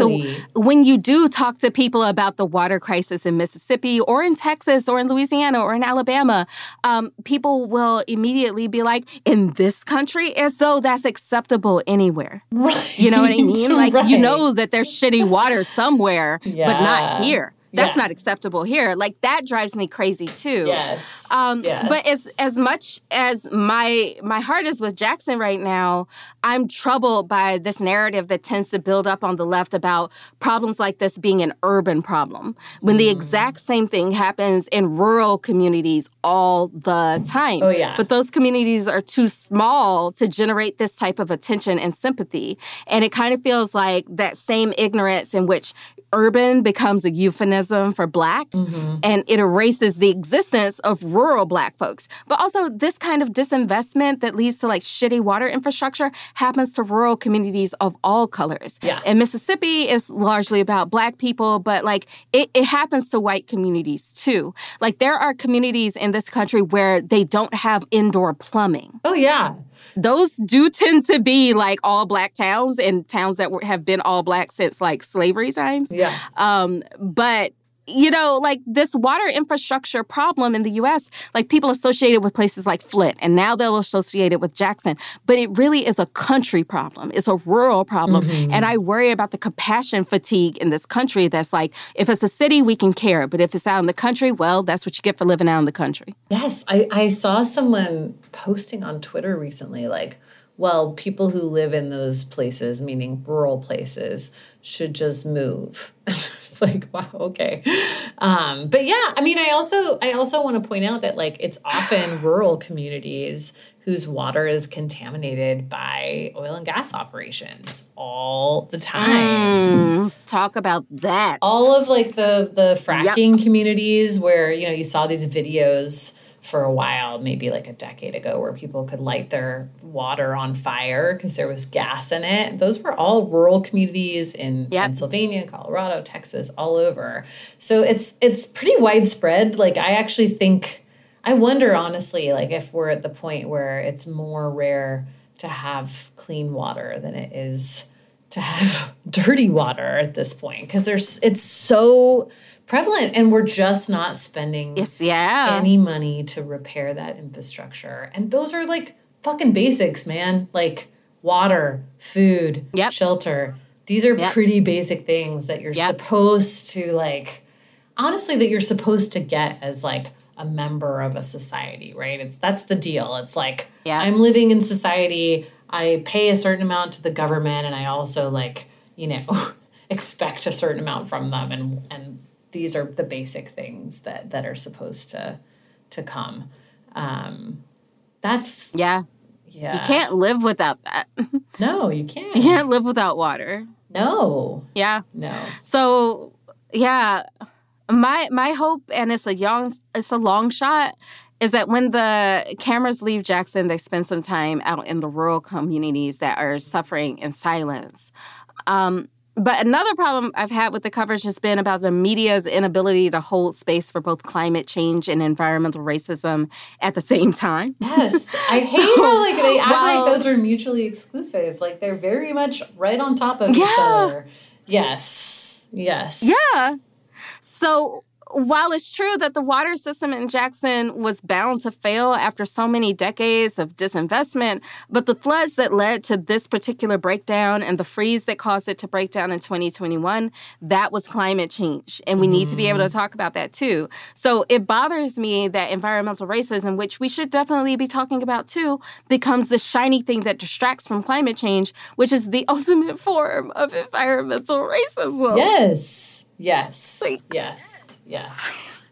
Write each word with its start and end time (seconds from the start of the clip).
so 0.55 0.61
when 0.61 0.85
you 0.85 0.97
do 0.97 1.29
talk 1.29 1.59
to 1.59 1.73
people 1.73 2.05
about 2.05 2.37
the 2.37 2.45
water 2.45 2.79
crisis 2.79 3.27
in 3.27 3.37
Mississippi 3.37 4.01
or 4.01 4.23
in 4.23 4.37
Texas 4.37 4.89
or 4.89 5.01
in 5.01 5.09
Louisiana 5.09 5.61
or 5.61 5.75
in 5.75 5.83
Alabama, 5.83 6.47
um, 6.85 7.11
people 7.25 7.67
will 7.67 8.05
immediately 8.07 8.69
be 8.69 8.83
like, 8.85 9.09
in 9.25 9.55
this 9.55 9.83
country, 9.83 10.37
as 10.37 10.55
though 10.57 10.81
that's 10.81 11.05
acceptable 11.05 11.83
anywhere. 11.87 12.45
Right. 12.53 12.99
You 12.99 13.11
know 13.11 13.23
what 13.23 13.33
I 13.33 13.43
mean? 13.43 13.77
Like, 13.77 13.93
right. 13.93 14.09
you 14.09 14.19
know 14.19 14.53
that 14.53 14.71
there's 14.71 14.89
shitty 14.89 15.29
water 15.29 15.65
somewhere, 15.65 16.39
yeah. 16.45 16.73
but 16.73 16.81
not 16.81 17.25
here 17.25 17.55
that's 17.73 17.97
yeah. 17.97 18.03
not 18.03 18.11
acceptable 18.11 18.63
here 18.63 18.95
like 18.95 19.21
that 19.21 19.47
drives 19.47 19.77
me 19.77 19.87
crazy 19.87 20.27
too 20.27 20.65
yes. 20.67 21.31
Um, 21.31 21.63
yes 21.63 21.87
but 21.89 22.07
as 22.07 22.27
as 22.39 22.57
much 22.57 23.01
as 23.11 23.51
my 23.51 24.17
my 24.23 24.41
heart 24.41 24.67
is 24.67 24.81
with 24.81 24.95
jackson 24.95 25.39
right 25.39 25.61
now 25.61 26.07
i'm 26.43 26.67
troubled 26.69 27.29
by 27.29 27.59
this 27.59 27.81
narrative 27.81 28.29
that 28.29 28.43
tends 28.43 28.71
to 28.71 28.79
build 28.79 29.07
up 29.07 29.23
on 29.23 29.37
the 29.37 29.47
left 29.47 29.75
about 29.75 30.11
problems 30.41 30.81
like 30.81 30.99
this 30.99 31.19
being 31.19 31.43
an 31.43 31.53
urban 31.63 32.03
problem 32.03 32.57
when 32.81 32.97
mm. 32.97 32.99
the 32.99 33.09
exact 33.09 33.61
same 33.61 33.87
thing 33.87 34.13
happens 34.13 34.69
in 34.69 34.97
rural 34.97 35.39
communities 35.39 36.09
all 36.25 36.69
the 36.69 37.23
time 37.27 37.63
oh 37.63 37.69
yeah 37.69 37.95
but 37.97 38.09
those 38.09 38.31
communities 38.31 38.89
are 38.89 39.03
too 39.03 39.29
small 39.29 40.11
to 40.13 40.27
generate 40.27 40.79
this 40.79 40.93
type 40.93 41.19
of 41.19 41.31
attention 41.31 41.79
and 41.79 41.95
sympathy 41.95 42.59
and 42.87 43.05
it 43.05 43.13
kind 43.13 43.35
of 43.35 43.43
feels 43.43 43.75
like 43.75 44.05
that 44.09 44.37
same 44.39 44.73
ignorance 44.79 45.35
in 45.35 45.47
which 45.47 45.75
urban 46.13 46.63
becomes 46.63 47.05
a 47.05 47.11
euphemism 47.11 47.93
for 47.93 48.07
black 48.07 48.49
Mm-hmm. 48.51 48.97
and 49.03 49.25
it 49.27 49.39
erases 49.39 49.97
the 49.97 50.09
existence 50.11 50.79
of 50.81 51.03
rural 51.03 51.45
black 51.47 51.77
folks. 51.77 52.09
But 52.27 52.41
also, 52.41 52.69
this 52.69 52.97
kind 52.99 53.23
of 53.23 53.31
disinvestment 53.31 54.21
that 54.21 54.35
leads 54.35 54.57
to 54.59 54.67
like 54.69 54.83
shitty 54.83 55.21
water 55.21 55.49
infrastructure 55.49 56.11
happens 56.35 56.73
to 56.75 56.83
rural 56.83 57.17
communities 57.17 57.73
of 57.75 57.95
all 58.03 58.27
colors. 58.27 58.79
Yeah. 58.83 59.01
And 59.05 59.19
Mississippi 59.19 59.89
is 59.89 60.09
largely 60.11 60.61
about 60.61 60.91
black 60.91 61.19
people, 61.19 61.59
but 61.59 61.85
like 61.85 62.07
it, 62.33 62.51
it 62.55 62.65
happens 62.65 63.11
to 63.11 63.21
white 63.21 63.47
communities 63.47 64.13
too. 64.13 64.55
Like 64.81 64.99
there 64.99 65.15
are 65.15 65.35
communities 65.35 65.97
in 65.97 66.13
this 66.13 66.31
country 66.31 66.63
where 66.63 67.01
they 67.01 67.25
don't 67.25 67.53
have 67.55 67.85
indoor 67.91 68.35
plumbing 68.35 69.01
Oh 69.05 69.15
yeah. 69.15 69.55
Those 70.03 70.37
do 70.37 70.71
tend 70.71 71.05
to 71.07 71.21
be 71.21 71.55
like 71.55 71.81
all 71.83 72.07
black 72.07 72.35
towns 72.35 72.79
and 72.79 73.09
towns 73.09 73.37
that 73.37 73.51
were, 73.51 73.61
have 73.65 73.85
been 73.85 74.01
all 74.01 74.23
black 74.23 74.53
since 74.53 74.81
like 74.81 75.03
slavery 75.03 75.53
times. 75.53 75.91
Yeah. 75.91 76.17
Um, 76.37 76.83
but 76.99 77.53
you 77.89 78.11
know, 78.11 78.39
like 78.43 78.61
this 78.67 78.95
water 78.95 79.27
infrastructure 79.29 80.03
problem 80.03 80.55
in 80.55 80.63
the 80.63 80.71
US, 80.73 81.11
like 81.35 81.49
people 81.49 81.71
associate 81.71 82.13
it 82.13 82.23
with 82.23 82.35
places 82.35 82.67
like 82.67 82.83
Flint, 82.83 83.17
and 83.21 83.35
now 83.35 83.57
they'll 83.57 83.79
associate 83.79 84.33
it 84.33 84.41
with 84.41 84.55
Jackson. 84.55 84.97
But 85.27 85.39
it 85.39 85.57
really 85.57 85.87
is 85.87 85.99
a 85.99 86.07
country 86.07 86.65
problem, 86.65 87.11
it's 87.15 87.29
a 87.29 87.37
rural 87.37 87.85
problem. 87.85 88.25
Mm-hmm. 88.25 88.53
And 88.53 88.65
I 88.65 88.77
worry 88.77 89.11
about 89.11 89.31
the 89.31 89.39
compassion 89.39 90.05
fatigue 90.05 90.59
in 90.59 90.71
this 90.71 90.85
country 90.85 91.29
that's 91.29 91.53
like, 91.53 91.73
if 91.95 92.09
it's 92.09 92.23
a 92.23 92.29
city, 92.29 92.63
we 92.63 92.77
can 92.77 92.93
care. 92.93 93.27
But 93.27 93.41
if 93.41 93.55
it's 93.55 93.67
out 93.67 93.81
in 93.81 93.87
the 93.87 93.95
country, 93.95 94.33
well, 94.33 94.63
that's 94.63 94.85
what 94.85 94.97
you 94.97 95.03
get 95.03 95.19
for 95.19 95.25
living 95.25 95.49
out 95.49 95.59
in 95.59 95.65
the 95.65 95.73
country. 95.73 96.15
Yes, 96.31 96.65
I, 96.69 96.87
I 96.91 97.09
saw 97.09 97.45
someone 97.45 98.19
posting 98.33 98.85
on 98.85 99.01
Twitter 99.01 99.37
recently, 99.37 99.89
like, 99.89 100.19
well, 100.59 100.93
people 100.93 101.31
who 101.31 101.43
live 101.43 101.73
in 101.73 101.89
those 101.89 102.25
places, 102.25 102.81
meaning 102.83 103.25
rural 103.27 103.59
places, 103.59 104.31
should 104.61 104.93
just 104.93 105.25
move. 105.25 105.95
it's 106.07 106.61
like, 106.61 106.89
wow, 106.93 107.09
okay. 107.15 107.63
Um, 108.19 108.69
but 108.69 108.85
yeah, 108.85 109.13
I 109.17 109.21
mean, 109.23 109.39
I 109.39 109.51
also 109.53 109.99
I 110.03 110.13
also 110.13 110.43
want 110.43 110.61
to 110.63 110.69
point 110.69 110.85
out 110.85 111.01
that 111.03 111.17
like 111.17 111.37
it's 111.41 111.59
often 111.65 112.21
rural 112.21 112.57
communities 112.59 113.53
whose 113.81 114.07
water 114.07 114.47
is 114.47 114.67
contaminated 114.67 115.69
by 115.71 116.33
oil 116.37 116.57
and 116.57 116.67
gas 116.67 116.93
operations 116.93 117.85
all 117.97 118.63
the 118.71 118.79
time 118.79 119.09
Mm, 119.69 120.13
talk 120.27 120.57
about 120.57 120.85
that. 120.91 121.39
all 121.41 121.75
of 121.75 121.89
like 121.89 122.15
the 122.15 122.51
the 122.53 122.75
fracking 122.85 123.43
communities 123.43 124.19
where 124.21 124.51
you 124.53 124.67
know 124.67 124.75
you 124.75 124.85
saw 124.85 125.07
these 125.07 125.27
videos 125.27 126.18
for 126.49 126.63
a 126.65 126.73
while 126.73 127.19
maybe 127.19 127.51
like 127.51 127.67
a 127.67 127.73
decade 127.73 128.15
ago 128.15 128.41
where 128.41 128.53
people 128.53 128.85
could 128.85 129.01
light 129.01 129.29
their 129.31 129.69
water 129.83 130.35
on 130.35 130.55
fire 130.55 131.13
because 131.15 131.37
there 131.37 131.47
was 131.47 131.67
gas 131.67 132.11
in 132.11 132.25
it. 132.25 132.59
Those 132.59 132.81
were 132.81 132.95
all 132.95 133.27
rural 133.27 133.61
communities 133.61 134.35
in 134.35 134.67
Yep. 134.71 134.83
pennsylvania 134.83 135.47
colorado 135.47 136.03
texas 136.03 136.51
all 136.57 136.77
over. 136.77 137.25
So 137.59 137.83
it's 137.83 138.15
it's 138.21 138.47
pretty 138.47 138.81
widespread. 138.81 139.57
Like 139.57 139.77
i 139.77 139.91
actually 139.93 140.31
think 140.31 140.85
i 141.25 141.35
wonder 141.35 141.75
honestly 141.75 142.33
like 142.33 142.51
if 142.51 142.73
we're 142.73 142.89
at 142.89 143.03
the 143.03 143.09
point 143.11 143.49
where 143.49 143.81
it's 143.81 144.07
more 144.07 144.51
rare 144.51 145.07
to 145.39 145.49
have 145.49 146.11
clean 146.17 146.53
water 146.53 146.99
than 147.01 147.15
it 147.15 147.33
is 147.37 147.87
to 148.31 148.41
have 148.41 148.95
dirty 149.11 149.49
water 149.49 149.83
at 149.83 150.15
this 150.15 150.35
point. 150.35 150.63
Because 150.67 150.85
there's 150.85 151.19
it's 151.23 151.43
so 151.43 152.31
prevalent 152.69 153.17
and 153.17 153.33
we're 153.33 153.43
just 153.43 153.89
not 153.91 154.17
spending 154.17 154.77
Yes, 154.77 155.01
yeah. 155.01 155.57
any 155.61 155.77
money 155.77 156.23
to 156.25 156.43
repair 156.43 156.95
that 156.95 157.17
infrastructure 157.17 158.11
and 158.15 158.31
those 158.31 158.53
are 158.55 158.67
like 158.67 158.95
fucking 159.23 159.53
basics 159.53 160.07
man 160.07 160.49
like 160.53 160.89
water 161.23 161.83
food 161.99 162.67
Yep. 162.75 162.93
shelter 162.93 163.57
these 163.87 164.05
are 164.05 164.15
Yep. 164.17 164.33
pretty 164.33 164.61
basic 164.61 165.07
things 165.07 165.47
that 165.47 165.61
you're 165.63 165.73
Yep. 165.73 165.93
supposed 165.97 166.71
to 166.71 166.93
like 166.93 167.43
honestly 167.97 168.37
that 168.37 168.49
you're 168.49 168.61
supposed 168.61 169.13
to 169.13 169.21
get 169.21 169.59
as 169.63 169.83
like 169.83 170.09
a 170.37 170.45
member 170.45 171.01
of 171.01 171.17
a 171.17 171.23
society 171.23 171.93
right 171.97 172.21
it's 172.21 172.37
that's 172.37 172.65
the 172.65 172.77
deal 172.77 173.17
it's 173.17 173.35
like 173.35 173.69
Yeah. 173.85 173.99
i'm 173.99 174.21
living 174.21 174.51
in 174.53 174.63
society 174.63 175.47
i 175.71 176.03
pay 176.05 176.29
a 176.29 176.37
certain 176.37 176.63
amount 176.63 176.93
to 176.95 177.03
the 177.03 177.11
government 177.11 177.67
and 177.67 177.75
i 177.75 177.87
also 177.87 178.31
like 178.31 178.67
you 178.95 179.07
know 179.09 179.25
expect 179.91 180.47
a 180.47 180.53
certain 180.53 180.81
amount 180.81 181.09
from 181.09 181.31
them 181.31 181.51
and 181.51 181.83
and 181.91 182.19
these 182.53 182.75
are 182.75 182.85
the 182.85 183.05
basic 183.05 183.51
things 183.51 184.01
that 184.01 184.31
that 184.31 184.47
are 184.47 184.55
supposed 184.55 185.11
to 185.11 185.39
to 185.91 186.03
come 186.03 186.51
um 186.95 187.63
that's 188.21 188.75
yeah. 188.75 189.03
yeah 189.47 189.75
You 189.75 189.81
can't 189.87 190.13
live 190.15 190.43
without 190.43 190.83
that. 190.85 191.09
no 191.61 191.91
you 191.91 192.05
can't 192.05 192.35
You 192.37 192.43
can't 192.43 192.69
live 192.69 192.85
without 192.85 193.17
water. 193.17 193.67
no 193.91 194.65
Yeah. 194.75 195.03
no 195.15 195.35
So 195.63 196.33
yeah, 196.73 197.25
my 197.91 198.29
my 198.31 198.53
hope, 198.53 198.83
and 198.93 199.13
it's 199.13 199.27
a 199.27 199.35
young, 199.35 199.75
it's 199.95 200.13
a 200.13 200.17
long 200.17 200.51
shot, 200.51 200.95
is 201.41 201.53
that 201.53 201.69
when 201.69 201.93
the 201.93 202.55
cameras 202.59 203.03
leave 203.03 203.23
Jackson, 203.23 203.69
they 203.69 203.79
spend 203.79 204.07
some 204.07 204.23
time 204.23 204.61
out 204.65 204.87
in 204.87 205.01
the 205.01 205.09
rural 205.09 205.41
communities 205.41 206.19
that 206.19 206.39
are 206.39 206.59
suffering 206.59 207.19
in 207.19 207.33
silence. 207.33 208.13
Um, 208.67 209.09
but 209.39 209.65
another 209.65 209.95
problem 209.95 210.33
I've 210.35 210.51
had 210.51 210.73
with 210.73 210.83
the 210.83 210.91
coverage 210.91 211.23
has 211.23 211.39
been 211.39 211.59
about 211.59 211.81
the 211.81 211.91
media's 211.91 212.47
inability 212.47 213.11
to 213.11 213.21
hold 213.21 213.55
space 213.57 213.91
for 213.93 214.01
both 214.01 214.23
climate 214.23 214.67
change 214.67 215.09
and 215.09 215.23
environmental 215.23 215.83
racism 215.83 216.51
at 216.81 216.95
the 216.95 217.01
same 217.13 217.33
time. 217.33 217.77
Yes, 217.81 218.35
I 218.51 218.61
hate 218.75 218.97
how 218.97 219.23
like 219.23 219.37
they 219.37 219.59
act 219.59 219.71
while- 219.71 220.05
like 220.05 220.17
those 220.17 220.27
are 220.27 220.37
mutually 220.37 220.85
exclusive. 220.85 221.61
Like 221.61 221.81
they're 221.81 221.97
very 221.97 222.33
much 222.33 222.63
right 222.77 223.01
on 223.01 223.15
top 223.15 223.41
of 223.41 223.51
each 223.57 223.69
other. 223.79 224.27
Yes, 224.67 225.67
yes, 225.73 226.23
Yeah. 226.23 226.75
So 227.41 228.05
while 228.31 228.73
it's 228.73 228.91
true 228.91 229.17
that 229.19 229.35
the 229.35 229.41
water 229.41 229.77
system 229.77 230.13
in 230.13 230.29
Jackson 230.29 231.03
was 231.03 231.21
bound 231.21 231.61
to 231.63 231.71
fail 231.71 232.15
after 232.15 232.45
so 232.45 232.69
many 232.69 232.93
decades 232.93 233.59
of 233.59 233.77
disinvestment, 233.77 234.61
but 234.91 235.07
the 235.07 235.15
floods 235.15 235.55
that 235.55 235.73
led 235.73 236.05
to 236.05 236.17
this 236.17 236.47
particular 236.47 236.99
breakdown 236.99 237.63
and 237.63 237.79
the 237.79 237.85
freeze 237.85 238.25
that 238.25 238.39
caused 238.39 238.69
it 238.69 238.79
to 238.79 238.89
break 238.89 239.11
down 239.11 239.31
in 239.31 239.41
2021, 239.41 240.31
that 240.61 240.93
was 240.93 241.07
climate 241.07 241.51
change. 241.51 242.03
And 242.07 242.21
we 242.21 242.27
need 242.27 242.49
to 242.49 242.57
be 242.57 242.67
able 242.67 242.81
to 242.81 242.85
mm. 242.85 242.93
talk 242.93 243.15
about 243.15 243.35
that 243.35 243.53
too. 243.53 243.89
So 244.15 244.45
it 244.49 244.67
bothers 244.67 245.19
me 245.19 245.49
that 245.49 245.71
environmental 245.71 246.27
racism, 246.27 246.77
which 246.77 247.01
we 247.01 247.09
should 247.09 247.31
definitely 247.31 247.77
be 247.77 247.87
talking 247.87 248.23
about 248.23 248.47
too, 248.47 248.81
becomes 249.09 249.49
the 249.49 249.59
shiny 249.59 250.03
thing 250.03 250.21
that 250.21 250.39
distracts 250.39 250.87
from 250.87 251.03
climate 251.03 251.37
change, 251.37 251.73
which 251.97 252.13
is 252.13 252.31
the 252.31 252.45
ultimate 252.49 253.01
form 253.01 253.51
of 253.53 253.73
environmental 253.73 254.59
racism. 254.59 255.37
yes, 255.37 256.25
yes, 256.39 257.03
Like- 257.03 257.23
yes, 257.33 257.97
yes. 258.07 258.89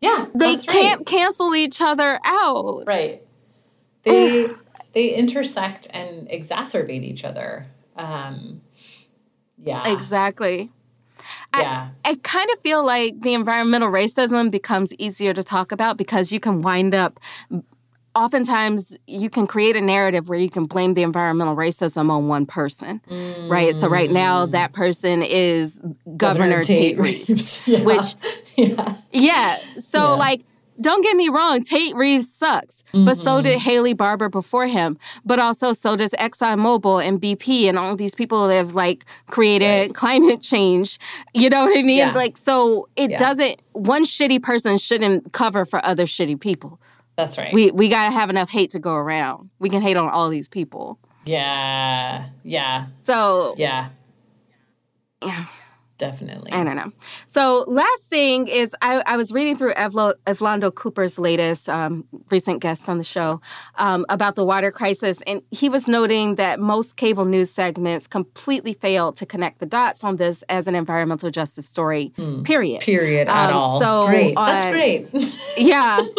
Yeah, 0.00 0.26
they 0.34 0.56
can't 0.56 0.98
right. 1.00 1.06
cancel 1.06 1.54
each 1.54 1.80
other 1.80 2.20
out. 2.24 2.84
Right. 2.86 3.22
They 4.02 4.50
they 4.92 5.14
intersect 5.14 5.88
and 5.94 6.28
exacerbate 6.28 7.02
each 7.02 7.24
other. 7.24 7.66
Um, 7.96 8.60
yeah, 9.56 9.88
Exactly. 9.90 10.70
yeah, 11.56 11.88
I 12.04 12.16
kind 12.22 12.50
of 12.52 12.58
feel 12.58 12.84
like 12.84 13.22
the 13.22 13.32
environmental 13.32 13.88
racism 13.88 14.50
becomes 14.50 14.92
easier 14.98 15.32
to 15.32 15.42
talk 15.42 15.72
about 15.72 15.96
because 15.96 16.30
you 16.30 16.38
can 16.38 16.60
wind 16.60 16.94
up. 16.94 17.18
Oftentimes, 18.14 18.96
you 19.06 19.28
can 19.28 19.46
create 19.46 19.74
a 19.76 19.80
narrative 19.80 20.28
where 20.28 20.38
you 20.38 20.48
can 20.50 20.64
blame 20.66 20.94
the 20.94 21.02
environmental 21.02 21.56
racism 21.56 22.10
on 22.10 22.28
one 22.28 22.46
person, 22.46 23.00
right? 23.48 23.74
So, 23.74 23.88
right 23.88 24.10
now, 24.10 24.46
that 24.46 24.72
person 24.72 25.22
is 25.22 25.80
Governor, 26.16 26.62
Tate, 26.64 26.98
Reeves, 26.98 27.62
Yeah. 27.66 27.82
which 27.82 28.14
yeah, 28.56 28.96
Yeah. 29.10 29.58
So 29.78 29.98
Yeah. 30.10 30.14
like 30.14 30.42
don't 30.80 31.02
get 31.02 31.16
me 31.16 31.28
wrong, 31.28 31.62
Tate 31.62 31.94
Reeves 31.94 32.28
sucks, 32.32 32.82
but 32.92 33.16
so 33.16 33.34
Mm-hmm. 33.36 33.42
did 33.44 33.58
Haley 33.60 33.92
Barbour 33.94 34.28
before 34.28 34.66
him. 34.66 34.98
But 35.24 35.38
also 35.38 35.72
so 35.72 35.94
does 35.94 36.10
ExxonMobil 36.12 37.04
and 37.06 37.20
BP 37.20 37.68
and 37.68 37.78
all 37.78 37.94
these 37.94 38.14
people 38.16 38.48
that 38.48 38.56
have 38.56 38.74
like 38.74 39.04
created 39.30 39.94
climate 39.94 40.42
change. 40.42 40.98
You 41.32 41.48
know 41.48 41.64
what 41.66 41.78
I 41.78 41.82
mean? 41.82 42.12
Like 42.14 42.36
so 42.36 42.88
it 42.96 43.10
doesn't 43.18 43.62
one 43.72 44.04
shitty 44.04 44.42
person 44.42 44.76
shouldn't 44.78 45.32
cover 45.32 45.64
for 45.64 45.84
other 45.84 46.06
shitty 46.06 46.40
people. 46.40 46.80
That's 47.16 47.38
right. 47.38 47.52
We 47.52 47.70
we 47.70 47.88
gotta 47.88 48.10
have 48.12 48.30
enough 48.30 48.50
hate 48.50 48.70
to 48.72 48.78
go 48.78 48.94
around. 48.94 49.50
We 49.58 49.68
can 49.70 49.82
hate 49.82 49.96
on 49.96 50.08
all 50.08 50.28
these 50.28 50.48
people. 50.48 50.98
yeah, 51.24 52.28
yeah, 52.42 52.86
So 53.04 53.54
yeah, 53.56 53.88
Yeah. 55.22 55.46
definitely. 55.96 56.52
I 56.52 56.64
don't 56.64 56.76
know. 56.76 56.92
So 57.28 57.64
last 57.68 58.02
thing 58.10 58.48
is 58.48 58.74
I, 58.82 59.02
I 59.06 59.16
was 59.16 59.32
reading 59.32 59.56
through 59.56 59.72
Evlo, 59.74 60.14
Evlondo 60.26 60.74
Cooper's 60.74 61.18
latest 61.18 61.68
um, 61.68 62.04
recent 62.30 62.60
guest 62.60 62.88
on 62.88 62.98
the 62.98 63.04
show 63.04 63.40
um, 63.78 64.04
about 64.08 64.34
the 64.34 64.44
water 64.44 64.70
crisis, 64.72 65.22
and 65.26 65.40
he 65.50 65.68
was 65.70 65.86
noting 65.88 66.34
that 66.34 66.58
most 66.60 66.96
cable 66.96 67.24
news 67.24 67.50
segments 67.50 68.06
completely 68.06 68.74
fail 68.74 69.12
to 69.12 69.24
connect 69.24 69.60
the 69.60 69.66
dots 69.66 70.04
on 70.04 70.16
this 70.16 70.42
as 70.50 70.66
an 70.68 70.74
environmental 70.74 71.30
justice 71.30 71.66
story. 71.68 72.12
Period. 72.44 72.82
Period 72.82 73.28
at 73.28 73.50
Um, 73.50 73.56
all. 73.56 73.80
so, 73.80 74.06
great. 74.08 74.34
That's 74.34 74.64
great. 74.66 75.08
Yeah. 75.56 76.04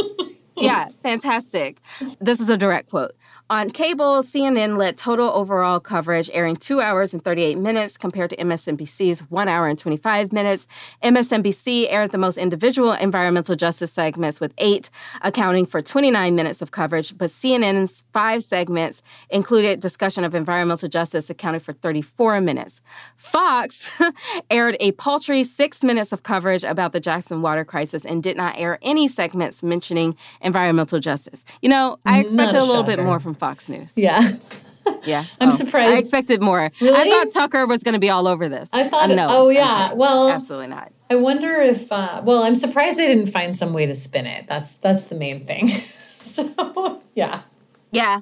Yeah, 0.57 0.89
fantastic. 1.03 1.77
This 2.19 2.39
is 2.39 2.49
a 2.49 2.57
direct 2.57 2.89
quote. 2.89 3.11
On 3.47 3.69
cable, 3.69 4.23
CNN 4.23 4.75
led 4.75 4.97
total 4.97 5.29
overall 5.29 5.79
coverage, 5.79 6.31
airing 6.33 6.55
two 6.55 6.81
hours 6.81 7.13
and 7.13 7.23
38 7.23 7.59
minutes 7.59 7.95
compared 7.95 8.31
to 8.31 8.35
MSNBC's 8.37 9.19
one 9.29 9.47
hour 9.47 9.67
and 9.67 9.77
25 9.77 10.33
minutes. 10.33 10.65
MSNBC 11.03 11.85
aired 11.91 12.09
the 12.09 12.17
most 12.17 12.39
individual 12.39 12.93
environmental 12.93 13.55
justice 13.55 13.93
segments 13.93 14.39
with 14.39 14.51
eight, 14.57 14.89
accounting 15.21 15.67
for 15.67 15.79
29 15.79 16.33
minutes 16.33 16.63
of 16.63 16.71
coverage, 16.71 17.15
but 17.19 17.29
CNN's 17.29 18.03
five 18.11 18.43
segments 18.43 19.03
included 19.29 19.79
discussion 19.79 20.23
of 20.23 20.33
environmental 20.33 20.89
justice, 20.89 21.29
accounting 21.29 21.61
for 21.61 21.73
34 21.73 22.41
minutes. 22.41 22.81
Fox 23.15 24.01
aired 24.49 24.75
a 24.79 24.93
paltry 24.93 25.43
six 25.43 25.83
minutes 25.83 26.11
of 26.11 26.23
coverage 26.23 26.63
about 26.63 26.93
the 26.93 26.99
Jackson 26.99 27.43
water 27.43 27.63
crisis 27.63 28.05
and 28.05 28.23
did 28.23 28.37
not 28.37 28.57
air 28.57 28.79
any 28.81 29.07
segments 29.07 29.61
mentioning 29.61 30.15
environmental 30.41 30.99
justice. 30.99 31.45
You 31.61 31.69
know, 31.69 31.99
I 32.07 32.21
expected 32.21 32.55
a 32.55 32.63
a, 32.63 32.65
little 32.65 32.81
bit 32.81 32.97
more 32.97 33.19
from 33.19 33.34
Fox 33.35 33.69
News. 33.69 33.93
Yeah. 33.95 34.31
Yeah. 35.03 35.23
I'm 35.41 35.47
Oh, 35.47 35.51
surprised. 35.51 35.95
I 35.95 35.97
expected 35.97 36.43
more. 36.43 36.59
I 36.61 36.69
thought 36.79 37.31
Tucker 37.31 37.65
was 37.65 37.81
going 37.81 37.93
to 37.93 37.99
be 37.99 38.11
all 38.11 38.27
over 38.27 38.47
this. 38.47 38.69
I 38.71 38.87
thought- 38.87 39.09
Uh, 39.09 39.15
no. 39.15 39.27
oh, 39.31 39.49
yeah. 39.49 39.85
kidding. 39.85 39.97
Well- 39.97 40.29
absolutely 40.29 40.67
not. 40.67 40.91
I 41.09 41.15
wonder 41.15 41.55
if 41.55 41.91
uh 41.91 42.21
well, 42.23 42.43
I'm 42.43 42.53
surprised 42.55 42.97
they 42.99 43.07
didn't 43.07 43.31
find 43.31 43.55
some 43.55 43.73
way 43.73 43.87
to 43.87 43.95
spin 43.95 44.27
it. 44.27 44.45
That's 44.47 44.73
that's 44.75 45.05
the 45.05 45.15
main 45.15 45.43
thing. 45.43 45.69
so 46.11 47.01
yeah. 47.15 47.41
Yeah. 47.91 48.21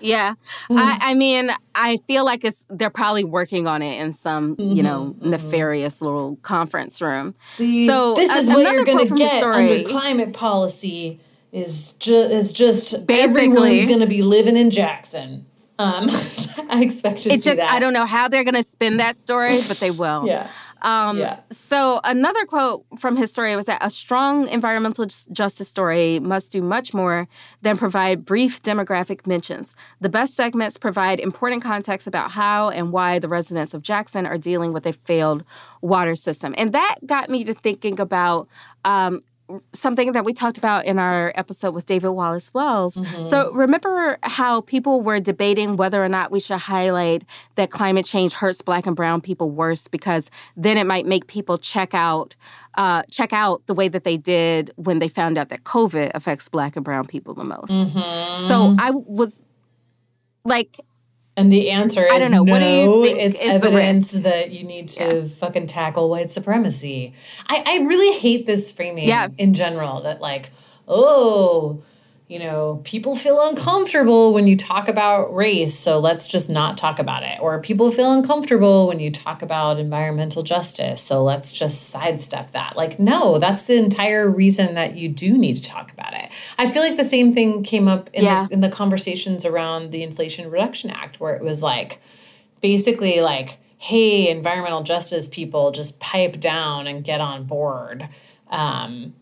Yeah. 0.00 0.34
Mm. 0.70 0.78
I, 0.78 0.98
I 1.10 1.14
mean, 1.14 1.50
I 1.74 1.98
feel 2.06 2.24
like 2.24 2.44
it's 2.44 2.64
they're 2.70 2.90
probably 2.90 3.22
working 3.24 3.66
on 3.66 3.80
it 3.82 4.00
in 4.00 4.12
some, 4.12 4.56
you 4.58 4.82
know, 4.82 5.14
Mm-hmm, 5.18 5.30
nefarious 5.30 6.00
little 6.02 6.36
conference 6.42 7.00
room. 7.02 7.34
See, 7.50 7.86
So, 7.86 8.14
this 8.14 8.34
is 8.34 8.48
what 8.48 8.72
you're 8.72 8.84
going 8.84 9.06
to 9.06 9.14
get 9.14 9.42
under 9.42 9.82
climate 9.84 10.32
policy 10.32 11.20
is 11.52 11.92
just 11.94 12.30
is 12.30 12.52
just 12.52 13.06
Basically. 13.06 13.44
everyone's 13.44 13.84
going 13.86 14.00
to 14.00 14.06
be 14.06 14.22
living 14.22 14.56
in 14.56 14.70
Jackson. 14.70 15.46
Um, 15.78 16.08
I 16.68 16.82
expect 16.82 17.22
to 17.22 17.30
It's 17.32 17.44
see 17.44 17.50
just 17.50 17.56
that. 17.56 17.70
I 17.70 17.78
don't 17.80 17.94
know 17.94 18.04
how 18.04 18.28
they're 18.28 18.44
going 18.44 18.54
to 18.54 18.62
spin 18.62 18.98
that 18.98 19.16
story, 19.16 19.60
but 19.66 19.78
they 19.78 19.90
will. 19.90 20.26
Yeah. 20.26 20.50
Um, 20.82 21.18
Yeah. 21.18 21.40
So 21.50 22.00
another 22.04 22.44
quote 22.44 22.84
from 22.98 23.16
his 23.16 23.30
story 23.30 23.56
was 23.56 23.64
that 23.66 23.78
a 23.82 23.88
strong 23.88 24.46
environmental 24.48 25.06
justice 25.06 25.68
story 25.68 26.18
must 26.20 26.52
do 26.52 26.60
much 26.60 26.92
more 26.92 27.28
than 27.62 27.78
provide 27.78 28.26
brief 28.26 28.62
demographic 28.62 29.26
mentions. 29.26 29.74
The 30.00 30.10
best 30.10 30.34
segments 30.34 30.76
provide 30.76 31.18
important 31.18 31.62
context 31.62 32.06
about 32.06 32.32
how 32.32 32.68
and 32.68 32.92
why 32.92 33.18
the 33.18 33.28
residents 33.28 33.72
of 33.72 33.80
Jackson 33.82 34.26
are 34.26 34.38
dealing 34.38 34.74
with 34.74 34.86
a 34.86 34.92
failed 34.92 35.44
water 35.80 36.14
system, 36.14 36.54
and 36.58 36.72
that 36.74 36.96
got 37.06 37.30
me 37.30 37.42
to 37.44 37.54
thinking 37.54 37.98
about. 37.98 38.48
Um, 38.84 39.22
Something 39.72 40.12
that 40.12 40.24
we 40.24 40.32
talked 40.32 40.58
about 40.58 40.84
in 40.84 40.98
our 40.98 41.32
episode 41.34 41.74
with 41.74 41.86
David 41.86 42.10
Wallace 42.10 42.52
Wells. 42.54 42.98
So, 43.28 43.52
remember 43.52 44.18
how 44.22 44.60
people 44.62 45.02
were 45.02 45.20
debating 45.20 45.76
whether 45.76 46.02
or 46.04 46.08
not 46.08 46.30
we 46.30 46.40
should 46.40 46.58
highlight 46.58 47.24
that 47.56 47.70
climate 47.70 48.06
change 48.06 48.34
hurts 48.34 48.62
Black 48.62 48.86
and 48.86 48.96
Brown 48.96 49.20
people 49.20 49.50
worse 49.50 49.88
because 49.88 50.30
then 50.56 50.76
it 50.76 50.86
might 50.86 51.06
make 51.06 51.26
people 51.26 51.58
check 51.58 51.94
out 51.94 52.36
uh, 52.76 53.02
check 53.10 53.32
out 53.32 53.66
the 53.66 53.74
way 53.74 53.88
that 53.88 54.04
they 54.04 54.16
did 54.16 54.72
when 54.76 55.00
they 55.00 55.08
found 55.08 55.36
out 55.36 55.48
that 55.48 55.64
COVID 55.64 56.12
affects 56.14 56.48
Black 56.48 56.76
and 56.76 56.84
Brown 56.84 57.06
people 57.06 57.34
the 57.34 57.44
most. 57.44 57.72
So 58.48 58.76
I 58.78 58.90
was 58.92 59.42
like, 60.44 60.76
And 61.40 61.50
the 61.50 61.70
answer 61.70 62.04
is 62.04 62.12
I 62.12 62.18
don't 62.18 62.30
know. 62.30 62.44
no. 62.44 62.52
What 62.52 62.58
do 62.58 62.66
you 62.66 63.02
think 63.04 63.18
it's 63.18 63.42
is 63.42 63.54
evidence 63.54 64.10
that 64.12 64.50
you 64.50 64.62
need 64.64 64.88
to 64.90 65.26
fucking 65.26 65.66
tackle 65.68 66.10
white 66.10 66.30
supremacy. 66.30 67.14
I, 67.48 67.62
I 67.66 67.78
really 67.86 68.18
hate 68.18 68.44
this 68.46 68.70
framing 68.70 69.08
Yeah. 69.08 69.28
in 69.38 69.54
general 69.54 70.02
that 70.02 70.20
like, 70.20 70.50
oh, 70.86 71.82
you 72.30 72.38
know, 72.38 72.80
people 72.84 73.16
feel 73.16 73.44
uncomfortable 73.48 74.32
when 74.32 74.46
you 74.46 74.56
talk 74.56 74.86
about 74.86 75.34
race, 75.34 75.76
so 75.76 75.98
let's 75.98 76.28
just 76.28 76.48
not 76.48 76.78
talk 76.78 77.00
about 77.00 77.24
it. 77.24 77.40
Or 77.40 77.60
people 77.60 77.90
feel 77.90 78.12
uncomfortable 78.12 78.86
when 78.86 79.00
you 79.00 79.10
talk 79.10 79.42
about 79.42 79.80
environmental 79.80 80.44
justice, 80.44 81.02
so 81.02 81.24
let's 81.24 81.50
just 81.50 81.88
sidestep 81.88 82.52
that. 82.52 82.76
Like, 82.76 83.00
no, 83.00 83.40
that's 83.40 83.64
the 83.64 83.74
entire 83.74 84.30
reason 84.30 84.74
that 84.76 84.96
you 84.96 85.08
do 85.08 85.36
need 85.36 85.56
to 85.56 85.62
talk 85.62 85.90
about 85.90 86.14
it. 86.14 86.30
I 86.56 86.70
feel 86.70 86.82
like 86.82 86.96
the 86.96 87.02
same 87.02 87.34
thing 87.34 87.64
came 87.64 87.88
up 87.88 88.08
in, 88.12 88.22
Yeah. 88.22 88.46
the, 88.46 88.54
in 88.54 88.60
the 88.60 88.68
conversations 88.68 89.44
around 89.44 89.90
the 89.90 90.04
Inflation 90.04 90.48
Reduction 90.48 90.90
Act, 90.90 91.18
where 91.18 91.34
it 91.34 91.42
was 91.42 91.64
like, 91.64 92.00
basically 92.60 93.20
like, 93.20 93.58
hey, 93.78 94.28
environmental 94.28 94.84
justice 94.84 95.26
people, 95.26 95.72
just 95.72 95.98
pipe 95.98 96.38
down 96.38 96.86
and 96.86 97.02
get 97.02 97.20
on 97.20 97.42
board. 97.42 98.08
Um, 98.50 99.14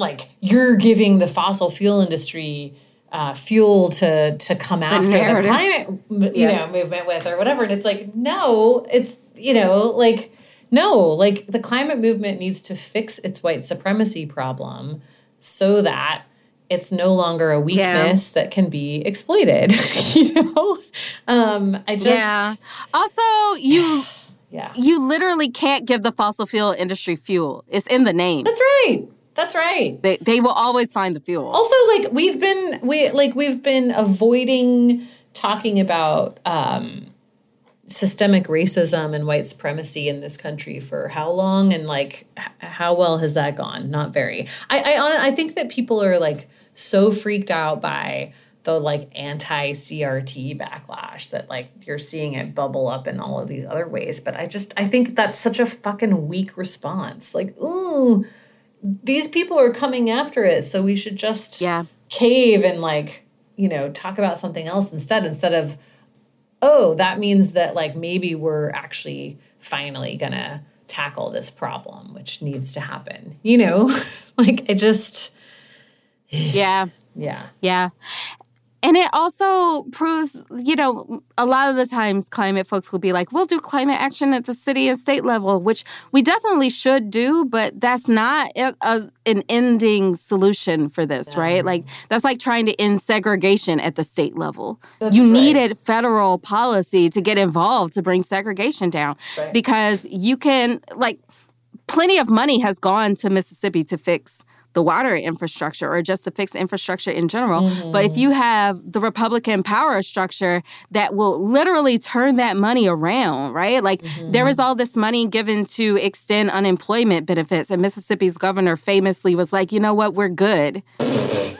like 0.00 0.28
you're 0.40 0.74
giving 0.76 1.18
the 1.18 1.28
fossil 1.28 1.70
fuel 1.70 2.00
industry 2.00 2.74
uh, 3.12 3.34
fuel 3.34 3.90
to 3.90 4.36
to 4.38 4.54
come 4.56 4.82
after 4.82 5.10
the 5.10 5.42
climate 5.46 5.88
you 6.34 6.48
Yeah. 6.48 6.66
know 6.66 6.72
movement 6.72 7.06
with 7.06 7.26
or 7.26 7.36
whatever 7.36 7.62
and 7.64 7.72
it's 7.72 7.84
like 7.84 8.14
no 8.14 8.86
it's 8.92 9.16
you 9.36 9.52
know 9.54 9.82
like 10.06 10.34
no 10.70 10.96
like 11.24 11.46
the 11.46 11.58
climate 11.58 11.98
movement 11.98 12.38
needs 12.40 12.60
to 12.62 12.74
fix 12.76 13.18
its 13.20 13.42
white 13.42 13.64
supremacy 13.64 14.26
problem 14.26 15.02
so 15.40 15.82
that 15.82 16.22
it's 16.68 16.92
no 16.92 17.12
longer 17.12 17.50
a 17.50 17.58
weakness 17.60 18.30
that 18.30 18.52
can 18.52 18.68
be 18.70 18.96
exploited 19.04 19.72
you 20.14 20.32
know 20.34 20.78
um 21.26 21.82
i 21.88 21.96
just 21.96 22.06
yeah. 22.06 22.54
Also, 22.94 23.22
you 23.58 24.04
yeah 24.50 24.72
you 24.76 25.00
literally 25.04 25.50
can't 25.50 25.84
give 25.84 26.02
the 26.02 26.12
fossil 26.12 26.46
fuel 26.46 26.70
industry 26.72 27.16
fuel. 27.16 27.64
It's 27.68 27.86
in 27.88 28.04
the 28.04 28.12
name. 28.12 28.44
that's 28.44 28.60
right 28.60 29.02
that's 29.40 29.54
right. 29.54 30.00
They 30.02 30.18
they 30.18 30.40
will 30.40 30.50
always 30.52 30.92
find 30.92 31.16
the 31.16 31.20
fuel. 31.20 31.46
also 31.48 31.74
like 31.94 32.12
we've 32.12 32.40
been 32.40 32.80
we 32.82 33.10
like 33.10 33.34
we've 33.34 33.62
been 33.62 33.90
avoiding 33.90 35.06
talking 35.32 35.80
about 35.80 36.38
um 36.44 37.06
systemic 37.86 38.44
racism 38.44 39.14
and 39.14 39.26
white 39.26 39.46
supremacy 39.48 40.08
in 40.08 40.20
this 40.20 40.36
country 40.36 40.78
for 40.78 41.08
how 41.08 41.30
long? 41.30 41.72
And 41.72 41.86
like 41.86 42.26
h- 42.38 42.46
how 42.58 42.94
well 42.94 43.18
has 43.18 43.34
that 43.34 43.56
gone? 43.56 43.90
Not 43.90 44.12
very. 44.12 44.48
I 44.68 44.78
i 44.80 45.28
i 45.28 45.30
think 45.32 45.56
that 45.56 45.68
people 45.70 46.02
are 46.02 46.18
like 46.18 46.48
so 46.74 47.10
freaked 47.10 47.50
out 47.50 47.80
by 47.80 48.32
the 48.62 48.78
like 48.78 49.10
anti 49.14 49.72
CRT 49.72 50.58
backlash 50.60 51.30
that 51.30 51.48
like 51.48 51.70
you're 51.86 51.98
seeing 51.98 52.34
it 52.34 52.54
bubble 52.54 52.88
up 52.88 53.08
in 53.08 53.18
all 53.18 53.40
of 53.40 53.48
these 53.48 53.64
other 53.64 53.88
ways. 53.88 54.20
But 54.20 54.36
i 54.36 54.46
just 54.46 54.72
i 54.76 54.86
think 54.86 55.16
that's 55.16 55.38
such 55.38 55.58
a 55.58 55.66
fucking 55.66 56.28
weak 56.28 56.56
response. 56.56 57.34
Like 57.34 57.56
ooh 57.58 58.24
these 58.82 59.28
people 59.28 59.58
are 59.58 59.72
coming 59.72 60.08
after 60.10 60.44
it 60.44 60.64
so 60.64 60.82
we 60.82 60.96
should 60.96 61.16
just 61.16 61.60
Yeah. 61.60 61.84
cave 62.08 62.64
and 62.64 62.80
like 62.80 63.26
you 63.56 63.68
know 63.68 63.90
talk 63.90 64.16
about 64.18 64.38
something 64.38 64.66
else 64.66 64.92
instead 64.92 65.24
instead 65.26 65.52
of 65.52 65.76
oh 66.62 66.94
that 66.94 67.18
means 67.18 67.52
that 67.52 67.74
like 67.74 67.94
maybe 67.94 68.34
we're 68.34 68.70
actually 68.70 69.38
finally 69.58 70.16
gonna 70.16 70.62
tackle 70.86 71.30
this 71.30 71.50
problem 71.50 72.14
which 72.14 72.40
needs 72.42 72.72
to 72.72 72.80
happen 72.80 73.38
you 73.42 73.58
know 73.58 73.90
like 74.36 74.68
it 74.68 74.76
just 74.76 75.30
yeah. 76.28 76.86
yeah 77.14 77.48
Yeah. 77.60 77.90
And 78.82 78.96
it 78.96 79.10
also 79.12 79.82
proves, 79.92 80.42
you 80.56 80.74
know, 80.74 81.22
a 81.36 81.44
lot 81.44 81.68
of 81.68 81.76
the 81.76 81.84
times 81.84 82.30
climate 82.30 82.66
folks 82.66 82.90
will 82.90 82.98
be 82.98 83.12
like, 83.12 83.30
we'll 83.30 83.44
do 83.44 83.60
climate 83.60 84.00
action 84.00 84.32
at 84.32 84.46
the 84.46 84.54
city 84.54 84.88
and 84.88 84.98
state 84.98 85.22
level, 85.22 85.60
which 85.60 85.84
we 86.12 86.22
definitely 86.22 86.70
should 86.70 87.10
do, 87.10 87.44
but 87.44 87.78
that's 87.78 88.08
not 88.08 88.50
a, 88.56 88.74
a- 88.80 89.10
an 89.26 89.42
ending 89.50 90.16
solution 90.16 90.88
for 90.88 91.04
this, 91.04 91.36
right? 91.36 91.62
Like, 91.62 91.84
that's 92.08 92.24
like 92.24 92.38
trying 92.38 92.64
to 92.66 92.80
end 92.80 93.02
segregation 93.02 93.80
at 93.80 93.96
the 93.96 94.04
state 94.04 94.36
level. 94.38 94.80
That's 94.98 95.14
you 95.14 95.24
right. 95.24 95.32
needed 95.32 95.76
federal 95.78 96.38
policy 96.38 97.10
to 97.10 97.20
get 97.20 97.36
involved 97.36 97.92
to 97.94 98.02
bring 98.02 98.22
segregation 98.22 98.88
down 98.88 99.16
Right. 99.36 99.52
because 99.52 100.06
you 100.06 100.38
can, 100.38 100.80
like, 100.96 101.18
plenty 101.86 102.16
of 102.18 102.30
money 102.30 102.60
has 102.60 102.78
gone 102.78 103.14
to 103.16 103.28
Mississippi 103.28 103.84
to 103.84 103.98
fix 103.98 104.42
the 104.72 104.82
water 104.82 105.16
infrastructure 105.16 105.90
or 105.92 106.00
just 106.02 106.24
to 106.24 106.30
fix 106.30 106.54
infrastructure 106.54 107.10
in 107.10 107.28
general. 107.28 107.70
But 107.92 108.04
if 108.04 108.16
you 108.16 108.30
have 108.30 108.80
the 108.92 109.00
Republican 109.00 109.62
power 109.62 110.00
structure 110.02 110.62
that 110.92 111.14
will 111.14 111.44
literally 111.44 111.98
turn 111.98 112.36
that 112.36 112.56
money 112.56 112.86
around, 112.86 113.52
right? 113.52 113.82
Like 113.82 114.02
there 114.30 114.46
is 114.46 114.58
all 114.58 114.74
this 114.74 114.96
money 114.96 115.26
given 115.26 115.64
to 115.64 115.96
extend 115.96 116.50
unemployment 116.50 117.26
benefits, 117.26 117.70
and 117.70 117.82
Mississippi's 117.82 118.36
governor 118.36 118.76
famously 118.76 119.34
was 119.34 119.52
like, 119.52 119.72
you 119.72 119.80
know 119.80 119.94
what, 119.94 120.14
we're 120.14 120.28
good. 120.28 120.82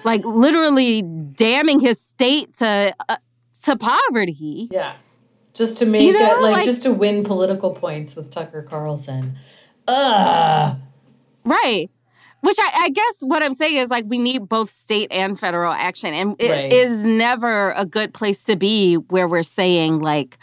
like 0.05 0.25
literally 0.25 1.03
damning 1.03 1.81
his 1.81 2.01
state 2.01 2.55
to 2.55 2.95
uh, 3.09 3.17
to 3.65 3.77
poverty. 3.77 4.69
yeah 4.71 4.95
just 5.53 5.79
to 5.79 5.85
make 5.85 6.03
You 6.03 6.13
know, 6.13 6.39
it 6.39 6.41
like, 6.43 6.53
like- 6.53 6.65
just 6.65 6.85
to 6.85 6.93
win 6.93 7.25
political 7.25 7.73
points 7.75 8.15
with 8.17 8.31
tucker 8.31 8.63
carlson 8.63 9.37
Ugh. 9.89 10.77
Right. 11.45 11.91
Which 12.41 12.57
I, 12.59 12.85
I 12.85 12.89
guess 12.91 13.17
what 13.21 13.43
I'm 13.43 13.53
saying 13.55 13.77
is 13.77 13.91
like 13.91 14.05
we 14.07 14.19
need 14.19 14.49
both 14.49 14.71
state 14.71 15.09
and 15.11 15.39
federal 15.39 15.73
action. 15.73 16.15
And 16.15 16.37
it 16.41 16.73
is 16.73 16.99
Right. 16.99 17.07
never 17.07 17.73
a 17.73 17.85
good 17.85 18.15
place 18.15 18.43
to 18.45 18.57
be 18.57 18.95
where 18.95 19.29
we're 19.29 19.43
saying, 19.43 20.01
like, 20.01 20.39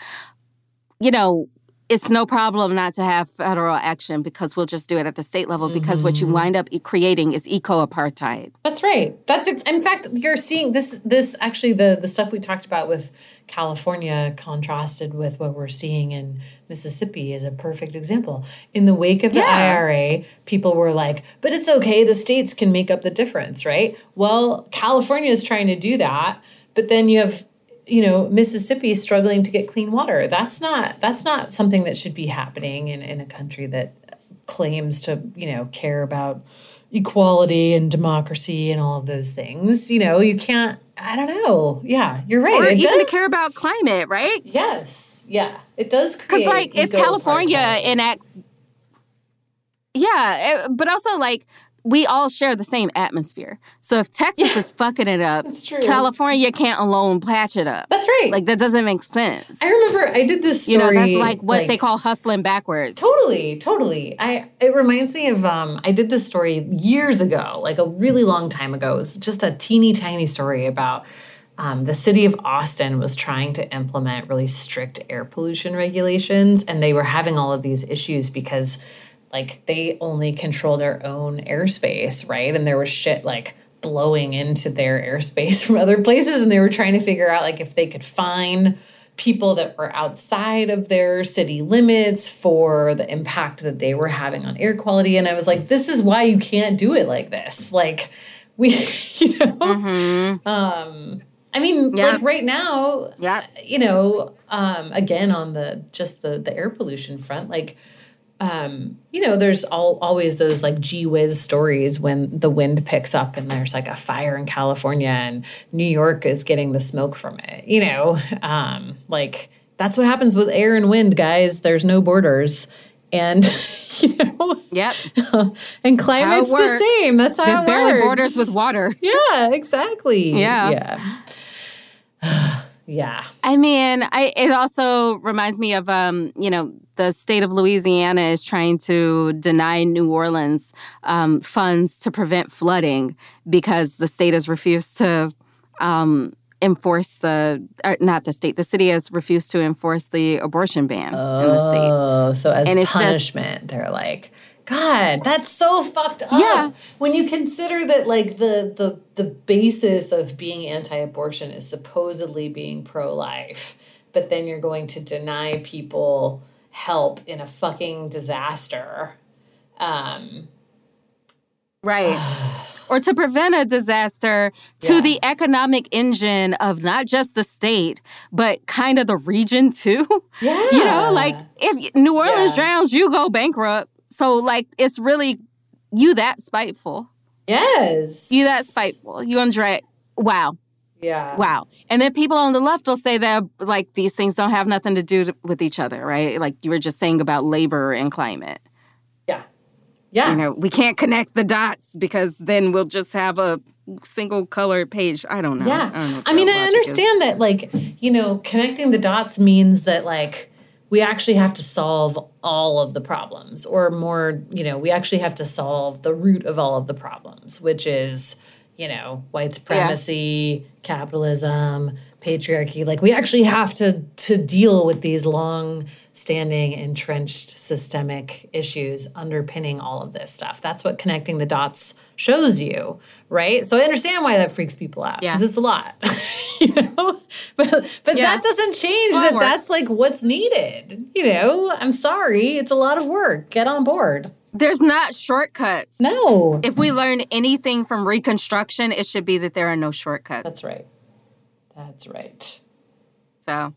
you 1.00 1.12
know, 1.12 1.50
it's 1.90 2.10
no 2.10 2.26
problem 2.26 2.76
not 2.76 2.94
to 2.96 3.04
have 3.04 3.30
federal 3.30 3.76
action 3.76 4.22
because 4.22 4.56
we'll 4.56 4.66
just 4.66 4.90
do 4.90 4.98
it 4.98 5.06
at 5.06 5.16
the 5.16 5.24
state 5.24 5.48
level 5.48 5.70
because 5.70 6.04
what 6.04 6.20
you 6.20 6.26
Mm-hmm. 6.28 6.34
wind 6.34 6.56
up 6.58 6.68
creating 6.84 7.34
is 7.34 7.48
eco 7.48 7.86
apartheid. 7.86 8.52
That's 8.64 8.84
right. 8.84 9.16
That's 9.28 9.48
ex- 9.48 9.62
in 9.64 9.80
fact 9.82 10.08
you're 10.12 10.36
seeing 10.36 10.74
this 10.74 11.00
this 11.06 11.36
actually 11.40 11.74
the 11.74 11.98
the 12.02 12.08
stuff 12.08 12.32
we 12.32 12.40
talked 12.40 12.66
about 12.66 12.88
with 12.90 13.12
California 13.48 14.34
contrasted 14.36 15.14
with 15.14 15.40
what 15.40 15.56
we're 15.56 15.70
seeing 15.70 16.12
in 16.12 16.42
Mississippi 16.68 17.32
is 17.34 17.46
a 17.46 17.52
perfect 17.52 17.96
example. 17.96 18.44
In 18.74 18.84
the 18.86 18.94
wake 18.94 19.24
of 19.24 19.32
the 19.34 19.40
Yeah. 19.40 19.76
IRA, 19.78 20.24
people 20.46 20.76
were 20.76 20.92
like, 20.92 21.24
"But 21.40 21.54
it's 21.54 21.70
okay, 21.70 22.04
the 22.04 22.14
states 22.16 22.54
can 22.54 22.74
make 22.74 22.92
up 22.92 23.04
the 23.04 23.10
difference, 23.10 23.66
right?" 23.66 23.98
Well, 24.16 24.68
California 24.72 25.32
is 25.32 25.44
trying 25.46 25.68
to 25.68 25.76
do 25.78 25.96
that, 25.98 26.40
but 26.74 26.90
then 26.90 27.08
you 27.08 27.20
have 27.20 27.46
you 27.88 28.02
know 28.02 28.30
Mississippi 28.30 28.94
struggling 28.96 29.44
to 29.44 29.52
get 29.52 29.68
clean 29.68 29.92
water. 29.92 30.28
That's 30.28 30.62
not 30.62 31.00
that's 31.00 31.24
not 31.24 31.54
something 31.54 31.84
that 31.86 31.98
should 31.98 32.14
be 32.14 32.28
happening 32.28 32.90
in 32.90 33.02
in 33.02 33.22
a 33.22 33.26
country 33.26 33.66
that 33.68 33.94
claims 34.48 35.02
to, 35.02 35.22
you 35.36 35.52
know, 35.52 35.66
care 35.72 36.02
about 36.02 36.44
equality 36.92 37.74
and 37.74 37.92
democracy 37.92 38.72
and 38.72 38.82
all 38.82 39.00
of 39.00 39.06
those 39.06 39.32
things. 39.32 39.92
You 39.92 40.00
know, 40.00 40.20
you 40.20 40.38
can't. 40.38 40.80
I 40.98 41.16
don't 41.16 41.28
know. 41.28 41.82
Yeah, 41.84 42.24
you're 42.26 42.42
right. 42.42 42.56
Or 42.56 42.64
it 42.64 42.80
even 42.80 42.92
does. 42.98 43.06
to 43.06 43.12
care 43.12 43.26
about 43.26 43.54
climate, 43.54 44.10
right? 44.10 44.42
yes. 44.44 45.22
Yeah, 45.28 45.60
it 45.76 45.92
does. 45.92 46.16
Because, 46.16 46.46
like, 46.46 46.76
if 46.76 46.92
California 46.92 47.80
enacts. 47.84 48.40
Yeah, 49.94 50.64
eh, 50.66 50.68
but 50.72 50.88
also, 50.88 51.18
like, 51.18 51.46
we 51.88 52.06
all 52.06 52.28
share 52.28 52.56
the 52.56 52.64
same 52.66 52.90
atmosphere. 52.96 53.60
So 53.80 54.00
if 54.00 54.12
Texas 54.12 54.56
is 54.58 54.72
fucking 54.78 55.08
it 55.08 55.22
up. 55.22 55.46
California 55.82 56.52
can't 56.52 56.80
alone 56.80 57.22
patch 57.22 57.56
it 57.56 57.66
up. 57.66 57.88
That's 57.90 58.08
right. 58.08 58.30
Like, 58.32 58.46
that 58.46 58.60
doesn't 58.60 58.84
make 58.84 59.04
sense. 59.04 59.58
I 59.62 59.70
remember 59.70 60.10
I 60.10 60.26
did 60.26 60.44
this 60.44 60.68
you 60.68 60.78
know, 60.78 60.86
story. 60.86 60.96
that's 60.98 61.12
like 61.14 61.42
what 61.42 61.68
they 61.68 61.78
call 61.78 61.98
hustling 61.98 62.42
backwards. 62.42 63.00
Totally, 63.00 63.58
totally. 63.58 64.16
I 64.20 64.50
it 64.60 64.76
reminds 64.76 65.14
me 65.14 65.30
of 65.30 65.46
um 65.46 65.80
I 65.84 65.92
did 65.92 66.10
this 66.10 66.26
story 66.28 66.60
years 66.72 67.22
ago, 67.22 67.60
like 67.62 67.78
a 67.78 67.88
really 67.88 68.24
long 68.24 68.50
time 68.50 68.74
ago. 68.74 68.96
It 68.96 68.98
was 68.98 69.18
just 69.18 69.44
a 69.44 69.52
teeny 69.52 69.94
tiny 69.94 70.28
story 70.28 70.66
about 70.66 71.06
um, 71.58 71.86
the 71.86 71.96
city 71.96 72.26
of 72.26 72.36
Austin 72.44 73.00
was 73.00 73.16
trying 73.16 73.54
to 73.54 73.68
implement 73.74 74.30
really 74.30 74.48
strict 74.48 75.00
air 75.10 75.26
pollution 75.26 75.76
regulations, 75.76 76.64
and 76.64 76.84
they 76.84 76.94
were 76.94 77.04
having 77.04 77.38
all 77.38 77.52
of 77.52 77.64
these 77.64 77.84
issues 77.90 78.30
because, 78.30 78.78
like, 79.32 79.66
they 79.66 79.98
only 80.02 80.34
control 80.34 80.78
their 80.78 81.06
own 81.06 81.40
airspace, 81.42 82.28
right? 82.28 82.56
And 82.56 82.66
there 82.66 82.78
was 82.78 82.90
shit 82.90 83.26
like 83.26 83.56
blowing 83.82 84.34
into 84.34 84.70
their 84.70 85.00
airspace 85.02 85.64
from 85.68 85.78
other 85.78 86.02
places, 86.02 86.42
and 86.42 86.52
they 86.52 86.60
were 86.60 86.70
trying 86.70 86.94
to 86.94 87.00
figure 87.00 87.30
out 87.30 87.42
like 87.42 87.60
if 87.60 87.76
they 87.76 87.88
could 87.88 88.04
find 88.04 88.78
people 89.18 89.56
that 89.56 89.76
were 89.80 89.94
outside 89.96 90.70
of 90.70 90.90
their 90.90 91.24
city 91.24 91.64
limits 91.64 92.30
for 92.30 92.94
the 92.94 93.12
impact 93.12 93.64
that 93.64 93.80
they 93.80 93.96
were 93.96 94.08
having 94.10 94.46
on 94.46 94.56
air 94.58 94.76
quality. 94.78 95.18
And 95.18 95.28
I 95.28 95.34
was 95.34 95.48
like, 95.48 95.68
this 95.70 95.90
is 95.90 96.04
why 96.04 96.22
you 96.24 96.38
can't 96.38 96.78
do 96.78 96.94
it 96.94 97.08
like 97.08 97.32
this. 97.32 97.72
Like, 97.72 98.12
we, 98.58 98.70
you 99.16 99.38
know, 99.40 100.40
um, 100.46 101.22
I 101.54 101.60
mean, 101.60 101.98
Yeah. 101.98 102.12
like 102.14 102.22
right 102.22 102.44
now, 102.44 103.12
Yeah. 103.20 103.44
you 103.64 103.80
know, 103.80 104.36
um, 104.50 104.92
again 104.94 105.32
on 105.32 105.54
the 105.54 105.84
just 105.92 106.22
the 106.22 106.38
the 106.38 106.56
air 106.56 106.70
pollution 106.70 107.18
front, 107.18 107.50
like 107.50 107.76
um, 108.40 108.98
you 109.12 109.22
know, 109.22 109.36
there's 109.36 109.64
all, 109.64 109.98
always 110.02 110.38
those 110.38 110.62
like 110.64 110.80
gee 110.80 111.06
whiz 111.06 111.42
stories 111.42 112.00
when 112.00 112.40
the 112.40 112.50
wind 112.50 112.86
picks 112.86 113.16
up 113.16 113.36
and 113.38 113.50
there's 113.50 113.74
like 113.74 113.88
a 113.88 113.96
fire 113.96 114.38
in 114.38 114.46
California 114.46 115.08
and 115.10 115.46
New 115.72 115.84
York 115.86 116.26
is 116.26 116.44
getting 116.44 116.72
the 116.72 116.80
smoke 116.80 117.16
from 117.16 117.40
it. 117.40 117.66
You 117.68 117.86
know, 117.86 118.18
um, 118.44 118.98
like 119.08 119.50
that's 119.78 119.98
what 119.98 120.06
happens 120.06 120.36
with 120.36 120.50
air 120.50 120.76
and 120.76 120.90
wind, 120.90 121.16
guys. 121.16 121.62
There's 121.62 121.84
no 121.86 122.02
borders. 122.02 122.68
And 123.12 123.46
you 124.00 124.16
know, 124.18 124.62
Yep. 124.72 124.96
and 125.84 125.98
climate's 125.98 126.50
the 126.50 126.80
same. 127.00 127.18
That's 127.18 127.38
how 127.40 127.46
There's 127.46 127.62
it 127.62 127.66
There's 127.66 127.78
barely 127.78 127.94
works. 127.94 128.04
borders 128.06 128.36
with 128.38 128.50
water. 128.54 128.94
Yeah, 129.02 129.52
exactly. 129.54 130.40
Yeah. 130.40 131.00
Yeah. 132.22 132.57
Yeah. 132.88 133.24
I 133.44 133.58
mean, 133.58 134.04
I 134.12 134.34
it 134.36 134.50
also 134.52 135.16
reminds 135.20 135.60
me 135.60 135.74
of 135.74 135.88
um, 135.90 136.32
you 136.36 136.50
know, 136.50 136.74
the 136.96 137.12
state 137.12 137.44
of 137.44 137.52
Louisiana 137.52 138.22
is 138.22 138.44
trying 138.44 138.80
to 138.80 139.34
deny 139.34 139.84
New 139.84 140.10
Orleans 140.12 140.74
um, 141.04 141.42
funds 141.42 142.00
to 142.00 142.12
prevent 142.12 142.52
flooding 142.52 143.16
because 143.48 143.98
the 143.98 144.08
state 144.08 144.34
has 144.34 144.48
refused 144.50 144.98
to 144.98 145.32
um, 145.80 146.34
enforce 146.62 147.16
the 147.20 147.68
or 147.84 147.98
not 148.00 148.24
the 148.24 148.34
state, 148.34 148.56
the 148.56 148.64
city 148.64 148.88
has 148.90 149.12
refused 149.12 149.52
to 149.52 149.62
enforce 149.62 150.08
the 150.08 150.38
abortion 150.38 150.88
ban 150.88 151.10
in 151.10 151.12
the 151.14 151.70
state. 151.70 151.90
Oh, 151.92 152.34
so 152.34 152.52
as 152.52 152.68
And 152.68 152.80
it's 152.80 152.92
just- 152.92 153.04
punishment, 153.04 153.68
they're 153.68 153.92
like, 153.92 154.32
God, 154.68 155.22
that's 155.24 155.50
so 155.50 155.82
fucked 155.84 156.22
up. 156.24 156.30
Yeah. 156.32 156.72
When 156.98 157.14
you 157.14 157.28
consider 157.28 157.86
that 157.88 158.06
like 158.06 158.38
the 158.38 158.74
the 158.76 159.00
the 159.16 159.24
basis 159.32 160.12
of 160.12 160.38
being 160.38 160.68
anti-abortion 160.68 161.52
is 161.52 161.68
supposedly 161.68 162.50
being 162.50 162.84
pro-life, 162.84 163.78
but 164.12 164.30
then 164.30 164.46
you're 164.46 164.60
going 164.60 164.88
to 164.88 165.00
deny 165.00 165.62
people 165.64 166.44
help 166.72 167.22
in 167.26 167.40
a 167.42 167.48
fucking 167.48 168.10
disaster. 168.10 169.14
Um 169.80 170.50
Right. 171.84 172.18
or 172.90 173.00
to 173.00 173.14
prevent 173.14 173.56
a 173.56 173.64
disaster 173.64 174.52
to 174.82 174.96
Yeah. 174.96 175.02
the 175.02 175.20
economic 175.24 175.88
engine 175.92 176.56
of 176.56 176.84
not 176.84 177.06
just 177.06 177.36
the 177.36 177.44
state, 177.46 178.02
but 178.34 178.66
kind 178.66 179.00
of 179.00 179.08
the 179.08 179.18
region 179.18 179.72
too. 179.72 180.06
yeah. 180.42 180.68
You 180.74 180.84
know, 180.84 181.12
like 181.14 181.38
if 181.58 181.96
New 181.96 182.18
Orleans 182.18 182.52
Yeah. 182.58 182.64
drowns, 182.64 182.92
you 182.94 183.10
go 183.10 183.30
bankrupt. 183.30 183.90
So, 184.18 184.38
like, 184.38 184.66
it's 184.80 184.98
really 184.98 185.38
you 185.92 186.16
that 186.16 186.42
spiteful. 186.42 187.08
Yes. 187.48 188.32
You 188.32 188.46
that 188.46 188.66
spiteful. 188.66 189.24
You 189.24 189.38
Andre. 189.38 189.82
Wow. 190.18 190.58
Yeah. 191.04 191.36
Wow. 191.36 191.68
And 191.88 192.02
then 192.02 192.14
people 192.14 192.36
on 192.36 192.54
the 192.54 192.60
left 192.60 192.88
will 192.88 192.98
say 192.98 193.20
that, 193.20 193.44
like, 193.60 193.94
these 193.94 194.16
things 194.16 194.34
don't 194.34 194.50
have 194.50 194.66
nothing 194.66 194.96
to 194.96 195.04
do 195.04 195.26
to, 195.26 195.36
with 195.44 195.62
each 195.62 195.78
other, 195.78 196.04
right? 196.04 196.42
Like 196.42 196.56
you 196.64 196.72
were 196.72 196.80
just 196.80 196.98
saying 196.98 197.22
about 197.22 197.44
labor 197.44 197.94
and 197.94 198.12
climate. 198.12 198.60
Yeah. 199.28 199.44
Yeah. 200.10 200.32
You 200.32 200.36
know, 200.36 200.52
we 200.54 200.72
can't 200.72 200.98
connect 200.98 201.36
the 201.36 201.44
dots 201.44 201.96
because 201.96 202.40
then 202.40 202.72
we'll 202.72 202.86
just 202.86 203.14
have 203.14 203.38
a 203.38 203.62
single 204.04 204.48
colored 204.48 204.90
page. 204.90 205.28
I 205.30 205.44
don't 205.44 205.60
know. 205.60 205.68
Yeah. 205.68 205.92
I, 205.94 206.00
don't 206.00 206.12
know 206.12 206.24
I 206.26 206.34
mean, 206.34 206.50
I 206.50 206.54
logic 206.54 206.70
is. 206.70 206.74
understand 206.74 207.22
that, 207.22 207.38
like, 207.38 207.70
you 208.02 208.10
know, 208.10 208.40
connecting 208.40 208.90
the 208.90 208.98
dots 208.98 209.38
means 209.38 209.84
that, 209.84 210.06
like, 210.06 210.52
we 210.90 211.02
actually 211.02 211.34
have 211.34 211.54
to 211.56 211.64
solve 211.64 212.18
all 212.42 212.80
of 212.80 212.94
the 212.94 213.02
problems, 213.02 213.66
or 213.66 213.90
more, 213.90 214.42
you 214.50 214.64
know, 214.64 214.78
we 214.78 214.90
actually 214.90 215.20
have 215.20 215.36
to 215.36 215.46
solve 215.46 216.04
the 216.04 216.14
root 216.14 216.46
of 216.46 216.58
all 216.58 216.78
of 216.78 216.88
the 216.88 216.94
problems, 216.94 217.60
which 217.60 217.86
is, 217.86 218.38
you 218.78 218.88
know, 218.88 219.24
white 219.32 219.54
supremacy, 219.56 220.66
capitalism, 220.84 221.98
patriarchy. 222.22 222.86
Like, 222.86 223.02
we 223.02 223.12
actually 223.12 223.44
have 223.44 223.74
to 223.76 224.02
to 224.28 224.38
deal 224.38 224.86
with 224.86 225.02
these 225.02 225.26
long 225.26 225.86
standing 226.18 226.72
entrenched 226.74 227.58
systemic 227.60 228.50
issues 228.52 229.08
underpinning 229.16 229.80
all 229.80 230.02
of 230.02 230.14
this 230.14 230.32
stuff. 230.32 230.60
That's 230.62 230.84
what 230.84 230.98
connecting 230.98 231.38
the 231.38 231.46
dots 231.46 231.94
shows 232.16 232.60
you, 232.60 233.00
right? 233.30 233.68
So 233.68 233.78
I 233.78 233.82
understand 233.82 234.24
why 234.24 234.38
that 234.38 234.52
freaks 234.52 234.74
people 234.74 235.04
out 235.04 235.22
Yeah. 235.22 235.32
because 235.34 235.44
it's 235.44 235.56
a 235.58 235.62
lot. 235.62 235.96
you 236.60 236.74
know? 236.74 237.22
But 237.56 237.70
but 238.04 238.18
Yeah. 238.18 238.24
that 238.36 238.42
doesn't 238.44 238.74
change 238.74 239.12
It's 239.12 239.18
a 239.18 239.22
lot 239.22 239.24
that 239.24 239.34
work. 239.36 239.44
that's 239.44 239.70
like 239.70 239.88
what's 239.90 240.24
needed. 240.24 241.06
You 241.14 241.24
know, 241.32 241.72
I'm 241.72 241.92
sorry, 241.94 242.58
it's 242.58 242.72
a 242.72 242.76
lot 242.76 242.98
of 242.98 243.06
work. 243.06 243.50
Get 243.52 243.68
on 243.68 243.84
board. 243.84 244.32
There's 244.54 244.82
not 244.82 245.14
shortcuts. 245.14 246.00
No. 246.02 246.60
If 246.64 246.78
we 246.78 246.92
learn 246.92 247.22
anything 247.30 247.86
from 247.86 248.08
Reconstruction, 248.08 248.92
it 248.92 249.06
should 249.06 249.26
be 249.26 249.38
that 249.38 249.54
there 249.54 249.68
are 249.68 249.76
no 249.76 249.92
shortcuts. 249.92 250.44
That's 250.46 250.64
right. 250.64 250.88
That's 251.76 252.08
right. 252.08 252.60
So, 253.46 253.76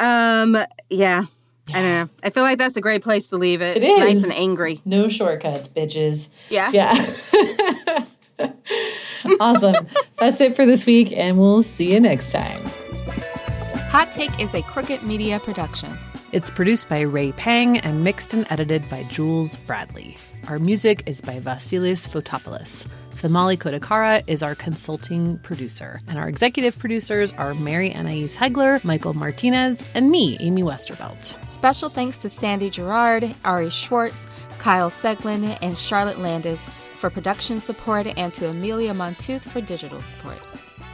um, 0.00 0.58
yeah. 0.90 1.24
I 1.68 1.72
don't 1.72 1.82
know. 1.82 2.08
I 2.22 2.30
feel 2.30 2.44
like 2.44 2.56
that's 2.56 2.76
a 2.76 2.80
great 2.80 3.02
place 3.02 3.28
to 3.28 3.36
leave 3.36 3.60
it. 3.60 3.76
It 3.76 3.82
is. 3.82 3.98
nice 3.98 4.24
and 4.24 4.32
angry. 4.32 4.80
No 4.86 5.08
shortcuts, 5.08 5.68
bitches. 5.68 6.30
Yeah. 6.48 6.70
Yeah. 6.72 8.04
awesome. 9.40 9.86
That's 10.18 10.40
it 10.40 10.56
for 10.56 10.64
this 10.64 10.86
week, 10.86 11.12
and 11.12 11.38
we'll 11.38 11.62
see 11.62 11.92
you 11.92 12.00
next 12.00 12.32
time. 12.32 12.62
Hot 13.90 14.10
Take 14.12 14.40
is 14.40 14.54
a 14.54 14.62
Crooked 14.62 15.02
Media 15.02 15.40
production. 15.40 15.98
It's 16.32 16.50
produced 16.50 16.88
by 16.88 17.00
Ray 17.00 17.32
Pang 17.32 17.78
and 17.78 18.04
mixed 18.04 18.34
and 18.34 18.46
edited 18.50 18.88
by 18.90 19.02
Jules 19.04 19.56
Bradley. 19.56 20.16
Our 20.48 20.58
music 20.58 21.02
is 21.06 21.20
by 21.20 21.40
Vasilis 21.40 22.06
Fotopoulos. 22.08 22.86
Thamali 23.18 23.58
Kodakara 23.58 24.22
is 24.28 24.44
our 24.44 24.54
consulting 24.54 25.38
producer, 25.38 26.00
and 26.06 26.18
our 26.18 26.28
executive 26.28 26.78
producers 26.78 27.32
are 27.32 27.52
Mary 27.52 27.90
Annaïse 27.90 28.36
Heglar, 28.36 28.82
Michael 28.84 29.12
Martinez, 29.12 29.84
and 29.94 30.08
me, 30.08 30.36
Amy 30.38 30.62
Westervelt. 30.62 31.36
Special 31.52 31.88
thanks 31.88 32.16
to 32.18 32.30
Sandy 32.30 32.70
Girard, 32.70 33.34
Ari 33.44 33.70
Schwartz, 33.70 34.24
Kyle 34.58 34.88
Seglin, 34.88 35.58
and 35.60 35.76
Charlotte 35.76 36.20
Landis 36.20 36.64
for 37.00 37.10
production 37.10 37.58
support 37.58 38.06
and 38.16 38.32
to 38.34 38.48
Amelia 38.48 38.94
Montooth 38.94 39.42
for 39.42 39.60
digital 39.60 40.00
support. 40.02 40.38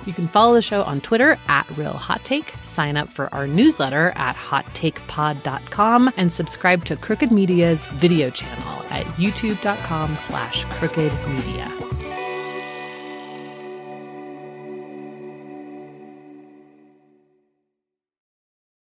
You 0.06 0.14
can 0.14 0.26
follow 0.26 0.54
the 0.54 0.62
show 0.62 0.82
on 0.82 1.02
Twitter 1.02 1.38
at 1.48 1.68
Real 1.76 1.92
Hot 1.92 2.24
Take, 2.24 2.54
sign 2.62 2.96
up 2.96 3.10
for 3.10 3.32
our 3.34 3.46
newsletter 3.46 4.14
at 4.16 4.34
hottakepod.com, 4.34 6.12
and 6.16 6.32
subscribe 6.32 6.86
to 6.86 6.96
Crooked 6.96 7.30
Media's 7.30 7.84
video 7.84 8.30
channel 8.30 8.82
at 8.88 9.04
youtube.com 9.16 10.16
slash 10.16 10.64
crooked 10.64 11.12
media. 11.28 11.93